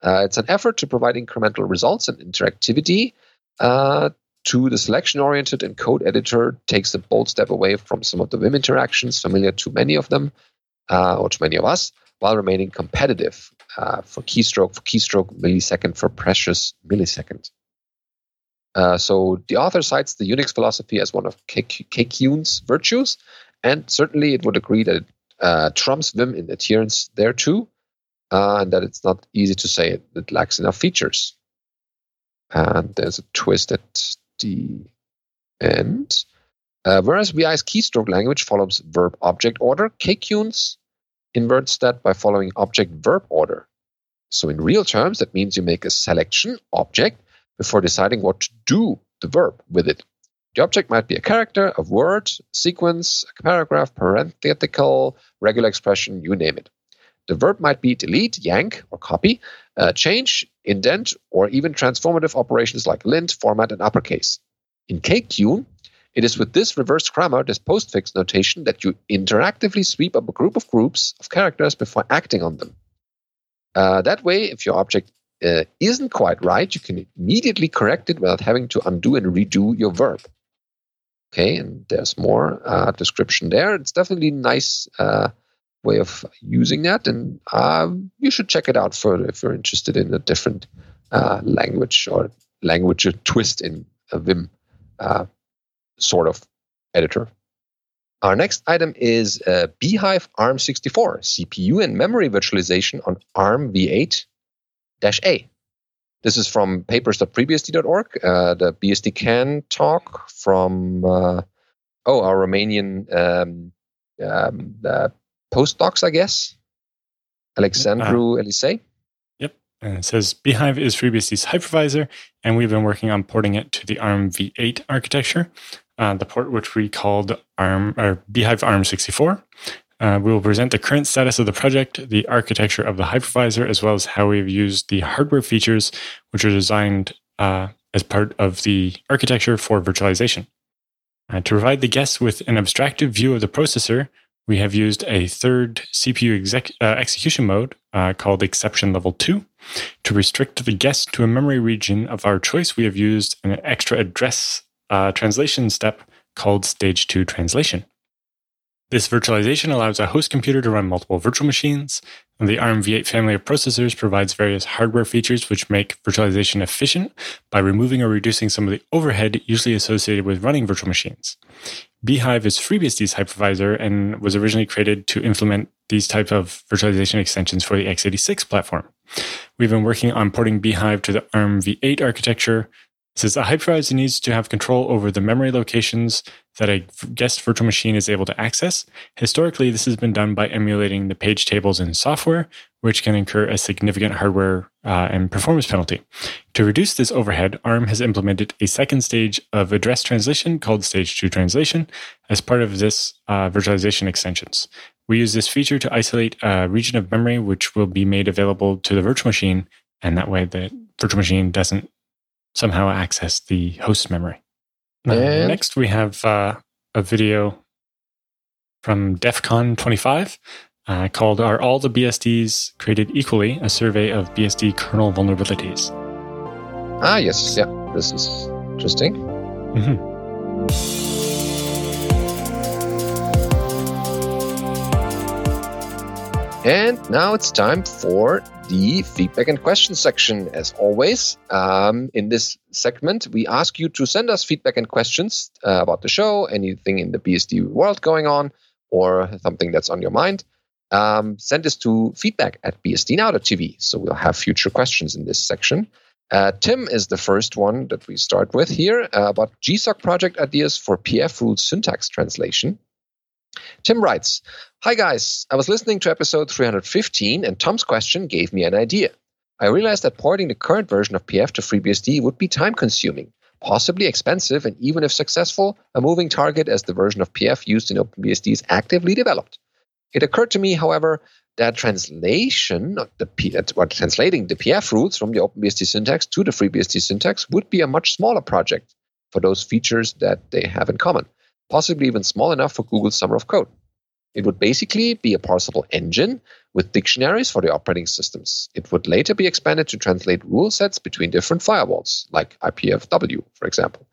Uh, 0.01 0.23
it's 0.25 0.39
an 0.39 0.45
effort 0.49 0.79
to 0.79 0.87
provide 0.87 1.17
incremental 1.17 1.69
results 1.69 2.09
and 2.09 2.19
interactivity 2.19 3.15
uh, 3.59 4.11
to 4.45 4.71
the 4.71 4.79
selection 4.79 5.21
oriented 5.21 5.65
and 5.65 5.77
code 5.77 6.07
editor 6.07 6.57
takes 6.67 6.95
a 6.95 6.99
bold 6.99 7.29
step 7.29 7.51
away 7.51 7.75
from 7.77 8.05
some 8.05 8.21
of 8.21 8.31
the 8.31 8.39
Vim 8.39 8.55
interactions 8.55 9.21
familiar 9.21 9.53
to 9.53 9.73
many 9.73 9.97
of 9.97 10.09
them 10.09 10.31
uh, 10.89 11.17
or 11.17 11.29
to 11.29 11.43
many 11.43 11.57
of 11.57 11.65
us 11.65 11.93
while 12.21 12.37
remaining 12.37 12.71
competitive 12.71 13.51
uh, 13.77 14.03
for 14.03 14.23
keystroke 14.23 14.75
for 14.75 14.83
keystroke 14.83 15.33
millisecond 15.41 15.97
for 15.97 16.09
precious 16.09 16.75
millisecond. 16.87 17.51
Uh, 18.79 18.97
so 18.97 19.43
the 19.49 19.57
author 19.57 19.83
cites 19.83 20.15
the 20.15 20.31
Unix 20.31 20.55
philosophy 20.55 21.01
as 21.01 21.13
one 21.13 21.27
of 21.27 21.37
Kakoune's 21.49 22.61
virtues, 22.61 23.19
and 23.65 23.91
certainly 23.91 24.35
it 24.35 24.45
would 24.45 24.57
agree 24.57 24.85
that 24.85 24.97
it 24.97 25.05
uh, 25.41 25.71
trumps 25.75 26.13
Vim 26.13 26.33
in 26.33 26.49
adherence 26.49 27.11
there 27.17 27.33
too 27.33 27.67
uh, 28.31 28.59
and 28.61 28.73
that 28.73 28.85
it's 28.85 29.03
not 29.03 29.27
easy 29.33 29.57
to 29.57 29.67
say 29.67 29.91
it, 29.91 30.07
it 30.15 30.31
lacks 30.31 30.61
enough 30.61 30.77
features. 30.77 31.37
And 32.53 32.95
there's 32.95 33.19
a 33.19 33.25
twist 33.33 33.73
at 33.73 34.15
the 34.39 34.87
end. 35.61 36.25
Uh, 36.85 37.03
whereas 37.03 37.31
VI's 37.31 37.65
keystroke 37.65 38.09
language 38.09 38.45
follows 38.45 38.79
verb 38.79 39.17
object 39.21 39.59
order, 39.61 39.91
Kakoune's 39.99 40.79
inverts 41.35 41.79
that 41.79 42.05
by 42.05 42.13
following 42.13 42.53
object 42.55 42.93
verb 42.93 43.25
order. 43.29 43.67
So, 44.31 44.51
in 44.51 44.61
real 44.61 44.85
terms, 44.85 45.19
that 45.19 45.35
means 45.35 45.57
you 45.57 45.65
make 45.65 45.85
a 45.85 45.91
selection 45.91 46.59
object 46.73 47.21
before 47.59 47.81
deciding 47.81 48.23
what 48.23 48.41
to 48.41 48.51
do 48.65 48.99
the 49.21 49.29
verb 49.29 49.63
with 49.71 49.89
it. 49.89 50.05
The 50.55 50.63
object 50.63 50.91
might 50.91 51.07
be 51.07 51.17
a 51.17 51.21
character, 51.21 51.73
a 51.77 51.83
word, 51.83 52.31
sequence, 52.53 53.25
a 53.39 53.43
paragraph, 53.43 53.95
parenthetical, 53.95 55.17
regular 55.41 55.69
expression, 55.69 56.23
you 56.23 56.35
name 56.35 56.57
it. 56.57 56.71
The 57.29 57.35
verb 57.35 57.61
might 57.61 57.83
be 57.83 57.95
delete, 57.95 58.39
yank, 58.39 58.83
or 58.91 58.99
copy, 58.99 59.41
uh, 59.77 59.93
change, 59.93 60.47
indent, 60.65 61.13
or 61.31 61.49
even 61.51 61.75
transformative 61.75 62.35
operations 62.35 62.87
like 62.87 63.05
lint, 63.05 63.37
format, 63.39 63.71
and 63.71 63.83
uppercase. 63.83 64.39
In 64.89 65.01
Kakoune, 65.01 65.67
it 66.15 66.25
is 66.25 66.39
with 66.39 66.53
this 66.55 66.79
reverse 66.79 67.09
grammar, 67.11 67.45
this 67.45 67.59
postfix 67.59 68.15
notation, 68.15 68.65
that 68.65 68.83
you 68.83 68.97
interactively 69.11 69.85
sweep 69.85 70.17
up 70.17 70.29
a 70.29 70.33
group 70.33 70.57
of 70.57 70.67
groups 70.69 71.15
of 71.21 71.29
characters 71.29 71.75
before 71.75 72.07
acting 72.09 72.43
on 72.43 72.57
them. 72.57 72.75
Uh, 73.75 74.03
that 74.03 74.25
way, 74.25 74.45
if 74.45 74.65
your 74.65 74.77
object 74.77 75.13
uh, 75.45 75.65
isn't 75.81 76.11
quite 76.11 76.45
right, 76.45 76.75
you 76.75 76.81
can 76.81 77.07
immediately 77.17 77.69
correct 77.69 78.11
it 78.11 78.21
without 78.21 78.41
having 78.41 78.69
to 78.69 78.87
undo 78.87 79.17
and 79.17 79.27
redo 79.27 79.79
your 79.79 79.93
verb. 79.93 80.21
Okay, 81.33 81.57
and 81.57 81.85
there's 81.89 82.17
more 82.17 82.61
uh, 82.65 82.91
description 82.93 83.51
there. 83.51 83.75
It's 83.75 83.93
definitely 83.93 84.29
a 84.29 84.33
nice 84.33 84.89
uh, 84.99 85.29
way 85.85 85.99
of 85.99 86.25
using 86.41 86.83
that, 86.83 87.07
and 87.07 87.41
um, 87.53 88.11
you 88.19 88.31
should 88.31 88.49
check 88.49 88.69
it 88.69 88.77
out 88.77 88.95
further 88.95 89.29
if 89.29 89.43
you're 89.43 89.55
interested 89.55 89.97
in 89.97 90.13
a 90.15 90.19
different 90.19 90.67
uh, 91.13 91.41
language 91.45 92.09
or 92.11 92.31
language 92.63 93.07
twist 93.25 93.61
in 93.61 93.85
a 94.11 94.19
Vim 94.19 94.51
uh, 94.99 95.27
sort 95.99 96.29
of 96.29 96.43
editor. 96.95 97.29
Our 98.23 98.35
next 98.35 98.65
item 98.67 98.95
is 98.97 99.41
uh, 99.47 99.69
bhyve 99.81 100.29
ARM64 100.39 101.21
CPU 101.21 101.85
and 101.85 101.97
memory 101.97 102.29
virtualization 102.29 103.07
on 103.07 103.19
ARM 103.37 103.73
v8 103.73 104.25
A. 105.05 105.49
This 106.23 106.37
is 106.37 106.49
from 106.49 106.85
papers.freebsd.org, 106.85 108.25
uh, 108.25 108.55
the 108.55 108.73
BSDCan 108.73 109.69
talk 109.69 110.29
from, 110.31 111.05
uh, 111.05 111.43
oh, 112.07 112.23
our 112.23 112.37
Romanian 112.37 113.15
um, 113.15 113.73
um, 114.21 114.75
postdocs, 115.55 116.03
I 116.03 116.11
guess, 116.11 116.57
Alexandru 117.57 118.39
uh, 118.39 118.43
Elisei. 118.43 118.81
Yep. 119.39 119.55
And 119.81 119.99
it 119.99 120.05
says 120.05 120.35
bhyve 120.35 120.77
is 120.77 120.97
FreeBSD's 120.97 121.47
hypervisor, 121.47 122.09
and 122.43 122.57
we've 122.57 122.71
been 122.71 122.83
working 122.83 123.11
on 123.11 123.23
porting 123.23 123.55
it 123.55 123.71
to 123.73 123.87
the 123.87 124.01
ARM 124.01 124.31
v8 124.31 124.83
architecture 124.89 125.53
uh, 125.99 126.15
the 126.15 126.25
port 126.25 126.51
which 126.51 126.75
we 126.75 126.89
called 126.89 127.39
ARM 127.59 127.95
or 127.99 128.23
bhyve 128.31 128.61
ARM64. 128.61 129.43
Uh, 130.01 130.21
we 130.23 130.33
will 130.33 130.41
present 130.41 130.71
the 130.71 130.79
current 130.79 131.07
status 131.07 131.39
of 131.39 131.47
the 131.47 131.53
project, 131.53 132.09
the 132.09 132.27
architecture 132.29 132.83
of 132.83 132.97
the 132.97 133.05
hypervisor, 133.05 133.69
as 133.69 133.83
well 133.83 133.95
as 133.95 134.07
how 134.07 134.29
we've 134.29 134.49
used 134.49 134.91
the 134.91 135.01
hardware 135.01 135.43
features 135.43 135.91
which 136.31 136.45
are 136.45 136.51
designed 136.51 137.15
uh, 137.39 137.69
as 137.93 138.03
part 138.03 138.35
of 138.39 138.63
the 138.63 138.95
architecture 139.11 139.57
for 139.57 139.81
virtualization. 139.81 140.47
Uh, 141.31 141.41
to 141.41 141.55
provide 141.55 141.81
the 141.81 141.89
guests 141.89 142.21
with 142.21 142.43
an 142.47 142.57
abstractive 142.57 143.13
view 143.13 143.35
of 143.35 143.41
the 143.41 143.49
processor, 143.49 144.09
we 144.47 144.59
have 144.59 144.75
used 144.75 145.05
a 145.07 145.27
third 145.27 145.83
CPU 145.93 146.35
exec- 146.35 146.73
uh, 146.81 146.85
execution 146.85 147.45
mode 147.45 147.75
uh, 147.93 148.15
called 148.15 148.43
Exception 148.43 148.93
Level 148.93 149.13
2. 149.13 149.45
To 150.05 150.15
restrict 150.15 150.65
the 150.65 150.73
guest 150.73 151.13
to 151.13 151.25
a 151.25 151.27
memory 151.27 151.59
region 151.59 152.07
of 152.07 152.25
our 152.25 152.39
choice, 152.39 152.77
we 152.77 152.85
have 152.85 152.97
used 152.97 153.37
an 153.45 153.59
extra 153.63 153.99
address 153.99 154.63
a 154.91 155.13
translation 155.15 155.71
step 155.71 156.03
called 156.35 156.65
Stage 156.65 157.07
2 157.09 157.25
translation. 157.25 157.85
This 158.91 159.07
virtualization 159.07 159.71
allows 159.71 160.01
a 160.01 160.07
host 160.07 160.31
computer 160.31 160.63
to 160.63 160.71
run 160.71 160.89
multiple 160.89 161.19
virtual 161.19 161.47
machines, 161.47 162.01
and 162.41 162.49
the 162.49 162.59
ARM 162.59 162.83
v8 162.83 163.07
family 163.07 163.35
of 163.35 163.45
processors 163.45 163.95
provides 163.95 164.33
various 164.33 164.65
hardware 164.65 165.05
features 165.05 165.51
which 165.51 165.69
make 165.69 166.03
virtualization 166.05 166.63
efficient 166.63 167.13
by 167.51 167.59
removing 167.59 168.01
or 168.01 168.09
reducing 168.09 168.49
some 168.49 168.65
of 168.65 168.71
the 168.71 168.81
overhead 168.91 169.43
usually 169.45 169.75
associated 169.75 170.25
with 170.25 170.43
running 170.43 170.67
virtual 170.67 170.89
machines. 170.89 171.37
bhyve 172.03 172.47
is 172.47 172.57
FreeBSD's 172.57 173.15
hypervisor 173.15 173.79
and 173.79 174.21
was 174.21 174.35
originally 174.35 174.65
created 174.65 175.07
to 175.09 175.23
implement 175.23 175.69
these 175.91 176.09
type 176.09 176.33
of 176.33 176.63
virtualization 176.73 177.21
extensions 177.21 177.65
for 177.65 177.77
the 177.77 177.87
x86 177.87 178.49
platform. 178.49 178.89
We've 179.59 179.71
been 179.71 179.85
working 179.85 180.13
on 180.13 180.31
porting 180.31 180.63
bhyve 180.63 181.03
to 181.03 181.13
the 181.13 181.27
ARM 181.35 181.61
v8 181.61 182.01
architecture, 182.01 182.71
says 183.17 183.37
a 183.37 183.43
hypervisor 183.43 183.93
needs 183.93 184.21
to 184.21 184.33
have 184.33 184.49
control 184.49 184.91
over 184.91 185.11
the 185.11 185.21
memory 185.21 185.51
locations 185.51 186.23
that 186.59 186.69
a 186.69 186.85
guest 187.15 187.41
virtual 187.43 187.65
machine 187.65 187.95
is 187.95 188.09
able 188.09 188.25
to 188.27 188.41
access. 188.41 188.85
Historically, 189.17 189.71
this 189.71 189.87
has 189.87 189.97
been 189.97 190.13
done 190.13 190.35
by 190.35 190.49
emulating 190.49 191.09
the 191.09 191.15
page 191.15 191.47
tables 191.47 191.81
in 191.81 191.95
software, 191.95 192.49
which 192.81 193.03
can 193.03 193.15
incur 193.15 193.47
a 193.47 193.57
significant 193.57 194.15
hardware 194.15 194.71
uh, 194.85 195.09
and 195.11 195.31
performance 195.31 195.67
penalty. 195.67 196.03
To 196.55 196.65
reduce 196.65 196.95
this 196.95 197.11
overhead, 197.11 197.59
ARM 197.65 197.87
has 197.87 198.01
implemented 198.01 198.55
a 198.61 198.67
second 198.67 199.03
stage 199.03 199.41
of 199.53 199.73
address 199.73 200.03
translation 200.03 200.59
called 200.59 200.85
Stage 200.85 201.19
2 201.19 201.29
translation 201.29 201.89
as 202.29 202.41
part 202.41 202.63
of 202.63 202.79
this 202.79 203.15
uh, 203.29 203.51
virtualization 203.51 204.09
extensions. 204.09 204.69
We 205.09 205.19
use 205.19 205.33
this 205.33 205.49
feature 205.49 205.79
to 205.79 205.95
isolate 205.95 206.37
a 206.43 206.69
region 206.69 206.99
of 206.99 207.11
memory 207.11 207.39
which 207.39 207.75
will 207.75 207.87
be 207.87 208.05
made 208.05 208.29
available 208.29 208.77
to 208.79 208.95
the 208.95 209.03
virtual 209.03 209.29
machine, 209.29 209.69
and 210.03 210.19
that 210.19 210.29
way 210.29 210.45
the 210.45 210.71
virtual 211.01 211.19
machine 211.19 211.51
doesn't 211.51 211.91
somehow 212.55 212.91
access 212.91 213.39
the 213.41 213.73
host 213.75 214.11
memory. 214.11 214.43
Uh, 215.11 215.47
next, 215.47 215.77
we 215.77 215.87
have 215.87 216.25
uh, 216.25 216.57
a 216.95 217.03
video 217.03 217.65
from 218.83 219.17
DEF 219.17 219.43
CON 219.43 219.77
25 219.77 220.39
uh, 220.87 221.09
called 221.09 221.41
Are 221.41 221.61
All 221.61 221.79
the 221.79 221.91
BSDs 221.91 222.77
Created 222.79 223.11
Equally? 223.15 223.59
A 223.63 223.69
Survey 223.69 224.11
of 224.11 224.33
BSD 224.35 224.77
Kernel 224.77 225.13
Vulnerabilities. 225.13 225.91
Ah, 227.03 227.17
yes. 227.17 227.57
Yeah, 227.57 227.67
this 227.95 228.13
is 228.13 228.49
interesting. 228.73 229.15
Mm-hmm. 229.15 230.09
And 236.67 236.99
now 237.09 237.33
it's 237.35 237.51
time 237.51 237.83
for 237.83 238.43
the 238.69 239.03
feedback 239.03 239.49
and 239.49 239.63
questions 239.63 239.99
section. 239.99 240.49
As 240.53 240.73
always, 240.79 241.39
um, 241.51 242.11
in 242.13 242.29
this 242.29 242.59
segment, 242.71 243.29
we 243.33 243.47
ask 243.47 243.79
you 243.79 243.89
to 243.91 244.07
send 244.07 244.31
us 244.31 244.45
feedback 244.45 244.77
and 244.77 244.89
questions 244.89 245.51
uh, 245.65 245.81
about 245.83 246.03
the 246.03 246.09
show, 246.09 246.45
anything 246.45 246.99
in 246.99 247.11
the 247.13 247.19
BSD 247.19 247.67
world 247.67 248.01
going 248.01 248.27
on, 248.27 248.53
or 248.91 249.31
something 249.43 249.73
that's 249.73 249.91
on 249.91 250.03
your 250.03 250.11
mind. 250.11 250.45
Um, 250.91 251.39
send 251.39 251.65
this 251.65 251.77
to 251.77 252.13
feedback 252.17 252.59
at 252.63 252.83
bsdnow.tv. 252.83 253.77
So 253.79 253.99
we'll 253.99 254.15
have 254.15 254.37
future 254.37 254.71
questions 254.71 255.17
in 255.17 255.25
this 255.25 255.39
section. 255.39 255.89
Uh, 256.31 256.53
Tim 256.53 256.89
is 256.89 257.07
the 257.07 257.17
first 257.17 257.57
one 257.57 257.89
that 257.89 258.07
we 258.07 258.17
start 258.17 258.55
with 258.55 258.69
here 258.69 259.09
uh, 259.15 259.29
about 259.29 259.53
GSOC 259.63 260.03
project 260.03 260.39
ideas 260.39 260.77
for 260.77 260.99
PF 260.99 261.41
rules 261.41 261.63
syntax 261.63 262.09
translation. 262.09 262.79
Tim 263.83 264.03
writes 264.03 264.43
Hi 264.83 264.95
guys, 264.95 265.47
I 265.51 265.57
was 265.57 265.69
listening 265.69 266.01
to 266.01 266.11
episode 266.11 266.51
315 266.51 267.45
and 267.45 267.59
Tom's 267.59 267.85
question 267.85 268.27
gave 268.27 268.53
me 268.53 268.65
an 268.65 268.75
idea. 268.75 269.11
I 269.61 269.69
realized 269.69 270.03
that 270.05 270.19
porting 270.19 270.49
the 270.49 270.55
current 270.55 270.89
version 270.89 271.17
of 271.17 271.27
PF 271.27 271.53
to 271.53 271.63
FreeBSD 271.63 272.23
would 272.23 272.39
be 272.39 272.49
time 272.49 272.75
consuming, 272.75 273.33
possibly 273.61 274.07
expensive, 274.07 274.67
and 274.67 274.77
even 274.79 275.05
if 275.05 275.13
successful, 275.13 275.79
a 275.95 276.01
moving 276.01 276.29
target 276.29 276.69
as 276.69 276.83
the 276.83 276.93
version 276.93 277.21
of 277.21 277.33
PF 277.33 277.67
used 277.67 277.91
in 277.91 277.97
OpenBSD 277.97 278.53
is 278.53 278.63
actively 278.69 279.15
developed. 279.15 279.59
It 280.13 280.23
occurred 280.23 280.53
to 280.53 280.59
me, 280.59 280.75
however, 280.75 281.23
that 281.57 281.77
translation, 281.77 282.99
the 283.19 283.27
P, 283.27 283.57
or 283.75 283.87
translating 283.87 284.47
the 284.47 284.55
PF 284.55 284.93
rules 284.93 285.17
from 285.17 285.33
the 285.33 285.41
OpenBSD 285.41 285.87
syntax 285.87 286.27
to 286.27 286.45
the 286.45 286.53
FreeBSD 286.53 287.03
syntax 287.03 287.51
would 287.51 287.69
be 287.69 287.81
a 287.81 287.89
much 287.89 288.15
smaller 288.15 288.41
project 288.41 288.95
for 289.33 289.41
those 289.41 289.65
features 289.65 290.13
that 290.21 290.51
they 290.53 290.69
have 290.69 290.89
in 290.89 290.99
common 290.99 291.27
possibly 291.71 292.07
even 292.07 292.25
small 292.25 292.53
enough 292.53 292.73
for 292.73 292.85
Google's 292.85 293.17
Summer 293.17 293.37
of 293.37 293.47
Code. 293.47 293.69
It 294.35 294.45
would 294.45 294.59
basically 294.59 295.15
be 295.15 295.35
a 295.35 295.39
parsable 295.39 295.85
engine 295.91 296.41
with 296.75 296.93
dictionaries 296.93 297.51
for 297.51 297.63
the 297.63 297.73
operating 297.73 298.07
systems. 298.07 298.69
It 298.75 298.93
would 298.93 299.09
later 299.09 299.35
be 299.35 299.47
expanded 299.47 299.89
to 299.89 299.97
translate 299.97 300.45
rule 300.45 300.71
sets 300.71 300.99
between 300.99 301.31
different 301.31 301.63
firewalls, 301.63 302.27
like 302.31 302.59
IPFW, 302.61 303.43
for 303.55 303.67
example. 303.67 304.07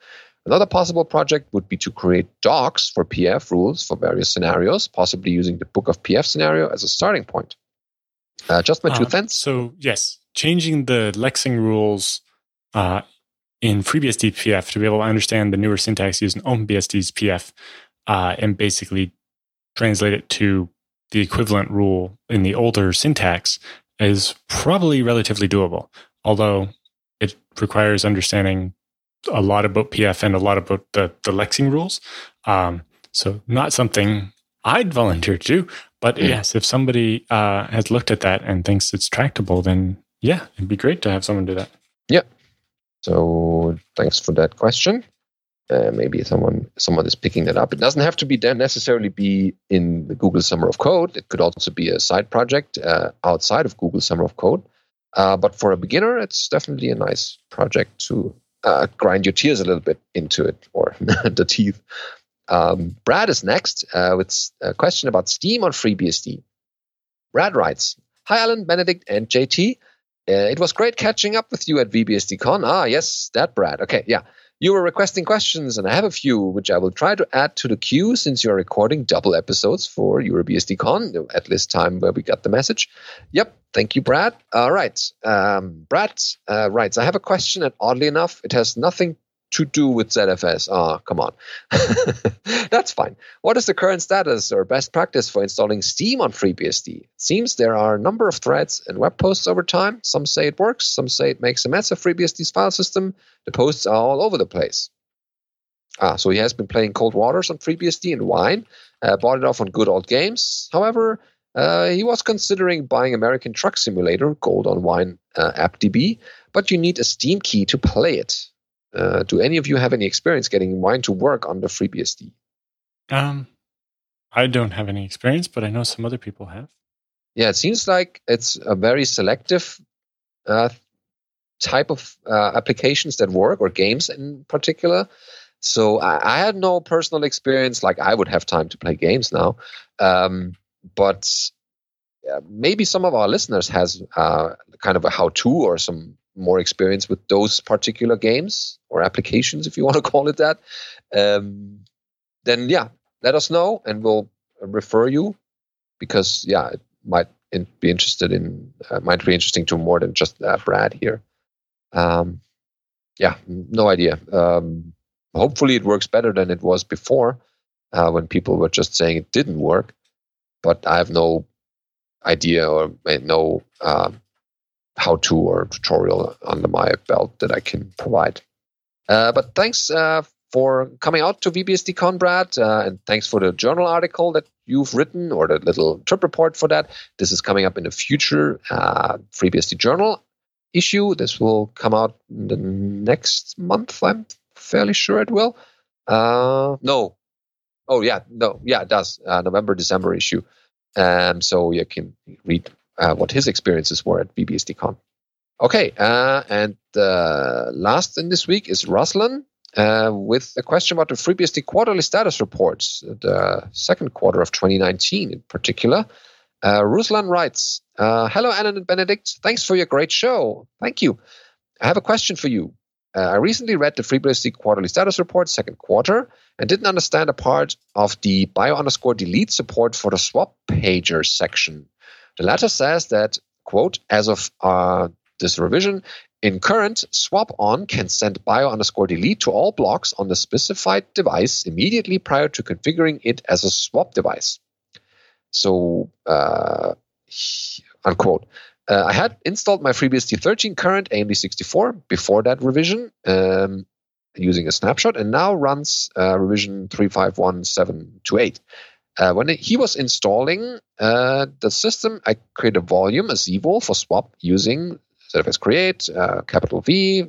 Another 0.45 0.65
possible 0.65 1.05
project 1.05 1.51
would 1.53 1.67
be 1.67 1.77
to 1.77 1.91
create 1.91 2.27
docs 2.41 2.89
for 2.89 3.03
PF 3.03 3.51
rules 3.51 3.85
for 3.85 3.97
various 3.97 4.31
scenarios, 4.31 4.87
possibly 4.87 5.31
using 5.31 5.57
the 5.57 5.65
Book 5.65 5.87
of 5.87 6.01
PF 6.03 6.25
scenario 6.25 6.69
as 6.69 6.83
a 6.83 6.87
starting 6.87 7.25
point. 7.25 7.55
Uh, 8.47 8.61
just 8.61 8.83
my 8.83 8.91
uh, 8.91 8.97
two 8.97 9.09
cents. 9.09 9.35
So, 9.35 9.73
yes, 9.79 10.19
changing 10.33 10.85
the 10.85 11.11
lexing 11.15 11.57
rules 11.57 12.21
uh, 12.75 13.01
in 13.65 13.81
FreeBSD 13.81 14.31
PF 14.33 14.71
to 14.71 14.79
be 14.79 14.85
able 14.85 14.99
to 14.99 15.03
understand 15.03 15.51
the 15.51 15.57
newer 15.57 15.77
syntax 15.77 16.21
using 16.21 16.41
OpenBSD's 16.43 17.11
PF 17.11 17.51
uh, 18.07 18.35
and 18.37 18.57
basically 18.57 19.11
translate 19.75 20.13
it 20.13 20.29
to 20.29 20.69
the 21.11 21.21
equivalent 21.21 21.71
rule 21.71 22.17
in 22.29 22.43
the 22.43 22.55
older 22.55 22.93
syntax 22.93 23.59
is 23.99 24.35
probably 24.47 25.01
relatively 25.01 25.47
doable, 25.47 25.87
although 26.23 26.69
it 27.19 27.35
requires 27.59 28.05
understanding 28.05 28.73
a 29.31 29.41
lot 29.41 29.65
about 29.65 29.91
PF 29.91 30.23
and 30.23 30.35
a 30.35 30.39
lot 30.39 30.57
about 30.57 30.85
the, 30.93 31.11
the 31.23 31.31
lexing 31.31 31.71
rules. 31.71 32.01
Um, 32.45 32.83
so, 33.11 33.41
not 33.47 33.73
something 33.73 34.33
I'd 34.63 34.93
volunteer 34.93 35.37
to 35.37 35.47
do, 35.47 35.67
but 36.01 36.17
mm. 36.17 36.27
yes, 36.27 36.53
if 36.53 36.65
somebody 36.65 37.25
uh, 37.29 37.67
has 37.67 37.89
looked 37.89 38.11
at 38.11 38.21
that 38.21 38.43
and 38.43 38.65
thinks 38.65 38.93
it's 38.93 39.09
tractable, 39.09 39.61
then 39.61 39.97
Yeah, 40.21 40.47
it'd 40.55 40.67
be 40.67 40.75
great 40.75 41.01
to 41.03 41.11
have 41.11 41.23
someone 41.23 41.45
do 41.45 41.55
that. 41.55 41.69
Yeah. 42.09 42.21
So 43.05 43.77
thanks 43.95 44.19
for 44.19 44.31
that 44.33 44.55
question. 44.55 45.03
Uh, 45.69 45.91
maybe 45.93 46.23
someone 46.23 46.71
someone 46.77 47.05
is 47.05 47.13
picking 47.13 47.45
that 47.45 47.57
up. 47.57 47.71
It 47.71 47.79
doesn't 47.79 48.01
have 48.01 48.15
to 48.17 48.25
be 48.25 48.37
necessarily 48.37 49.09
be 49.09 49.53
in 49.69 50.07
the 50.07 50.15
Google 50.15 50.41
Summer 50.41 50.67
of 50.67 50.79
Code. 50.79 51.15
It 51.15 51.29
could 51.29 51.41
also 51.41 51.69
be 51.69 51.89
a 51.89 51.99
side 51.99 52.31
project 52.31 52.79
uh, 52.79 53.11
outside 53.23 53.67
of 53.67 53.77
Google 53.77 54.01
Summer 54.01 54.23
of 54.23 54.35
Code. 54.37 54.63
Uh, 55.13 55.37
but 55.37 55.53
for 55.55 55.71
a 55.71 55.77
beginner, 55.77 56.17
it's 56.17 56.49
definitely 56.49 56.89
a 56.89 56.95
nice 56.95 57.37
project 57.51 57.99
to 58.07 58.35
uh, 58.63 58.87
grind 58.97 59.25
your 59.25 59.33
tears 59.33 59.59
a 59.59 59.65
little 59.65 59.85
bit 59.91 59.99
into 60.15 60.45
it 60.45 60.67
or 60.73 60.95
the 60.99 61.45
teeth. 61.47 61.81
Um, 62.47 62.95
Brad 63.05 63.29
is 63.29 63.43
next 63.43 63.85
uh, 63.93 64.15
with 64.17 64.51
a 64.61 64.73
question 64.73 65.09
about 65.09 65.29
Steam 65.29 65.63
on 65.63 65.71
FreeBSD. 65.71 66.41
Brad 67.33 67.55
writes, 67.55 67.97
"Hi 68.23 68.39
Allan, 68.39 68.65
Benedict, 68.65 69.03
and 69.07 69.29
JT. 69.29 69.77
Uh, 70.27 70.49
it 70.49 70.59
was 70.59 70.73
great 70.73 70.95
catching 70.95 71.35
up 71.35 71.51
with 71.51 71.67
you 71.67 71.79
at 71.79 71.91
VBSDCon. 71.91 72.61
Ah, 72.65 72.85
yes, 72.85 73.29
that 73.33 73.53
Brad. 73.55 73.81
Okay, 73.81 74.03
yeah. 74.07 74.21
You 74.59 74.71
were 74.71 74.81
requesting 74.81 75.25
questions, 75.25 75.77
and 75.77 75.85
I 75.85 75.93
have 75.93 76.05
a 76.05 76.11
few, 76.11 76.39
which 76.39 76.71
I 76.71 76.77
will 76.77 76.91
try 76.91 77.13
to 77.13 77.27
add 77.33 77.57
to 77.57 77.67
the 77.67 77.75
queue 77.75 78.15
since 78.15 78.43
you're 78.43 78.55
recording 78.55 79.03
double 79.03 79.35
episodes 79.35 79.85
for 79.85 80.21
EuroBSDCon 80.21 81.27
at 81.35 81.43
this 81.45 81.65
time 81.65 81.99
where 81.99 82.13
we 82.13 82.23
got 82.23 82.41
the 82.41 82.49
message. 82.49 82.89
Yep, 83.33 83.53
thank 83.73 83.97
you, 83.97 84.01
Brad. 84.01 84.33
All 84.53 84.71
right. 84.71 84.97
Um, 85.25 85.85
Brad 85.89 86.21
uh, 86.47 86.71
writes 86.71 86.97
I 86.97 87.03
have 87.03 87.15
a 87.15 87.19
question, 87.19 87.63
and 87.63 87.73
oddly 87.81 88.07
enough, 88.07 88.39
it 88.45 88.53
has 88.53 88.77
nothing 88.77 89.17
to 89.51 89.65
do 89.65 89.87
with 89.87 90.09
ZFS. 90.09 90.69
Ah, 90.71 90.95
oh, 90.95 90.99
come 90.99 91.19
on. 91.19 91.33
That's 92.71 92.91
fine. 92.91 93.15
What 93.41 93.57
is 93.57 93.65
the 93.65 93.73
current 93.73 94.01
status 94.01 94.51
or 94.51 94.65
best 94.65 94.91
practice 94.91 95.29
for 95.29 95.43
installing 95.43 95.81
Steam 95.81 96.21
on 96.21 96.31
FreeBSD? 96.31 97.07
Seems 97.17 97.55
there 97.55 97.75
are 97.75 97.95
a 97.95 97.99
number 97.99 98.27
of 98.27 98.35
threads 98.35 98.83
and 98.87 98.97
web 98.97 99.17
posts 99.17 99.47
over 99.47 99.63
time. 99.63 99.99
Some 100.03 100.25
say 100.25 100.47
it 100.47 100.59
works, 100.59 100.87
some 100.87 101.07
say 101.07 101.29
it 101.29 101.41
makes 101.41 101.65
a 101.65 101.69
mess 101.69 101.91
of 101.91 101.99
FreeBSD's 101.99 102.51
file 102.51 102.71
system. 102.71 103.15
The 103.45 103.51
posts 103.51 103.85
are 103.85 103.95
all 103.95 104.21
over 104.21 104.37
the 104.37 104.45
place. 104.45 104.89
Ah, 105.99 106.17
so 106.17 106.29
he 106.29 106.37
has 106.39 106.53
been 106.53 106.67
playing 106.67 106.93
Cold 106.93 107.13
Waters 107.13 107.49
on 107.49 107.57
FreeBSD 107.57 108.11
and 108.11 108.23
Wine, 108.23 108.65
uh, 109.01 109.15
bought 109.17 109.37
it 109.37 109.45
off 109.45 109.61
on 109.61 109.67
Good 109.67 109.87
Old 109.87 110.07
Games. 110.07 110.67
However, 110.73 111.21
uh, 111.55 111.89
he 111.89 112.03
was 112.03 112.21
considering 112.21 112.85
buying 112.85 113.13
American 113.13 113.53
Truck 113.53 113.77
Simulator, 113.77 114.35
Gold 114.35 114.67
on 114.67 114.83
Wine 114.83 115.17
uh, 115.37 115.53
AppDB, 115.53 116.19
but 116.51 116.69
you 116.69 116.77
need 116.77 116.99
a 116.99 117.05
Steam 117.05 117.39
key 117.39 117.65
to 117.67 117.77
play 117.77 118.17
it. 118.17 118.47
Uh, 118.95 119.23
do 119.23 119.41
any 119.41 119.57
of 119.57 119.67
you 119.67 119.75
have 119.75 119.93
any 119.93 120.05
experience 120.05 120.47
getting 120.47 120.81
wine 120.81 121.01
to 121.03 121.11
work 121.11 121.47
on 121.47 121.59
the 121.59 121.67
FreeBSD? 121.67 122.31
Um, 123.09 123.47
I 124.31 124.47
don't 124.47 124.71
have 124.71 124.89
any 124.89 125.05
experience, 125.05 125.47
but 125.47 125.63
I 125.63 125.69
know 125.69 125.83
some 125.83 126.05
other 126.05 126.17
people 126.17 126.45
have. 126.45 126.67
Yeah, 127.35 127.49
it 127.49 127.55
seems 127.55 127.87
like 127.87 128.21
it's 128.27 128.57
a 128.61 128.75
very 128.75 129.05
selective 129.05 129.79
uh, 130.47 130.69
type 131.59 131.91
of 131.91 132.15
uh, 132.25 132.51
applications 132.55 133.17
that 133.17 133.29
work, 133.29 133.61
or 133.61 133.69
games 133.69 134.09
in 134.09 134.45
particular. 134.47 135.09
So 135.59 135.99
I, 135.99 136.35
I, 136.35 136.39
had 136.39 136.55
no 136.55 136.79
personal 136.79 137.23
experience. 137.23 137.81
Like 137.81 137.99
I 137.99 138.13
would 138.13 138.27
have 138.27 138.45
time 138.45 138.69
to 138.69 138.77
play 138.77 138.95
games 138.95 139.31
now, 139.31 139.57
um, 139.99 140.53
but 140.95 141.29
maybe 142.47 142.85
some 142.85 143.05
of 143.05 143.13
our 143.13 143.27
listeners 143.27 143.67
has 143.69 144.01
uh, 144.15 144.55
kind 144.81 144.97
of 144.97 145.05
a 145.05 145.09
how-to 145.09 145.49
or 145.49 145.77
some 145.77 146.17
more 146.35 146.59
experience 146.59 147.07
with 147.09 147.27
those 147.27 147.61
particular 147.61 148.15
games 148.15 148.79
or 148.89 149.01
applications, 149.01 149.67
if 149.67 149.77
you 149.77 149.85
want 149.85 149.95
to 149.95 150.01
call 150.01 150.27
it 150.27 150.37
that, 150.37 150.59
um, 151.15 151.81
then 152.43 152.69
yeah, 152.69 152.89
let 153.21 153.35
us 153.35 153.49
know 153.49 153.81
and 153.85 154.03
we'll 154.03 154.29
refer 154.61 155.07
you 155.07 155.35
because 155.99 156.45
yeah, 156.47 156.69
it 156.69 156.81
might 157.03 157.27
be 157.79 157.89
interested 157.89 158.31
in 158.31 158.73
uh, 158.89 158.99
might 158.99 159.25
be 159.25 159.33
interesting 159.33 159.65
to 159.65 159.77
more 159.77 159.99
than 159.99 160.13
just 160.13 160.41
uh, 160.41 160.57
Brad 160.63 160.93
here. 160.93 161.21
Um, 161.93 162.41
yeah, 163.19 163.35
no 163.47 163.87
idea. 163.87 164.19
Um, 164.31 164.93
hopefully, 165.33 165.75
it 165.75 165.83
works 165.83 166.07
better 166.07 166.33
than 166.33 166.51
it 166.51 166.61
was 166.61 166.83
before 166.83 167.39
uh, 167.93 168.11
when 168.11 168.27
people 168.27 168.57
were 168.57 168.69
just 168.69 168.95
saying 168.95 169.17
it 169.17 169.31
didn't 169.31 169.59
work. 169.59 169.93
But 170.61 170.85
I 170.85 170.97
have 170.97 171.09
no 171.09 171.45
idea 172.25 172.69
or 172.69 172.91
no 173.21 173.61
um, 173.81 174.21
how 174.97 175.17
to 175.17 175.35
or 175.35 175.65
tutorial 175.65 176.35
under 176.41 176.67
my 176.67 176.93
belt 177.07 177.39
that 177.39 177.51
I 177.51 177.59
can 177.59 177.93
provide. 177.97 178.41
Uh, 179.07 179.31
but 179.31 179.53
thanks 179.55 179.89
uh, 179.89 180.23
for 180.51 180.89
coming 180.99 181.21
out 181.21 181.41
to 181.41 181.51
VBSDCon, 181.51 182.17
Brad, 182.17 182.57
uh, 182.57 182.83
and 182.85 182.99
thanks 183.05 183.27
for 183.27 183.39
the 183.39 183.51
journal 183.51 183.87
article 183.87 184.31
that 184.33 184.47
you've 184.65 184.93
written 184.93 185.31
or 185.31 185.47
the 185.47 185.59
little 185.59 185.99
trip 185.99 186.23
report 186.23 186.57
for 186.57 186.69
that. 186.69 186.89
This 187.19 187.31
is 187.31 187.41
coming 187.41 187.65
up 187.65 187.77
in 187.77 187.85
a 187.85 187.91
future 187.91 188.59
uh, 188.69 189.17
FreeBSD 189.31 189.77
journal 189.77 190.23
issue. 190.73 191.15
This 191.15 191.39
will 191.39 191.67
come 191.67 191.93
out 191.93 192.17
in 192.29 192.47
the 192.47 192.57
next 192.57 193.57
month. 193.57 194.01
I'm 194.03 194.25
fairly 194.55 194.93
sure 194.93 195.21
it 195.21 195.31
will. 195.31 195.57
Uh, 196.07 196.77
no. 196.81 197.17
Oh 197.87 198.01
yeah, 198.01 198.21
no, 198.29 198.61
yeah, 198.63 198.81
it 198.81 198.87
does. 198.87 199.19
Uh, 199.25 199.41
November, 199.41 199.75
December 199.75 200.13
issue. 200.15 200.41
Um, 200.95 201.41
so 201.41 201.71
you 201.71 201.85
can 201.85 202.15
read 202.45 202.69
uh, 202.97 203.15
what 203.15 203.31
his 203.31 203.47
experiences 203.47 204.05
were 204.05 204.21
at 204.21 204.35
VBSDCon. 204.35 204.97
Okay, 205.61 205.93
uh, 205.97 206.43
and 206.49 206.77
uh, 206.97 207.71
last 207.71 208.17
in 208.17 208.29
this 208.29 208.47
week 208.47 208.67
is 208.69 208.85
Ruslan 208.85 209.43
uh, 209.75 210.11
with 210.13 210.53
a 210.57 210.63
question 210.63 210.97
about 210.97 211.09
the 211.09 211.15
FreeBSD 211.15 211.65
quarterly 211.65 212.01
status 212.01 212.39
reports, 212.39 213.03
the 213.05 213.67
second 213.71 214.13
quarter 214.13 214.41
of 214.41 214.51
2019 214.51 215.33
in 215.33 215.43
particular. 215.47 216.05
Uh, 216.61 216.81
Ruslan 216.81 217.29
writes, 217.29 217.81
uh, 217.97 218.27
Hello, 218.27 218.51
Allan 218.51 218.77
and 218.77 218.87
Benedict. 218.87 219.39
Thanks 219.43 219.63
for 219.63 219.75
your 219.75 219.85
great 219.85 220.11
show. 220.11 220.67
Thank 220.81 221.01
you. 221.01 221.19
I 221.81 221.87
have 221.87 221.97
a 221.97 222.01
question 222.01 222.35
for 222.35 222.47
you. 222.47 222.73
Uh, 223.15 223.21
I 223.21 223.35
recently 223.35 223.75
read 223.75 223.95
the 223.95 224.03
FreeBSD 224.03 224.53
quarterly 224.53 224.89
status 224.89 225.19
report, 225.19 225.47
second 225.47 225.77
quarter, 225.77 226.29
and 226.59 226.67
didn't 226.67 226.87
understand 226.87 227.29
a 227.29 227.33
part 227.33 227.77
of 227.95 228.19
the 228.21 228.45
bio 228.45 228.75
underscore 228.75 229.13
delete 229.13 229.51
support 229.51 229.95
for 229.95 230.11
the 230.11 230.17
swap 230.17 230.55
pager 230.69 231.25
section. 231.25 231.87
The 232.37 232.43
letter 232.43 232.67
says 232.67 233.07
that, 233.07 233.37
quote, 233.63 233.99
as 234.09 234.27
of 234.27 234.51
uh, 234.61 235.09
this 235.39 235.59
revision, 235.59 236.03
in 236.41 236.59
current, 236.59 237.05
swap 237.09 237.51
on 237.57 237.87
can 237.87 238.07
send 238.07 238.45
bio 238.45 238.69
underscore 238.69 239.07
delete 239.07 239.39
to 239.41 239.51
all 239.51 239.71
blocks 239.71 240.13
on 240.13 240.27
the 240.27 240.35
specified 240.35 241.11
device 241.13 241.63
immediately 241.63 242.19
prior 242.19 242.49
to 242.49 242.63
configuring 242.63 243.19
it 243.23 243.41
as 243.49 243.63
a 243.63 243.71
swap 243.71 244.13
device. 244.13 244.59
So, 245.49 246.11
uh, 246.25 246.93
unquote. 248.03 248.45
Uh, 248.87 249.05
I 249.07 249.13
had 249.13 249.37
installed 249.43 249.81
my 249.81 249.91
FreeBSD 249.91 250.39
13 250.39 250.75
current 250.75 251.09
AMD 251.09 251.35
64 251.35 251.93
before 252.07 252.43
that 252.43 252.61
revision 252.61 253.11
um, 253.25 253.87
using 254.35 254.67
a 254.67 254.71
snapshot, 254.71 255.17
and 255.17 255.31
now 255.31 255.55
runs 255.55 256.09
uh, 256.15 256.37
revision 256.37 256.87
351728. 256.89 258.59
Uh, 259.17 259.33
when 259.33 259.47
he 259.47 259.77
was 259.77 259.95
installing 259.95 260.79
uh, 260.99 261.45
the 261.61 261.71
system, 261.71 262.21
I 262.25 262.35
created 262.53 262.77
a 262.77 262.81
volume, 262.81 263.29
a 263.29 263.33
zvol 263.33 263.83
for 263.83 263.95
swap 263.95 264.35
using 264.39 264.99
ZFS 265.33 265.59
create, 265.59 266.09
uh, 266.09 266.41
capital 266.41 266.81
V, 266.81 267.25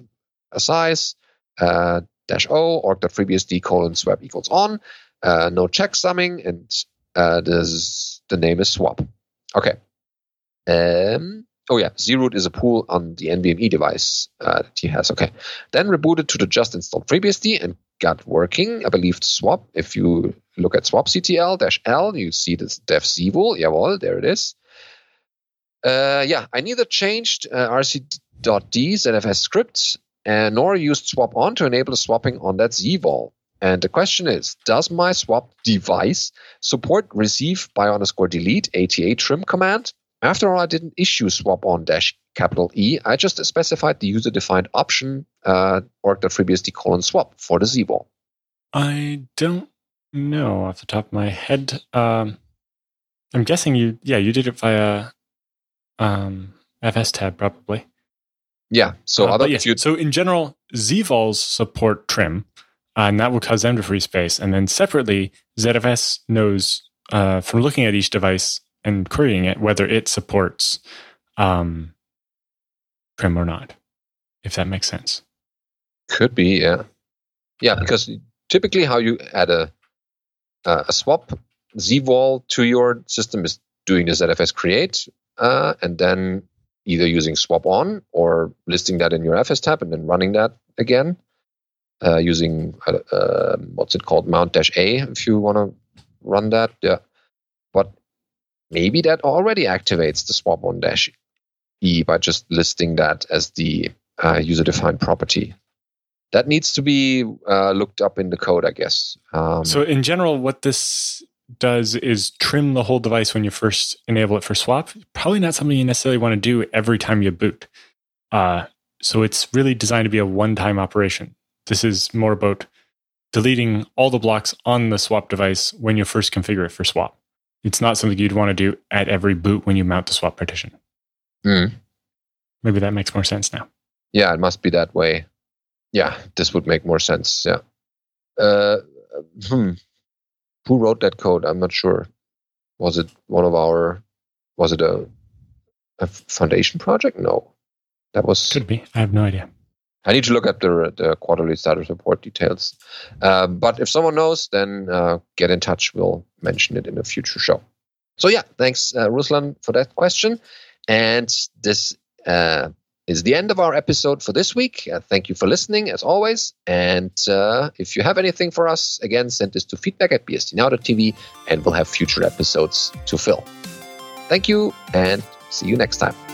a 0.53 0.61
size, 0.61 1.15
uh, 1.59 2.01
dash 2.29 2.47
O, 2.51 2.79
org.freebsd 2.79 3.63
colon 3.63 3.95
swap 3.95 4.23
equals 4.23 4.49
on, 4.49 4.81
uh, 5.23 5.51
no 5.53 5.67
checksumming, 5.67 6.47
and 6.47 6.75
uh, 7.15 7.41
this, 7.41 8.21
the 8.29 8.37
name 8.37 8.61
is 8.61 8.69
swap. 8.69 9.01
Okay. 9.55 9.75
Um, 10.67 11.47
oh 11.71 11.79
yeah, 11.79 11.91
zroot 11.91 12.35
is 12.35 12.47
a 12.47 12.51
pool 12.51 12.85
on 12.89 13.15
the 13.15 13.27
NVMe 13.27 13.69
device 13.71 14.29
uh, 14.41 14.63
that 14.63 14.79
he 14.79 14.89
has. 14.89 15.11
Okay. 15.11 15.33
Then 15.73 15.89
rebooted 15.89 16.29
to 16.29 16.39
the 16.39 16.47
just 16.47 16.75
installed 16.75 17.07
FreeBSD 17.07 17.63
and 17.63 17.77
got 18.01 18.27
working. 18.27 18.85
I 18.85 18.89
believe 18.89 19.23
swap. 19.23 19.69
If 19.75 19.97
you 19.97 20.35
look 20.57 20.75
at 20.75 20.85
swapctl 20.85 21.59
dash 21.59 21.81
L, 21.85 22.17
you 22.17 22.33
see 22.33 22.57
this 22.57 22.79
dev 22.79 23.03
zvol. 23.03 23.59
Jawohl, 23.59 24.01
there 24.01 24.19
it 24.19 24.25
is. 24.25 24.55
Uh, 25.85 26.25
yeah, 26.27 26.47
I 26.53 26.61
neither 26.61 26.85
changed 26.85 27.47
uh, 27.53 27.69
rc.d 27.69 28.95
ZFS 28.95 29.37
scripts 29.37 29.99
uh, 30.27 30.51
nor 30.51 30.75
used 30.75 31.07
swap 31.07 31.37
on 31.37 31.55
to 31.55 31.67
enable 31.67 31.93
the 31.93 31.97
swapping 31.97 32.39
on 32.39 32.57
that 32.57 32.73
zvol. 32.73 33.33
And 33.61 33.81
the 33.81 33.89
question 33.89 34.27
is, 34.27 34.57
does 34.67 34.91
my 34.91 35.13
swap 35.13 35.55
device 35.65 36.33
support 36.61 37.09
receive 37.15 37.69
bio 37.75 37.95
underscore 37.95 38.29
delete 38.29 38.69
ATA 38.75 39.15
trim 39.15 39.45
command? 39.45 39.93
After 40.27 40.53
all, 40.53 40.61
I 40.61 40.67
didn't 40.67 40.95
issue 40.97 41.31
swap 41.31 41.65
on 41.65 41.85
dash 41.85 42.17
capital 42.35 42.71
E. 42.75 42.99
I 43.05 43.17
just 43.17 43.45
specified 43.45 44.01
the 44.01 44.07
user 44.07 44.31
defined 44.31 44.69
option 44.75 45.27
uh, 45.45 45.81
org.freebsd 46.03 46.73
colon 46.75 47.03
swap 47.03 47.41
for 47.41 47.59
the 47.59 47.67
zvol. 47.67 48.07
I 48.73 49.23
don't 49.37 49.69
know 50.13 50.65
off 50.65 50.81
the 50.81 50.87
top 50.87 51.07
of 51.07 51.13
my 51.13 51.29
head. 51.29 51.83
Um, 51.93 52.39
I'm 53.35 53.45
guessing 53.45 53.75
you, 53.75 53.99
yeah, 54.03 54.17
you 54.17 54.33
did 54.33 54.47
it 54.47 54.59
via 54.59 55.11
um, 55.99 56.55
fstab 56.83 57.37
probably. 57.37 57.87
Yeah. 58.71 58.95
So 59.05 59.29
uh, 59.29 59.35
other 59.35 59.49
yes, 59.49 59.65
so 59.81 59.95
in 59.95 60.11
general, 60.11 60.57
zvols 60.75 61.37
support 61.37 62.09
trim, 62.09 62.45
uh, 62.97 63.03
and 63.03 63.21
that 63.21 63.33
will 63.33 63.41
cause 63.41 63.63
them 63.63 63.77
to 63.77 63.83
free 63.83 64.01
space. 64.01 64.39
And 64.39 64.53
then 64.53 64.67
separately, 64.67 65.33
ZFS 65.59 66.21
knows 66.29 66.83
uh, 67.13 67.41
from 67.41 67.61
looking 67.61 67.85
at 67.85 67.95
each 67.95 68.11
device 68.11 68.61
and 68.87 69.11
querying 69.11 69.45
it 69.45 69.61
whether 69.61 69.87
it 69.87 70.09
supports 70.09 70.79
um, 71.37 71.93
trim 73.19 73.37
or 73.37 73.45
not, 73.45 73.75
if 74.43 74.55
that 74.55 74.69
makes 74.69 74.87
sense. 74.87 75.23
Could 76.09 76.35
be, 76.35 76.61
yeah. 76.61 76.85
Yeah, 77.61 77.75
because 77.75 78.09
typically 78.49 78.85
how 78.85 78.99
you 78.99 79.19
add 79.33 79.51
a 79.51 79.73
uh, 80.65 80.85
a 80.89 80.93
swap 80.93 81.39
zvol 81.79 82.47
to 82.49 82.65
your 82.65 83.03
system 83.07 83.45
is 83.45 83.61
doing 83.85 84.07
the 84.07 84.13
ZFS 84.13 84.55
create 84.55 85.09
uh, 85.39 85.75
and 85.83 85.99
then 85.99 86.43
either 86.85 87.07
using 87.07 87.37
swap 87.37 87.67
on 87.67 88.03
or 88.13 88.53
listing 88.67 88.99
that 88.99 89.13
in 89.13 89.25
your 89.25 89.37
FS 89.37 89.61
tab 89.61 89.83
and 89.83 89.93
then 89.93 90.07
running 90.07 90.33
that 90.33 90.57
again 90.79 91.17
uh, 92.05 92.17
using 92.17 92.75
uh, 92.87 92.99
uh 93.13 93.57
what's 93.75 93.95
it 93.95 94.05
called 94.05 94.27
mount 94.27 94.53
dash 94.53 94.71
A 94.77 94.99
if 94.99 95.27
you 95.27 95.39
want 95.39 95.57
to 95.57 95.75
run 96.23 96.51
that. 96.51 96.73
Yeah, 96.83 96.99
but 97.73 97.93
maybe 98.71 99.03
that 99.03 99.21
already 99.23 99.65
activates 99.65 100.27
the 100.27 100.33
swap 100.33 100.65
on 100.65 100.81
dash 100.81 101.11
E 101.81 102.03
by 102.03 102.19
just 102.19 102.47
listing 102.51 102.97
that 102.97 103.27
as 103.31 103.51
the 103.51 103.91
uh, 104.23 104.39
user 104.39 104.65
defined 104.65 105.01
property 105.01 105.55
that 106.33 106.49
needs 106.49 106.73
to 106.75 106.83
be 106.83 107.25
uh, 107.49 107.73
looked 107.73 108.01
up 108.01 108.19
in 108.19 108.31
the 108.31 108.37
code, 108.37 108.65
I 108.65 108.71
guess. 108.71 109.17
Um, 109.33 109.65
so, 109.65 109.83
in 109.83 110.03
general, 110.03 110.39
what 110.39 110.63
this 110.63 111.23
does 111.59 111.95
is 111.95 112.31
trim 112.31 112.75
the 112.75 112.83
whole 112.83 112.99
device 112.99 113.33
when 113.33 113.45
you 113.45 113.51
first 113.51 113.97
enable 114.09 114.37
it 114.37 114.45
for 114.45 114.55
swap. 114.55 114.91
Probably 115.13 115.41
not 115.41 115.55
something 115.55 115.77
you 115.77 115.85
necessarily 115.85 116.19
want 116.19 116.33
to 116.33 116.41
do 116.41 116.69
every 116.73 116.99
time 116.99 117.23
you 117.23 117.31
boot. 117.31 117.69
Uh, 118.33 118.67
so, 119.01 119.23
it's 119.23 119.49
really 119.55 119.75
designed 119.75 120.07
to 120.07 120.11
be 120.11 120.19
a 120.19 120.27
one 120.27 120.55
time 120.55 120.79
operation. 120.79 121.35
This 121.67 121.85
is 121.85 122.13
more 122.13 122.33
about 122.33 122.67
deleting 123.33 123.87
all 123.97 124.11
the 124.11 124.19
blocks 124.19 124.55
on 124.65 124.91
the 124.91 124.99
swap 124.99 125.29
device 125.29 125.73
when 125.75 125.97
you 125.97 126.05
first 126.05 126.33
configure 126.33 126.65
it 126.65 126.73
for 126.73 126.85
swap. 126.85 127.19
It's 127.67 127.81
not 127.81 127.99
something 127.99 128.19
you'd 128.19 128.33
want 128.33 128.49
to 128.49 128.55
do 128.55 128.79
at 128.91 129.09
every 129.09 129.35
boot 129.35 129.67
when 129.67 129.77
you 129.77 129.85
mount 129.85 130.07
the 130.07 130.15
swap 130.15 130.39
partition. 130.39 130.73
Mm. 131.45 131.73
Maybe 132.63 132.81
that 132.81 132.95
makes 132.95 133.15
more 133.15 133.25
sense 133.25 133.53
now. 133.53 133.69
Yeah, 134.13 134.33
it 134.33 134.41
must 134.41 134.63
be 134.63 134.71
that 134.71 134.95
way 134.95 135.27
yeah, 135.97 136.19
this 136.37 136.53
would 136.53 136.67
make 136.67 136.85
more 136.85 136.99
sense. 136.99 137.47
Yeah. 137.47 137.61
Uh, 138.39 138.79
hmm. 139.49 139.71
Who 140.67 140.77
wrote 140.77 141.01
that 141.01 141.17
code? 141.17 141.47
I'm 141.47 141.59
not 141.59 141.73
sure. 141.73 142.07
Was 142.79 142.99
it 142.99 143.11
one 143.29 143.47
of 143.47 143.55
our? 143.55 144.03
Was 144.59 144.73
it 144.73 144.83
a, 144.83 145.09
a 145.99 146.07
foundation 146.07 146.79
project? 146.81 147.19
No, 147.19 147.53
that 148.13 148.27
was 148.27 148.53
could 148.53 148.67
be. 148.67 148.85
I 148.95 149.01
have 149.01 149.15
no 149.15 149.25
idea. 149.25 149.49
I 150.07 150.13
need 150.13 150.25
to 150.25 150.33
look 150.33 150.47
at 150.47 150.61
the, 150.61 150.93
the 150.97 151.17
quarterly 151.17 151.57
status 151.57 151.91
report 151.91 152.23
details. 152.23 152.75
Uh, 153.21 153.49
but 153.49 153.81
if 153.81 153.89
someone 153.89 154.15
knows, 154.15 154.49
then 154.53 154.89
uh, 154.91 155.19
get 155.37 155.51
in 155.51 155.61
touch. 155.61 155.93
We'll 155.95 156.25
mention 156.41 156.77
it 156.77 156.87
in 156.87 156.97
a 156.97 157.03
future 157.03 157.41
show. 157.41 157.63
So 158.17 158.29
yeah, 158.29 158.43
thanks, 158.57 158.95
uh, 158.95 159.09
Ruslan, 159.09 159.57
for 159.63 159.73
that 159.73 159.95
question. 159.95 160.41
And 160.89 161.29
this 161.61 161.97
uh, 162.27 162.71
is 163.07 163.23
the 163.23 163.35
end 163.35 163.51
of 163.51 163.61
our 163.61 163.75
episode 163.75 164.23
for 164.23 164.33
this 164.33 164.55
week. 164.55 164.89
Uh, 164.93 165.01
thank 165.01 165.29
you 165.29 165.35
for 165.35 165.47
listening, 165.47 165.91
as 165.91 166.03
always. 166.03 166.55
And 166.67 167.13
uh, 167.29 167.71
if 167.77 167.97
you 167.97 168.03
have 168.03 168.19
anything 168.19 168.51
for 168.51 168.69
us, 168.69 169.01
again, 169.03 169.31
send 169.31 169.53
this 169.53 169.65
to 169.67 169.77
feedback 169.77 170.13
at 170.13 170.27
bsdnow.tv 170.27 171.15
and 171.49 171.65
we'll 171.65 171.75
have 171.75 171.89
future 171.89 172.25
episodes 172.25 172.93
to 173.07 173.19
fill. 173.19 173.45
Thank 174.29 174.49
you 174.49 174.75
and 174.95 175.23
see 175.51 175.67
you 175.67 175.77
next 175.77 175.99
time. 175.99 176.26